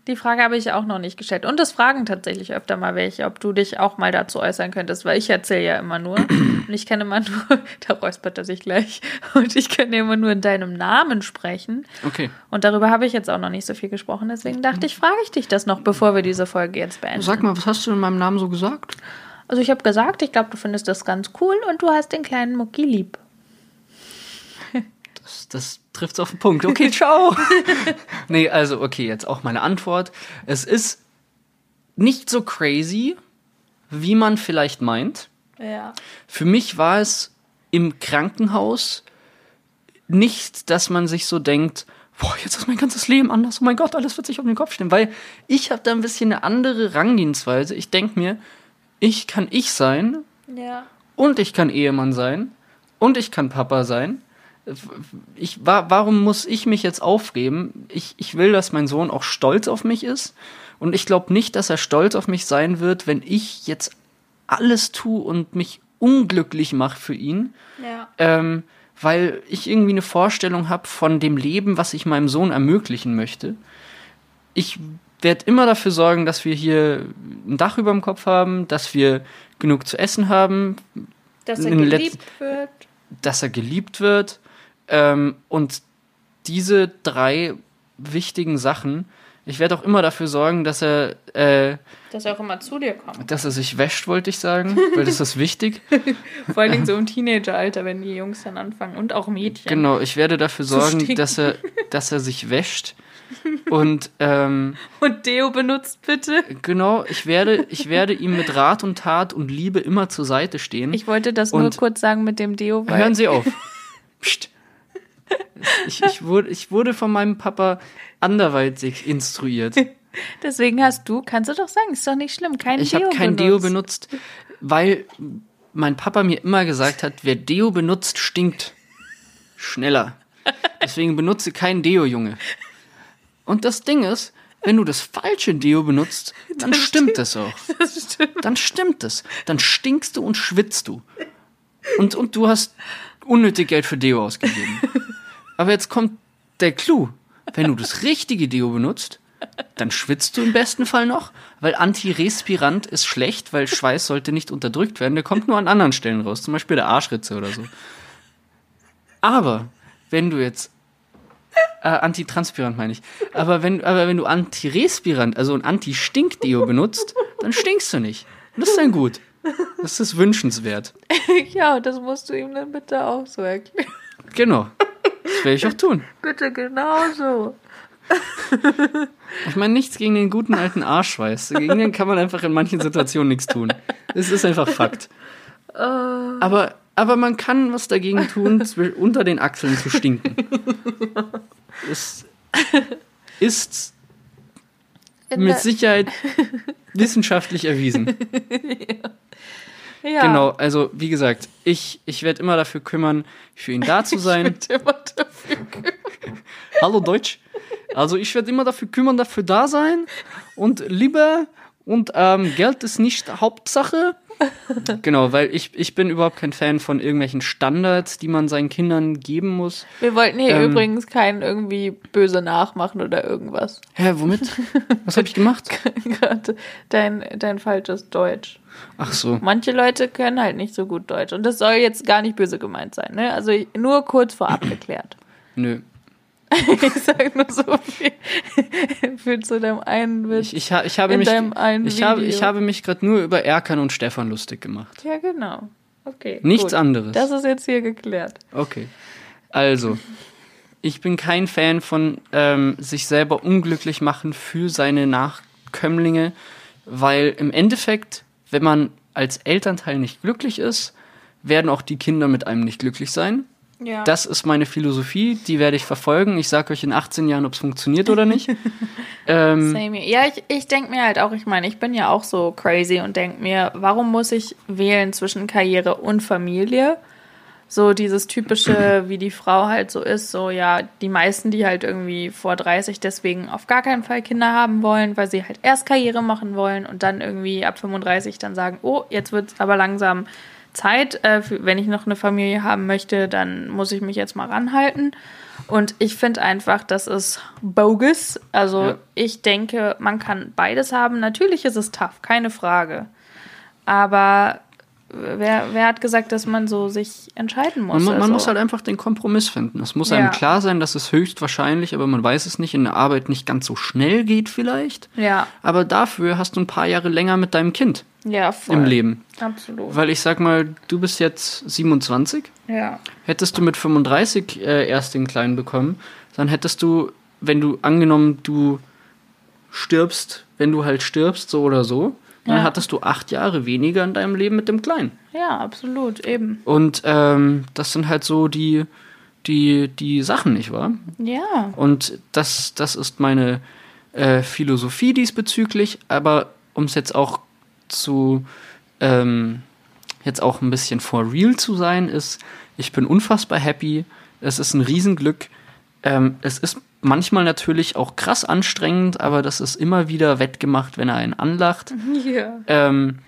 Die 0.08 0.16
Frage 0.16 0.42
habe 0.42 0.56
ich 0.56 0.72
auch 0.72 0.86
noch 0.86 0.98
nicht 0.98 1.18
gestellt. 1.18 1.44
Und 1.44 1.60
das 1.60 1.70
fragen 1.70 2.06
tatsächlich 2.06 2.54
öfter 2.54 2.78
mal 2.78 2.94
welche, 2.94 3.26
ob 3.26 3.40
du 3.40 3.52
dich 3.52 3.78
auch 3.78 3.98
mal 3.98 4.10
dazu 4.10 4.40
äußern 4.40 4.70
könntest, 4.70 5.04
weil 5.04 5.18
ich 5.18 5.28
erzähle 5.28 5.62
ja 5.62 5.78
immer 5.78 5.98
nur. 5.98 6.16
Und 6.68 6.70
ich 6.70 6.86
kann 6.86 7.02
immer 7.02 7.20
nur, 7.20 7.58
da 7.86 7.92
räuspert 7.92 8.38
er 8.38 8.44
sich 8.44 8.60
gleich. 8.60 9.02
Und 9.34 9.54
ich 9.54 9.68
kann 9.68 9.92
immer 9.92 10.16
nur 10.16 10.30
in 10.30 10.40
deinem 10.40 10.72
Namen 10.72 11.20
sprechen. 11.20 11.86
Okay. 12.06 12.30
Und 12.50 12.64
darüber 12.64 12.88
habe 12.88 13.04
ich 13.04 13.12
jetzt 13.12 13.28
auch 13.28 13.38
noch 13.38 13.50
nicht 13.50 13.66
so 13.66 13.74
viel 13.74 13.90
gesprochen. 13.90 14.30
Deswegen 14.30 14.62
dachte 14.62 14.86
ich, 14.86 14.96
frage 14.96 15.16
ich 15.24 15.30
dich 15.30 15.46
das 15.46 15.66
noch, 15.66 15.80
bevor 15.80 16.14
wir 16.14 16.22
diese 16.22 16.46
Folge 16.46 16.80
jetzt 16.80 17.02
beenden. 17.02 17.20
Sag 17.20 17.42
mal, 17.42 17.54
was 17.54 17.66
hast 17.66 17.86
du 17.86 17.92
in 17.92 18.00
meinem 18.00 18.16
Namen 18.16 18.38
so 18.38 18.48
gesagt? 18.48 18.96
Also 19.46 19.60
ich 19.60 19.68
habe 19.68 19.82
gesagt, 19.82 20.22
ich 20.22 20.32
glaube, 20.32 20.48
du 20.50 20.56
findest 20.56 20.88
das 20.88 21.04
ganz 21.04 21.32
cool 21.40 21.56
und 21.68 21.82
du 21.82 21.88
hast 21.88 22.12
den 22.12 22.22
kleinen 22.22 22.56
Mucki 22.56 22.82
lieb. 22.82 23.18
Das, 25.28 25.48
das 25.48 25.80
trifft's 25.92 26.18
auf 26.20 26.30
den 26.30 26.38
Punkt. 26.38 26.64
Okay, 26.64 26.90
ciao. 26.90 27.36
nee, 28.28 28.48
also, 28.48 28.80
okay, 28.80 29.06
jetzt 29.06 29.28
auch 29.28 29.42
meine 29.42 29.60
Antwort. 29.60 30.10
Es 30.46 30.64
ist 30.64 31.02
nicht 31.96 32.30
so 32.30 32.40
crazy, 32.42 33.16
wie 33.90 34.14
man 34.14 34.38
vielleicht 34.38 34.80
meint. 34.80 35.28
Ja. 35.58 35.92
Für 36.26 36.46
mich 36.46 36.78
war 36.78 37.00
es 37.00 37.34
im 37.70 37.98
Krankenhaus 38.00 39.04
nicht, 40.06 40.70
dass 40.70 40.88
man 40.88 41.06
sich 41.06 41.26
so 41.26 41.38
denkt, 41.38 41.84
boah, 42.18 42.34
jetzt 42.42 42.56
ist 42.56 42.66
mein 42.68 42.78
ganzes 42.78 43.08
Leben 43.08 43.30
anders, 43.30 43.60
oh 43.60 43.64
mein 43.64 43.76
Gott, 43.76 43.94
alles 43.94 44.16
wird 44.16 44.26
sich 44.26 44.38
auf 44.38 44.46
den 44.46 44.54
Kopf 44.54 44.72
stellen. 44.72 44.90
Weil 44.90 45.12
ich 45.46 45.70
habe 45.70 45.82
da 45.82 45.90
ein 45.90 46.00
bisschen 46.00 46.32
eine 46.32 46.42
andere 46.42 46.94
Rangehensweise. 46.94 47.74
Ich 47.74 47.90
denke 47.90 48.18
mir, 48.18 48.38
ich 48.98 49.26
kann 49.26 49.46
ich 49.50 49.72
sein 49.72 50.18
Ja. 50.56 50.86
und 51.16 51.38
ich 51.38 51.52
kann 51.52 51.68
Ehemann 51.68 52.14
sein 52.14 52.52
und 52.98 53.18
ich 53.18 53.30
kann 53.30 53.50
Papa 53.50 53.84
sein. 53.84 54.22
Ich, 55.34 55.64
wa 55.64 55.86
warum 55.88 56.20
muss 56.22 56.44
ich 56.44 56.66
mich 56.66 56.82
jetzt 56.82 57.00
aufgeben? 57.02 57.86
Ich, 57.92 58.14
ich 58.16 58.36
will, 58.36 58.52
dass 58.52 58.72
mein 58.72 58.86
Sohn 58.86 59.10
auch 59.10 59.22
stolz 59.22 59.68
auf 59.68 59.84
mich 59.84 60.04
ist. 60.04 60.34
Und 60.78 60.94
ich 60.94 61.06
glaube 61.06 61.32
nicht, 61.32 61.56
dass 61.56 61.70
er 61.70 61.76
stolz 61.76 62.14
auf 62.14 62.28
mich 62.28 62.46
sein 62.46 62.80
wird, 62.80 63.06
wenn 63.06 63.22
ich 63.24 63.66
jetzt 63.66 63.92
alles 64.46 64.92
tue 64.92 65.20
und 65.22 65.54
mich 65.54 65.80
unglücklich 65.98 66.72
mache 66.72 66.98
für 66.98 67.14
ihn. 67.14 67.54
Ja. 67.82 68.08
Ähm, 68.18 68.62
weil 69.00 69.42
ich 69.48 69.68
irgendwie 69.68 69.92
eine 69.92 70.02
Vorstellung 70.02 70.68
habe 70.68 70.86
von 70.88 71.20
dem 71.20 71.36
Leben, 71.36 71.76
was 71.76 71.94
ich 71.94 72.06
meinem 72.06 72.28
Sohn 72.28 72.50
ermöglichen 72.50 73.14
möchte. 73.14 73.54
Ich 74.54 74.78
werde 75.22 75.44
immer 75.46 75.66
dafür 75.66 75.92
sorgen, 75.92 76.26
dass 76.26 76.44
wir 76.44 76.54
hier 76.54 77.06
ein 77.46 77.56
Dach 77.56 77.78
über 77.78 77.92
dem 77.92 78.00
Kopf 78.00 78.26
haben, 78.26 78.66
dass 78.68 78.94
wir 78.94 79.24
genug 79.58 79.86
zu 79.86 79.98
essen 79.98 80.28
haben, 80.28 80.76
Dass 81.44 81.64
er 81.64 81.76
geliebt 81.76 82.18
wird. 82.38 82.70
dass 83.22 83.42
er 83.42 83.48
geliebt 83.50 84.00
wird. 84.00 84.40
Ähm, 84.88 85.36
und 85.48 85.82
diese 86.46 86.90
drei 87.02 87.54
wichtigen 87.98 88.58
Sachen, 88.58 89.04
ich 89.44 89.58
werde 89.58 89.74
auch 89.76 89.82
immer 89.82 90.02
dafür 90.02 90.26
sorgen, 90.28 90.62
dass 90.62 90.82
er, 90.82 91.16
äh, 91.34 91.78
Dass 92.12 92.26
er 92.26 92.34
auch 92.34 92.40
immer 92.40 92.60
zu 92.60 92.78
dir 92.78 92.92
kommt. 92.94 93.30
dass 93.30 93.44
er 93.46 93.50
sich 93.50 93.78
wäscht, 93.78 94.06
wollte 94.06 94.28
ich 94.30 94.38
sagen, 94.38 94.76
weil 94.94 95.04
das 95.06 95.20
ist 95.20 95.38
wichtig. 95.38 95.80
Vor 96.52 96.62
allen 96.62 96.72
Dingen 96.72 96.86
so 96.86 96.94
im 96.96 97.06
Teenageralter, 97.06 97.84
wenn 97.86 98.02
die 98.02 98.14
Jungs 98.14 98.42
dann 98.44 98.58
anfangen. 98.58 98.96
Und 98.96 99.12
auch 99.14 99.26
Mädchen. 99.28 99.66
Genau, 99.68 100.00
ich 100.00 100.16
werde 100.16 100.36
dafür 100.36 100.64
sorgen, 100.66 101.14
dass 101.14 101.38
er, 101.38 101.54
dass 101.90 102.12
er 102.12 102.20
sich 102.20 102.50
wäscht. 102.50 102.94
Und 103.70 104.10
ähm, 104.18 104.76
Und 105.00 105.24
Deo 105.26 105.50
benutzt 105.50 106.00
bitte. 106.06 106.44
genau, 106.62 107.04
ich 107.08 107.26
werde, 107.26 107.66
ich 107.70 107.88
werde 107.88 108.12
ihm 108.14 108.36
mit 108.36 108.54
Rat 108.54 108.84
und 108.84 108.98
Tat 108.98 109.32
und 109.32 109.50
Liebe 109.50 109.80
immer 109.80 110.08
zur 110.10 110.24
Seite 110.26 110.58
stehen. 110.58 110.92
Ich 110.94 111.06
wollte 111.06 111.32
das 111.34 111.52
nur 111.52 111.62
Und- 111.64 111.76
kurz 111.76 112.00
sagen 112.00 112.22
mit 112.24 112.38
dem 112.38 112.56
Deo, 112.56 112.86
weil 112.86 112.98
Hören 112.98 113.14
Sie 113.14 113.28
auf. 113.28 113.44
Psst. 114.20 114.50
Ich, 115.86 116.02
ich, 116.02 116.22
wurde, 116.22 116.48
ich 116.48 116.70
wurde 116.70 116.94
von 116.94 117.10
meinem 117.10 117.38
Papa 117.38 117.80
anderweitig 118.20 119.06
instruiert. 119.06 119.74
deswegen 120.42 120.82
hast 120.82 121.08
du, 121.08 121.22
kannst 121.22 121.50
du 121.50 121.54
doch 121.54 121.68
sagen, 121.68 121.92
ist 121.92 122.06
doch 122.06 122.14
nicht 122.14 122.34
schlimm, 122.34 122.58
kein 122.58 122.80
Ich 122.80 122.90
Deo 122.90 123.00
habe 123.00 123.16
kein 123.16 123.36
benutzt. 123.36 123.40
Deo 123.40 123.58
benutzt, 123.58 124.08
weil 124.60 125.04
mein 125.72 125.96
Papa 125.96 126.22
mir 126.22 126.42
immer 126.42 126.64
gesagt 126.64 127.02
hat, 127.02 127.14
wer 127.22 127.34
Deo 127.34 127.70
benutzt, 127.70 128.18
stinkt 128.18 128.74
schneller. 129.56 130.16
Deswegen 130.82 131.16
benutze 131.16 131.52
kein 131.52 131.82
Deo, 131.82 132.04
Junge. 132.04 132.38
Und 133.44 133.64
das 133.64 133.82
Ding 133.82 134.04
ist, 134.04 134.32
wenn 134.62 134.76
du 134.76 134.84
das 134.84 135.00
falsche 135.00 135.54
Deo 135.54 135.82
benutzt, 135.82 136.34
dann 136.58 136.74
stimmt 136.74 137.18
das 137.18 137.36
auch. 137.36 137.52
Das 137.78 138.12
stimmt. 138.12 138.44
Dann 138.44 138.56
stimmt 138.56 139.04
es. 139.04 139.22
Dann 139.44 139.58
stinkst 139.58 140.16
du 140.16 140.24
und 140.24 140.36
schwitzt 140.36 140.88
du. 140.88 141.02
Und, 141.98 142.14
und 142.14 142.34
du 142.34 142.48
hast 142.48 142.74
unnötig 143.24 143.68
Geld 143.68 143.86
für 143.86 143.96
Deo 143.96 144.24
ausgegeben. 144.24 144.80
Aber 145.58 145.72
jetzt 145.72 145.90
kommt 145.90 146.12
der 146.60 146.72
Clou. 146.72 147.10
Wenn 147.52 147.66
du 147.66 147.74
das 147.74 148.02
richtige 148.02 148.48
Deo 148.48 148.70
benutzt, 148.70 149.20
dann 149.76 149.90
schwitzt 149.90 150.36
du 150.36 150.42
im 150.42 150.52
besten 150.52 150.86
Fall 150.86 151.06
noch, 151.06 151.32
weil 151.60 151.74
Antirespirant 151.74 152.86
ist 152.86 153.06
schlecht, 153.06 153.52
weil 153.52 153.66
Schweiß 153.66 154.06
sollte 154.06 154.32
nicht 154.32 154.50
unterdrückt 154.50 155.00
werden. 155.00 155.14
Der 155.14 155.24
kommt 155.24 155.46
nur 155.48 155.58
an 155.58 155.68
anderen 155.68 155.92
Stellen 155.92 156.22
raus, 156.22 156.42
zum 156.42 156.52
Beispiel 156.52 156.76
der 156.76 156.86
Arschritze 156.86 157.36
oder 157.36 157.48
so. 157.48 157.64
Aber 159.20 159.66
wenn 160.10 160.30
du 160.30 160.38
jetzt 160.38 160.70
Äh, 161.82 161.88
Antitranspirant 161.88 162.76
meine 162.76 162.92
ich. 162.92 163.02
Aber 163.32 163.62
wenn, 163.62 163.82
aber 163.82 164.06
wenn 164.06 164.16
du 164.16 164.26
Antirespirant, 164.26 165.36
also 165.36 165.54
ein 165.54 165.62
Anti-Stink-Deo 165.64 166.66
benutzt, 166.66 167.14
dann 167.40 167.52
stinkst 167.52 167.92
du 167.92 168.00
nicht. 168.00 168.26
Und 168.54 168.62
das 168.62 168.70
ist 168.70 168.78
dann 168.78 168.92
gut. 168.92 169.20
Das 169.80 169.98
ist 170.00 170.16
wünschenswert. 170.16 170.94
ja, 171.52 171.80
das 171.80 172.00
musst 172.00 172.28
du 172.28 172.34
ihm 172.34 172.54
dann 172.54 172.72
bitte 172.72 173.04
auch 173.04 173.26
so 173.26 173.42
erklären. 173.42 173.86
Genau. 174.34 174.68
Das 175.38 175.44
werde 175.44 175.54
ich 175.56 175.66
auch 175.66 175.72
tun. 175.72 176.04
Bitte 176.22 176.52
genauso. 176.52 177.56
Ich 179.46 179.56
meine, 179.56 179.74
nichts 179.74 179.98
gegen 179.98 180.14
den 180.14 180.30
guten 180.30 180.54
alten 180.54 180.82
Arschschweiß. 180.82 181.50
Gegen 181.50 181.78
den 181.78 181.92
kann 181.92 182.08
man 182.08 182.16
einfach 182.16 182.42
in 182.42 182.52
manchen 182.52 182.80
Situationen 182.80 183.28
nichts 183.28 183.46
tun. 183.46 183.70
Es 184.14 184.30
ist 184.30 184.46
einfach 184.46 184.66
Fakt. 184.66 185.10
Aber, 185.74 186.76
aber 186.96 187.16
man 187.16 187.36
kann 187.36 187.70
was 187.74 187.86
dagegen 187.86 188.26
tun, 188.28 188.64
unter 188.96 189.24
den 189.24 189.38
Achseln 189.38 189.76
zu 189.76 189.90
stinken. 189.90 190.34
Es 191.90 192.24
ist 193.38 193.92
mit 195.36 195.58
Sicherheit 195.58 196.08
wissenschaftlich 196.94 197.64
erwiesen. 197.66 198.16
ja. 198.50 199.10
Genau, 200.02 200.50
also 200.50 200.90
wie 200.92 201.08
gesagt, 201.08 201.48
ich, 201.64 202.00
ich 202.04 202.22
werde 202.22 202.42
immer 202.42 202.56
dafür 202.56 202.80
kümmern, 202.80 203.24
für 203.54 203.72
ihn 203.72 203.80
da 203.80 204.04
zu 204.04 204.18
sein. 204.18 204.56
Ich 204.60 204.68
würd 204.68 204.80
immer 204.80 204.94
dafür 205.16 205.56
Hallo 206.82 207.00
Deutsch. 207.00 207.40
Also 207.94 208.16
ich 208.16 208.34
werde 208.34 208.50
immer 208.50 208.64
dafür 208.64 208.88
kümmern, 208.88 209.16
dafür 209.16 209.42
da 209.42 209.66
sein 209.66 210.06
und 210.56 210.84
Liebe 210.88 211.46
und 211.88 212.12
ähm, 212.14 212.52
Geld 212.56 212.84
ist 212.84 212.98
nicht 212.98 213.40
Hauptsache. 213.40 214.14
Genau, 215.02 215.32
weil 215.32 215.52
ich, 215.52 215.72
ich 215.74 215.96
bin 215.96 216.10
überhaupt 216.10 216.36
kein 216.36 216.52
Fan 216.52 216.78
von 216.78 217.00
irgendwelchen 217.00 217.40
Standards, 217.40 218.18
die 218.18 218.28
man 218.28 218.46
seinen 218.46 218.68
Kindern 218.68 219.18
geben 219.18 219.48
muss. 219.48 219.84
Wir 219.98 220.14
wollten 220.14 220.38
hier 220.38 220.54
Ähm. 220.54 220.70
übrigens 220.70 221.08
keinen 221.08 221.42
irgendwie 221.42 221.90
böse 221.90 222.40
nachmachen 222.40 223.00
oder 223.00 223.24
irgendwas. 223.24 223.80
Hä, 223.94 224.12
womit? 224.14 224.42
Was 225.06 225.16
habe 225.16 225.26
ich 225.26 225.34
gemacht? 225.34 225.68
Gerade 226.04 226.54
dein, 226.88 227.24
dein 227.36 227.58
falsches 227.58 228.10
Deutsch. 228.10 228.60
Ach 228.96 229.12
so. 229.12 229.38
Manche 229.42 229.72
Leute 229.72 230.06
können 230.06 230.40
halt 230.40 230.56
nicht 230.56 230.72
so 230.72 230.86
gut 230.86 231.10
Deutsch. 231.10 231.32
Und 231.32 231.42
das 231.44 231.58
soll 231.58 231.72
jetzt 231.72 232.06
gar 232.06 232.22
nicht 232.22 232.36
böse 232.36 232.60
gemeint 232.60 232.94
sein, 232.94 233.14
ne? 233.16 233.32
Also 233.32 233.50
nur 233.76 234.04
kurz 234.04 234.34
vorab 234.34 234.60
geklärt. 234.68 235.16
Nö. 235.56 235.80
ich 236.82 236.92
sag 237.02 237.36
nur 237.36 237.46
so 237.50 237.62
viel 237.78 238.12
für 239.18 239.40
zu 239.40 239.60
deinem 239.60 239.80
einen 239.80 240.28
Witz. 240.30 240.52
Ich, 240.52 240.70
ich, 240.70 240.70
ich 240.84 240.98
habe 240.98 241.12
In 241.12 241.18
mich, 241.18 241.28
deinem 241.28 241.52
einen 241.52 241.86
ich 241.86 242.02
habe, 242.02 242.24
ich 242.24 242.42
habe 242.42 242.60
mich 242.60 242.82
gerade 242.82 243.04
nur 243.04 243.22
über 243.22 243.44
Erkan 243.44 243.78
und 243.78 243.92
Stefan 243.92 244.30
lustig 244.30 244.60
gemacht. 244.60 245.04
ja, 245.04 245.18
genau. 245.18 245.68
Okay. 246.04 246.40
Nichts 246.42 246.72
gut. 246.72 246.74
anderes. 246.74 247.12
Das 247.12 247.30
ist 247.30 247.44
jetzt 247.44 247.66
hier 247.66 247.82
geklärt. 247.82 248.38
Okay. 248.52 248.88
Also, 249.50 249.98
ich 250.80 251.00
bin 251.00 251.16
kein 251.16 251.46
Fan 251.46 251.80
von 251.80 252.18
ähm, 252.32 252.76
sich 252.78 253.06
selber 253.06 253.44
unglücklich 253.44 254.00
machen 254.00 254.32
für 254.32 254.70
seine 254.70 255.06
Nachkömmlinge, 255.06 256.32
weil 256.86 257.34
im 257.38 257.50
Endeffekt, 257.50 258.24
wenn 258.50 258.62
man 258.62 258.90
als 259.12 259.38
Elternteil 259.38 259.98
nicht 259.98 260.22
glücklich 260.22 260.58
ist, 260.58 260.94
werden 261.42 261.68
auch 261.68 261.82
die 261.82 261.96
Kinder 261.96 262.28
mit 262.28 262.46
einem 262.46 262.62
nicht 262.62 262.78
glücklich 262.78 263.10
sein. 263.10 263.44
Ja. 263.80 264.02
Das 264.02 264.26
ist 264.26 264.44
meine 264.44 264.66
Philosophie, 264.66 265.36
die 265.36 265.58
werde 265.58 265.76
ich 265.76 265.84
verfolgen. 265.84 266.36
Ich 266.38 266.48
sage 266.48 266.72
euch 266.72 266.82
in 266.82 266.92
18 266.92 267.28
Jahren, 267.28 267.46
ob 267.46 267.52
es 267.52 267.60
funktioniert 267.60 268.10
oder 268.10 268.24
nicht. 268.24 268.48
ähm, 269.26 269.72
Same. 269.72 270.04
Ja, 270.04 270.26
ich, 270.26 270.42
ich 270.48 270.66
denke 270.66 270.90
mir 270.90 271.04
halt 271.04 271.18
auch, 271.20 271.32
ich 271.32 271.46
meine, 271.46 271.68
ich 271.68 271.78
bin 271.78 271.94
ja 271.94 272.08
auch 272.08 272.24
so 272.24 272.50
crazy 272.50 273.00
und 273.00 273.16
denke 273.16 273.40
mir, 273.40 273.70
warum 273.74 274.10
muss 274.10 274.32
ich 274.32 274.56
wählen 274.66 275.12
zwischen 275.12 275.46
Karriere 275.46 275.96
und 275.96 276.22
Familie? 276.22 276.96
So 277.68 277.92
dieses 277.92 278.26
typische, 278.26 279.04
wie 279.08 279.18
die 279.18 279.30
Frau 279.30 279.66
halt 279.66 279.92
so 279.92 280.02
ist, 280.02 280.32
so 280.32 280.50
ja, 280.50 280.80
die 281.00 281.08
meisten, 281.08 281.52
die 281.52 281.64
halt 281.64 281.84
irgendwie 281.84 282.30
vor 282.30 282.56
30 282.56 282.98
deswegen 282.98 283.48
auf 283.48 283.68
gar 283.68 283.82
keinen 283.82 284.02
Fall 284.02 284.22
Kinder 284.22 284.52
haben 284.52 284.82
wollen, 284.82 285.16
weil 285.16 285.30
sie 285.30 285.44
halt 285.44 285.60
erst 285.62 285.86
Karriere 285.86 286.22
machen 286.22 286.56
wollen 286.56 286.84
und 286.84 287.04
dann 287.04 287.20
irgendwie 287.20 287.64
ab 287.64 287.78
35 287.78 288.38
dann 288.38 288.56
sagen, 288.56 288.78
oh, 288.82 289.04
jetzt 289.08 289.30
wird 289.30 289.54
aber 289.58 289.76
langsam 289.76 290.26
Zeit, 290.78 291.22
äh, 291.24 291.42
für, 291.42 291.64
wenn 291.64 291.78
ich 291.78 291.86
noch 291.86 292.06
eine 292.06 292.16
Familie 292.16 292.62
haben 292.62 292.86
möchte, 292.86 293.28
dann 293.28 293.68
muss 293.68 293.92
ich 293.92 294.00
mich 294.00 294.16
jetzt 294.16 294.36
mal 294.36 294.48
ranhalten. 294.48 295.12
Und 295.66 295.94
ich 295.98 296.16
finde 296.16 296.40
einfach, 296.40 296.84
das 296.84 297.06
ist 297.06 297.42
bogus. 297.60 298.40
Also 298.52 298.84
Ja. 298.84 298.94
ich 299.14 299.42
denke, 299.42 299.96
man 299.98 300.18
kann 300.18 300.52
beides 300.56 300.92
haben. 300.92 301.20
Natürlich 301.20 301.64
ist 301.64 301.76
es 301.76 301.90
tough, 301.90 302.22
keine 302.22 302.50
Frage. 302.50 303.06
Aber 303.84 304.60
wer, 305.10 305.66
wer 305.72 305.86
hat 305.86 306.00
gesagt, 306.00 306.32
dass 306.32 306.46
man 306.46 306.68
so 306.68 306.88
sich 306.88 307.28
entscheiden 307.34 307.82
muss? 307.84 308.02
Man, 308.02 308.14
man 308.14 308.22
Also, 308.22 308.32
muss 308.32 308.46
halt 308.46 308.56
einfach 308.58 308.80
den 308.80 308.96
Kompromiss 308.96 309.48
finden. 309.48 309.80
Es 309.80 309.94
muss 309.94 310.10
Ja. 310.10 310.18
einem 310.18 310.30
klar 310.30 310.60
sein, 310.60 310.80
dass 310.80 310.94
es 310.94 311.12
höchstwahrscheinlich, 311.12 311.94
aber 311.94 312.06
man 312.06 312.22
weiß 312.22 312.46
es 312.46 312.58
nicht, 312.58 312.74
in 312.74 312.84
der 312.84 312.94
Arbeit 312.94 313.28
nicht 313.28 313.46
ganz 313.46 313.66
so 313.66 313.76
schnell 313.76 314.24
geht 314.24 314.48
vielleicht. 314.48 315.08
Ja, 315.16 315.46
Aber 315.62 315.84
dafür 315.84 316.38
hast 316.38 316.56
du 316.56 316.60
ein 316.60 316.66
paar 316.66 316.86
Jahre 316.86 317.08
länger 317.08 317.36
mit 317.36 317.54
deinem 317.54 317.72
Kind 317.72 318.04
ja, 318.24 318.52
voll. 318.52 318.76
im 318.76 318.84
Leben. 318.84 319.24
Absolut. 319.40 319.94
Weil 319.96 320.10
ich 320.10 320.20
sag 320.20 320.40
mal, 320.40 320.74
du 320.88 320.98
bist 321.00 321.20
jetzt 321.20 321.68
27. 321.70 322.44
Ja. 322.66 322.98
Hättest 323.24 323.56
du 323.56 323.62
mit 323.62 323.76
35 323.76 324.60
äh, 324.60 324.88
erst 324.88 325.14
den 325.14 325.26
Kleinen 325.26 325.56
bekommen, 325.56 325.98
dann 326.36 326.48
hättest 326.48 326.82
du, 326.82 327.10
wenn 327.40 327.60
du 327.60 327.78
angenommen, 327.82 328.38
du 328.42 328.78
stirbst, 329.70 330.44
wenn 330.58 330.72
du 330.72 330.84
halt 330.84 331.02
stirbst, 331.02 331.50
so 331.50 331.62
oder 331.62 331.84
so, 331.84 332.16
dann 332.48 332.58
Ja. 332.58 332.62
hattest 332.64 332.90
du 332.92 333.00
acht 333.00 333.30
Jahre 333.30 333.64
weniger 333.66 334.02
in 334.04 334.14
deinem 334.14 334.34
Leben 334.34 334.56
mit 334.56 334.68
dem 334.68 334.82
Kleinen. 334.82 335.12
Ja, 335.32 335.58
absolut, 335.58 336.26
eben. 336.26 336.60
Und 336.64 337.02
ähm, 337.04 337.64
das 337.74 337.92
sind 337.92 338.08
halt 338.08 338.24
so 338.24 338.48
die, 338.48 338.84
die, 339.46 339.88
die 339.88 340.22
Sachen, 340.22 340.54
nicht 340.54 340.72
wahr? 340.72 340.92
Ja. 341.18 341.72
Und 341.76 342.18
das, 342.32 342.74
das 342.74 342.96
ist 342.96 343.20
meine 343.20 343.60
äh, 344.12 344.42
Philosophie 344.42 345.14
diesbezüglich, 345.14 345.98
aber 346.08 346.50
um 346.74 346.84
es 346.84 346.94
jetzt 346.94 347.14
auch 347.14 347.40
zu 347.88 348.44
ähm, 349.00 349.62
jetzt 350.24 350.42
auch 350.42 350.60
ein 350.60 350.70
bisschen 350.70 351.00
for 351.00 351.32
real 351.32 351.56
zu 351.56 351.76
sein, 351.76 352.08
ist, 352.08 352.40
ich 352.76 352.92
bin 352.92 353.06
unfassbar 353.06 353.58
happy. 353.58 354.04
Es 354.40 354.58
ist 354.58 354.74
ein 354.74 354.80
Riesenglück. 354.80 355.46
Ähm, 356.02 356.36
es 356.42 356.58
ist 356.58 356.78
manchmal 357.00 357.44
natürlich 357.44 357.96
auch 357.96 358.16
krass 358.16 358.44
anstrengend, 358.44 359.20
aber 359.20 359.42
das 359.42 359.60
ist 359.60 359.76
immer 359.76 360.08
wieder 360.08 360.38
wettgemacht, 360.38 360.98
wenn 360.98 361.08
er 361.08 361.16
einen 361.16 361.34
anlacht. 361.34 361.94
Ja. 362.24 362.58
Ähm, 362.66 363.18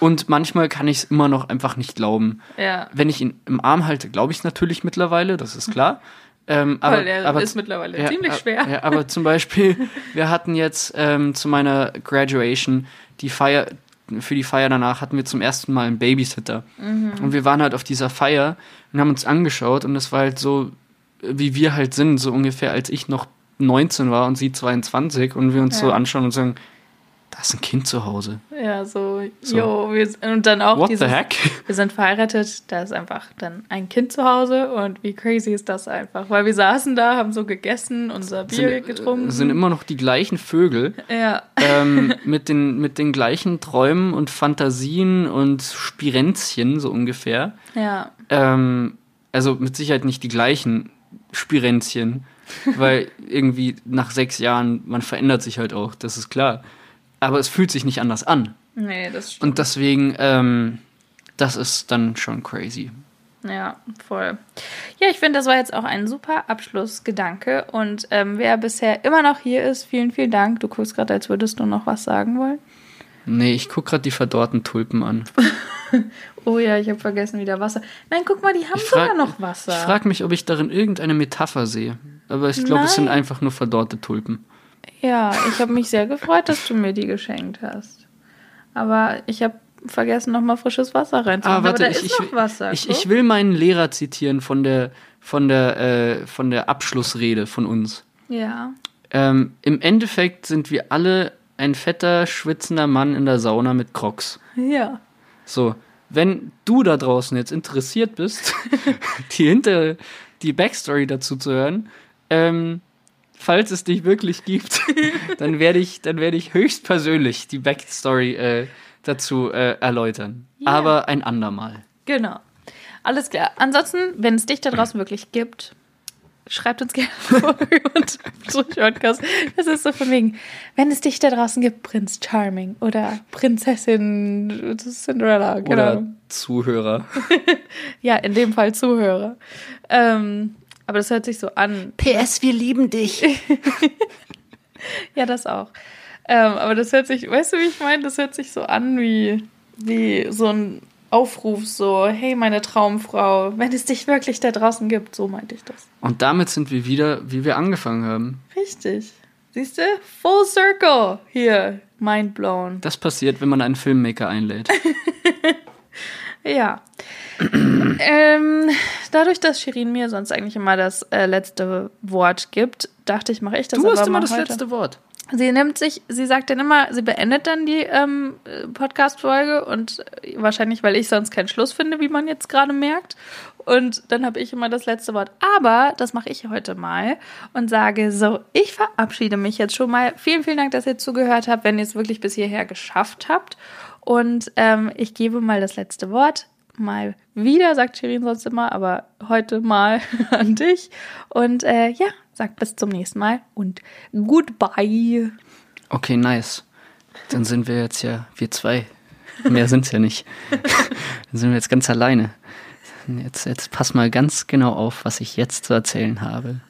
und 0.00 0.28
manchmal 0.28 0.68
kann 0.68 0.86
ich 0.86 0.98
es 0.98 1.04
immer 1.04 1.28
noch 1.28 1.48
einfach 1.48 1.76
nicht 1.76 1.96
glauben. 1.96 2.40
Ja. 2.56 2.88
Wenn 2.92 3.08
ich 3.08 3.20
ihn 3.20 3.40
im 3.46 3.60
Arm 3.60 3.86
halte, 3.86 4.08
glaube 4.08 4.32
ich 4.32 4.38
es 4.38 4.44
natürlich 4.44 4.84
mittlerweile, 4.84 5.36
das 5.36 5.56
ist 5.56 5.70
klar. 5.70 6.00
Ähm, 6.46 6.78
aber, 6.80 6.98
Weil 6.98 7.06
er 7.06 7.26
aber 7.26 7.42
ist 7.42 7.54
mittlerweile 7.54 7.98
ja, 7.98 8.08
ziemlich 8.08 8.34
schwer. 8.34 8.66
Ja, 8.68 8.82
aber 8.82 9.08
zum 9.08 9.24
Beispiel, 9.24 9.76
wir 10.14 10.28
hatten 10.28 10.54
jetzt 10.54 10.92
ähm, 10.96 11.34
zu 11.34 11.48
meiner 11.48 11.92
Graduation 12.04 12.86
die 13.20 13.30
Feier, 13.30 13.66
für 14.20 14.34
die 14.34 14.44
Feier 14.44 14.68
danach 14.68 15.00
hatten 15.00 15.16
wir 15.16 15.24
zum 15.24 15.40
ersten 15.40 15.72
Mal 15.72 15.86
einen 15.86 15.98
Babysitter. 15.98 16.64
Mhm. 16.76 17.12
Und 17.22 17.32
wir 17.32 17.44
waren 17.44 17.62
halt 17.62 17.74
auf 17.74 17.84
dieser 17.84 18.10
Feier 18.10 18.56
und 18.92 19.00
haben 19.00 19.08
uns 19.08 19.24
angeschaut 19.24 19.84
und 19.84 19.94
das 19.94 20.12
war 20.12 20.20
halt 20.20 20.38
so, 20.38 20.70
wie 21.30 21.54
wir 21.54 21.74
halt 21.74 21.94
sind, 21.94 22.18
so 22.18 22.32
ungefähr 22.32 22.72
als 22.72 22.88
ich 22.90 23.08
noch 23.08 23.26
19 23.58 24.10
war 24.10 24.26
und 24.26 24.36
sie 24.36 24.52
22 24.52 25.36
und 25.36 25.54
wir 25.54 25.62
uns 25.62 25.78
so 25.78 25.88
Ja. 25.88 25.94
anschauen 25.94 26.24
und 26.24 26.30
sagen, 26.32 26.54
da 27.30 27.40
ist 27.40 27.52
ein 27.52 27.60
Kind 27.60 27.86
zu 27.88 28.04
Hause. 28.04 28.38
Ja, 28.62 28.84
so, 28.84 29.20
So. 29.40 29.56
jo, 29.56 29.92
wir, 29.92 30.08
und 30.32 30.46
dann 30.46 30.62
auch 30.62 30.78
What 30.78 30.90
dieses, 30.90 31.08
the 31.08 31.12
heck? 31.14 31.34
wir 31.66 31.74
sind 31.74 31.92
verheiratet, 31.92 32.62
da 32.70 32.82
ist 32.82 32.92
einfach 32.92 33.26
dann 33.38 33.64
ein 33.68 33.88
Kind 33.88 34.12
zu 34.12 34.22
Hause 34.24 34.72
und 34.72 35.02
wie 35.02 35.14
crazy 35.14 35.52
ist 35.52 35.68
das 35.68 35.88
einfach? 35.88 36.30
Weil 36.30 36.46
wir 36.46 36.54
saßen 36.54 36.94
da, 36.94 37.16
haben 37.16 37.32
so 37.32 37.44
gegessen, 37.44 38.12
unser 38.12 38.44
Bier 38.44 38.68
Sind, 38.68 38.86
getrunken. 38.86 39.30
sind 39.32 39.50
immer 39.50 39.68
noch 39.68 39.82
die 39.82 39.96
gleichen 39.96 40.38
Vögel. 40.38 40.94
ja, 41.08 41.42
ähm, 41.56 42.14
mit, 42.24 42.48
den, 42.48 42.78
mit 42.78 42.98
den 42.98 43.12
gleichen 43.12 43.58
Träumen 43.58 44.14
und 44.14 44.30
Fantasien 44.30 45.26
und 45.26 45.60
Spirenzchen, 45.62 46.78
so 46.80 46.90
ungefähr. 46.90 47.52
ja, 47.74 48.10
Ähm, 48.30 48.96
also 49.32 49.56
mit 49.56 49.74
Sicherheit 49.76 50.04
nicht 50.04 50.22
die 50.22 50.28
gleichen 50.28 50.90
Spirenzchen, 51.34 52.24
weil 52.76 53.10
irgendwie 53.26 53.76
nach 53.84 54.10
sechs 54.10 54.38
Jahren, 54.38 54.82
man 54.86 55.02
verändert 55.02 55.42
sich 55.42 55.58
halt 55.58 55.72
auch, 55.74 55.94
das 55.94 56.16
ist 56.16 56.30
klar. 56.30 56.62
Aber 57.20 57.38
es 57.38 57.48
fühlt 57.48 57.70
sich 57.70 57.84
nicht 57.84 58.00
anders 58.00 58.22
an. 58.22 58.54
nee, 58.74 59.10
das 59.10 59.34
stimmt. 59.34 59.50
Und 59.50 59.58
deswegen, 59.58 60.14
ähm, 60.18 60.78
das 61.36 61.56
ist 61.56 61.90
dann 61.90 62.16
schon 62.16 62.42
crazy. 62.42 62.90
Ja, 63.46 63.76
voll. 64.06 64.38
Ja, 64.98 65.08
ich 65.10 65.18
finde, 65.18 65.38
das 65.38 65.46
war 65.46 65.56
jetzt 65.56 65.74
auch 65.74 65.84
ein 65.84 66.06
super 66.08 66.44
Abschlussgedanke. 66.48 67.66
Und 67.72 68.08
ähm, 68.10 68.38
wer 68.38 68.56
bisher 68.56 69.04
immer 69.04 69.22
noch 69.22 69.38
hier 69.38 69.64
ist, 69.64 69.84
vielen, 69.84 70.12
vielen 70.12 70.30
Dank. 70.30 70.60
Du 70.60 70.68
guckst 70.68 70.94
gerade, 70.94 71.12
als 71.12 71.28
würdest 71.28 71.60
du 71.60 71.66
noch 71.66 71.86
was 71.86 72.04
sagen 72.04 72.38
wollen. 72.38 72.58
Nee, 73.26 73.52
ich 73.52 73.68
gucke 73.68 73.90
gerade 73.90 74.02
die 74.02 74.10
verdorrten 74.10 74.64
Tulpen 74.64 75.02
an. 75.02 75.24
Oh 76.46 76.58
ja, 76.58 76.76
ich 76.78 76.90
habe 76.90 76.98
vergessen, 77.00 77.40
wieder 77.40 77.58
Wasser. 77.60 77.80
Nein, 78.10 78.20
guck 78.26 78.42
mal, 78.42 78.52
die 78.52 78.64
haben 78.66 78.76
Ich 78.76 78.82
frag- 78.84 79.08
sogar 79.10 79.26
noch 79.26 79.40
Wasser. 79.40 79.72
Ich 79.72 79.78
frage 79.84 80.06
mich, 80.08 80.22
ob 80.24 80.32
ich 80.32 80.44
darin 80.44 80.70
irgendeine 80.70 81.14
Metapher 81.14 81.66
sehe. 81.66 81.96
Aber 82.28 82.50
ich 82.50 82.62
glaube, 82.64 82.84
es 82.84 82.94
sind 82.94 83.08
einfach 83.08 83.40
nur 83.40 83.50
verdorrte 83.50 84.00
Tulpen. 84.00 84.44
Ja, 85.00 85.32
ich 85.48 85.58
habe 85.60 85.72
mich 85.72 85.88
sehr 85.88 86.06
gefreut, 86.06 86.48
dass 86.50 86.66
du 86.68 86.74
mir 86.74 86.92
die 86.92 87.06
geschenkt 87.06 87.60
hast. 87.62 88.06
Aber 88.74 89.16
ich 89.26 89.42
habe 89.42 89.54
vergessen, 89.86 90.32
nochmal 90.32 90.56
frisches 90.56 90.92
Wasser 90.94 91.24
reinzumachen. 91.24 91.64
Ah, 91.64 91.68
warte, 91.68 91.84
da 91.84 91.88
ich, 91.90 91.96
ist 91.96 92.04
ich, 92.06 92.18
noch 92.18 92.32
Wasser. 92.32 92.72
ich, 92.72 92.88
ich 92.90 93.08
will 93.08 93.22
meinen 93.22 93.52
Lehrer 93.52 93.90
zitieren 93.90 94.40
von 94.40 94.62
der, 94.62 94.90
von 95.20 95.48
der, 95.48 95.78
äh, 95.80 96.26
von 96.26 96.50
der 96.50 96.68
Abschlussrede 96.68 97.46
von 97.46 97.66
uns. 97.66 98.04
ja. 98.28 98.72
Ähm, 99.10 99.52
Im 99.62 99.80
Endeffekt 99.80 100.44
sind 100.46 100.72
wir 100.72 100.86
alle 100.90 101.32
ein 101.56 101.76
fetter, 101.76 102.26
schwitzender 102.26 102.88
Mann 102.88 103.14
in 103.14 103.26
der 103.26 103.38
Sauna 103.38 103.72
mit 103.72 103.94
Crocs. 103.94 104.40
Ja. 104.56 104.98
So, 105.44 105.74
wenn 106.10 106.52
du 106.64 106.82
da 106.82 106.96
draußen 106.96 107.36
jetzt 107.36 107.52
interessiert 107.52 108.16
bist, 108.16 108.54
die 109.32 109.48
hinter 109.48 109.96
die 110.42 110.52
Backstory 110.52 111.06
dazu 111.06 111.36
zu 111.36 111.52
hören, 111.52 111.88
ähm, 112.30 112.80
falls 113.32 113.70
es 113.70 113.84
dich 113.84 114.04
wirklich 114.04 114.44
gibt, 114.44 114.80
dann 115.38 115.58
werde 115.58 115.78
ich, 115.78 116.00
dann 116.00 116.18
werde 116.18 116.36
ich 116.36 116.54
höchstpersönlich 116.54 117.48
die 117.48 117.58
Backstory 117.58 118.34
äh, 118.34 118.66
dazu 119.02 119.52
äh, 119.52 119.78
erläutern. 119.80 120.46
Ja. 120.58 120.72
Aber 120.72 121.08
ein 121.08 121.22
andermal. 121.22 121.84
Genau. 122.06 122.40
Alles 123.02 123.28
klar. 123.30 123.50
Ansonsten, 123.56 123.98
wenn 124.16 124.34
es 124.34 124.46
dich 124.46 124.60
da 124.60 124.70
draußen 124.70 124.98
wirklich 124.98 125.30
gibt, 125.32 125.74
schreibt 126.46 126.82
uns 126.82 126.92
gerne 126.92 127.10
vor 127.18 127.56
und 127.94 128.74
Podcast. 128.74 129.22
Das 129.56 129.66
ist 129.66 129.82
so 129.82 129.92
von 129.92 130.10
wegen, 130.10 130.38
wenn 130.76 130.90
es 130.90 131.00
dich 131.00 131.18
da 131.18 131.30
draußen 131.30 131.62
gibt, 131.62 131.82
Prinz 131.82 132.20
Charming 132.24 132.76
oder 132.80 133.18
Prinzessin 133.30 134.76
Cinderella, 134.78 135.60
genau. 135.60 135.72
Oder 135.72 136.06
Zuhörer. 136.28 137.06
Ja, 138.00 138.16
in 138.16 138.34
dem 138.34 138.52
Fall 138.52 138.74
Zuhörer. 138.74 139.36
Ähm, 139.88 140.56
aber 140.86 140.98
das 140.98 141.10
hört 141.10 141.24
sich 141.24 141.38
so 141.38 141.54
an. 141.54 141.92
PS, 141.96 142.42
wir 142.42 142.52
lieben 142.52 142.90
dich. 142.90 143.24
Ja, 145.14 145.24
das 145.24 145.46
auch. 145.46 145.70
Ähm, 146.28 146.52
aber 146.52 146.74
das 146.74 146.92
hört 146.92 147.06
sich, 147.06 147.30
weißt 147.30 147.54
du, 147.54 147.56
wie 147.56 147.68
ich 147.68 147.80
meine? 147.80 148.02
Das 148.02 148.18
hört 148.18 148.34
sich 148.34 148.52
so 148.52 148.64
an 148.64 148.98
wie, 148.98 149.42
wie 149.78 150.26
so 150.30 150.48
ein 150.48 150.82
Aufruf, 151.14 151.64
so, 151.66 152.06
hey, 152.06 152.34
meine 152.34 152.60
Traumfrau, 152.60 153.52
wenn 153.56 153.72
es 153.72 153.84
dich 153.84 154.06
wirklich 154.06 154.40
da 154.40 154.50
draußen 154.50 154.88
gibt, 154.88 155.14
so 155.14 155.28
meinte 155.28 155.54
ich 155.54 155.62
das. 155.62 155.86
Und 156.00 156.22
damit 156.22 156.48
sind 156.48 156.70
wir 156.70 156.86
wieder, 156.86 157.20
wie 157.30 157.44
wir 157.44 157.56
angefangen 157.56 158.04
haben. 158.04 158.40
Richtig. 158.56 159.12
Siehst 159.52 159.78
du? 159.78 159.82
Full 160.22 160.44
circle. 160.46 161.18
Hier. 161.28 161.80
Mind 162.00 162.34
blown. 162.34 162.80
Das 162.80 162.96
passiert, 162.96 163.40
wenn 163.40 163.48
man 163.48 163.60
einen 163.60 163.76
Filmmaker 163.76 164.28
einlädt. 164.28 164.68
Ja. 166.44 166.82
ähm, 167.40 168.70
dadurch, 169.10 169.40
dass 169.40 169.60
Shirin 169.60 169.92
mir 169.92 170.10
sonst 170.10 170.30
eigentlich 170.30 170.56
immer 170.56 170.76
das 170.76 171.02
äh, 171.04 171.26
letzte 171.26 171.90
Wort 172.02 172.52
gibt, 172.52 172.90
dachte 173.06 173.32
ich, 173.32 173.40
mache 173.42 173.58
ich 173.58 173.68
das 173.68 173.80
Du 173.80 173.88
aber 173.88 173.98
hast 173.98 174.06
immer 174.06 174.20
das 174.20 174.30
heute. 174.30 174.42
letzte 174.42 174.70
Wort. 174.70 174.98
Sie 175.32 175.50
nimmt 175.52 175.78
sich, 175.78 176.02
sie 176.08 176.26
sagt 176.26 176.50
dann 176.50 176.60
immer, 176.60 176.92
sie 176.92 177.00
beendet 177.00 177.46
dann 177.46 177.64
die 177.64 177.80
ähm, 177.80 178.34
äh, 178.44 178.68
Podcast-Folge 178.68 179.64
und 179.64 180.04
äh, 180.22 180.34
wahrscheinlich, 180.36 180.82
weil 180.82 180.96
ich 180.96 181.08
sonst 181.08 181.30
keinen 181.30 181.48
Schluss 181.48 181.72
finde, 181.72 181.98
wie 181.98 182.08
man 182.08 182.28
jetzt 182.28 182.48
gerade 182.48 182.74
merkt. 182.74 183.16
Und 183.64 184.02
dann 184.12 184.26
habe 184.26 184.38
ich 184.40 184.52
immer 184.52 184.68
das 184.68 184.84
letzte 184.84 185.14
Wort. 185.14 185.30
Aber 185.56 185.94
das 185.96 186.12
mache 186.12 186.28
ich 186.28 186.46
heute 186.48 186.74
mal 186.74 187.16
und 187.54 187.70
sage 187.70 188.12
so, 188.12 188.40
ich 188.52 188.74
verabschiede 188.74 189.38
mich 189.38 189.56
jetzt 189.56 189.74
schon 189.74 189.90
mal. 189.90 190.12
Vielen, 190.16 190.44
vielen 190.44 190.58
Dank, 190.58 190.72
dass 190.72 190.86
ihr 190.86 190.98
zugehört 190.98 191.48
habt, 191.48 191.64
wenn 191.64 191.78
ihr 191.78 191.84
es 191.84 191.94
wirklich 191.94 192.20
bis 192.20 192.34
hierher 192.34 192.66
geschafft 192.66 193.28
habt. 193.30 193.56
Und 194.00 194.52
ähm, 194.56 194.92
ich 194.94 195.14
gebe 195.14 195.40
mal 195.40 195.62
das 195.62 195.76
letzte 195.76 196.10
Wort. 196.10 196.48
Mal 196.76 197.14
wieder, 197.34 197.74
sagt 197.74 197.96
Shirin 197.96 198.24
sonst 198.24 198.46
immer, 198.46 198.72
aber 198.72 199.06
heute 199.28 199.60
mal 199.60 200.00
an 200.30 200.54
dich. 200.56 200.90
Und 201.30 201.62
äh, 201.62 201.88
ja, 201.88 202.08
sagt 202.34 202.56
bis 202.56 202.76
zum 202.76 202.88
nächsten 202.88 203.18
Mal 203.18 203.40
und 203.54 203.80
goodbye. 204.12 205.30
Okay, 205.88 206.16
nice. 206.16 206.64
Dann 207.30 207.44
sind 207.44 207.68
wir 207.68 207.80
jetzt 207.80 208.02
ja, 208.02 208.26
wir 208.36 208.50
zwei. 208.50 208.86
Mehr 209.48 209.68
sind's 209.68 209.90
ja 209.92 209.98
nicht. 209.98 210.26
Dann 210.50 210.60
sind 211.32 211.50
wir 211.50 211.56
jetzt 211.56 211.70
ganz 211.70 211.90
alleine. 211.90 212.30
Jetzt, 213.06 213.46
jetzt 213.46 213.70
pass 213.70 213.94
mal 213.94 214.10
ganz 214.10 214.46
genau 214.46 214.72
auf, 214.72 215.04
was 215.04 215.20
ich 215.20 215.36
jetzt 215.36 215.66
zu 215.66 215.74
erzählen 215.74 216.20
habe. 216.20 216.60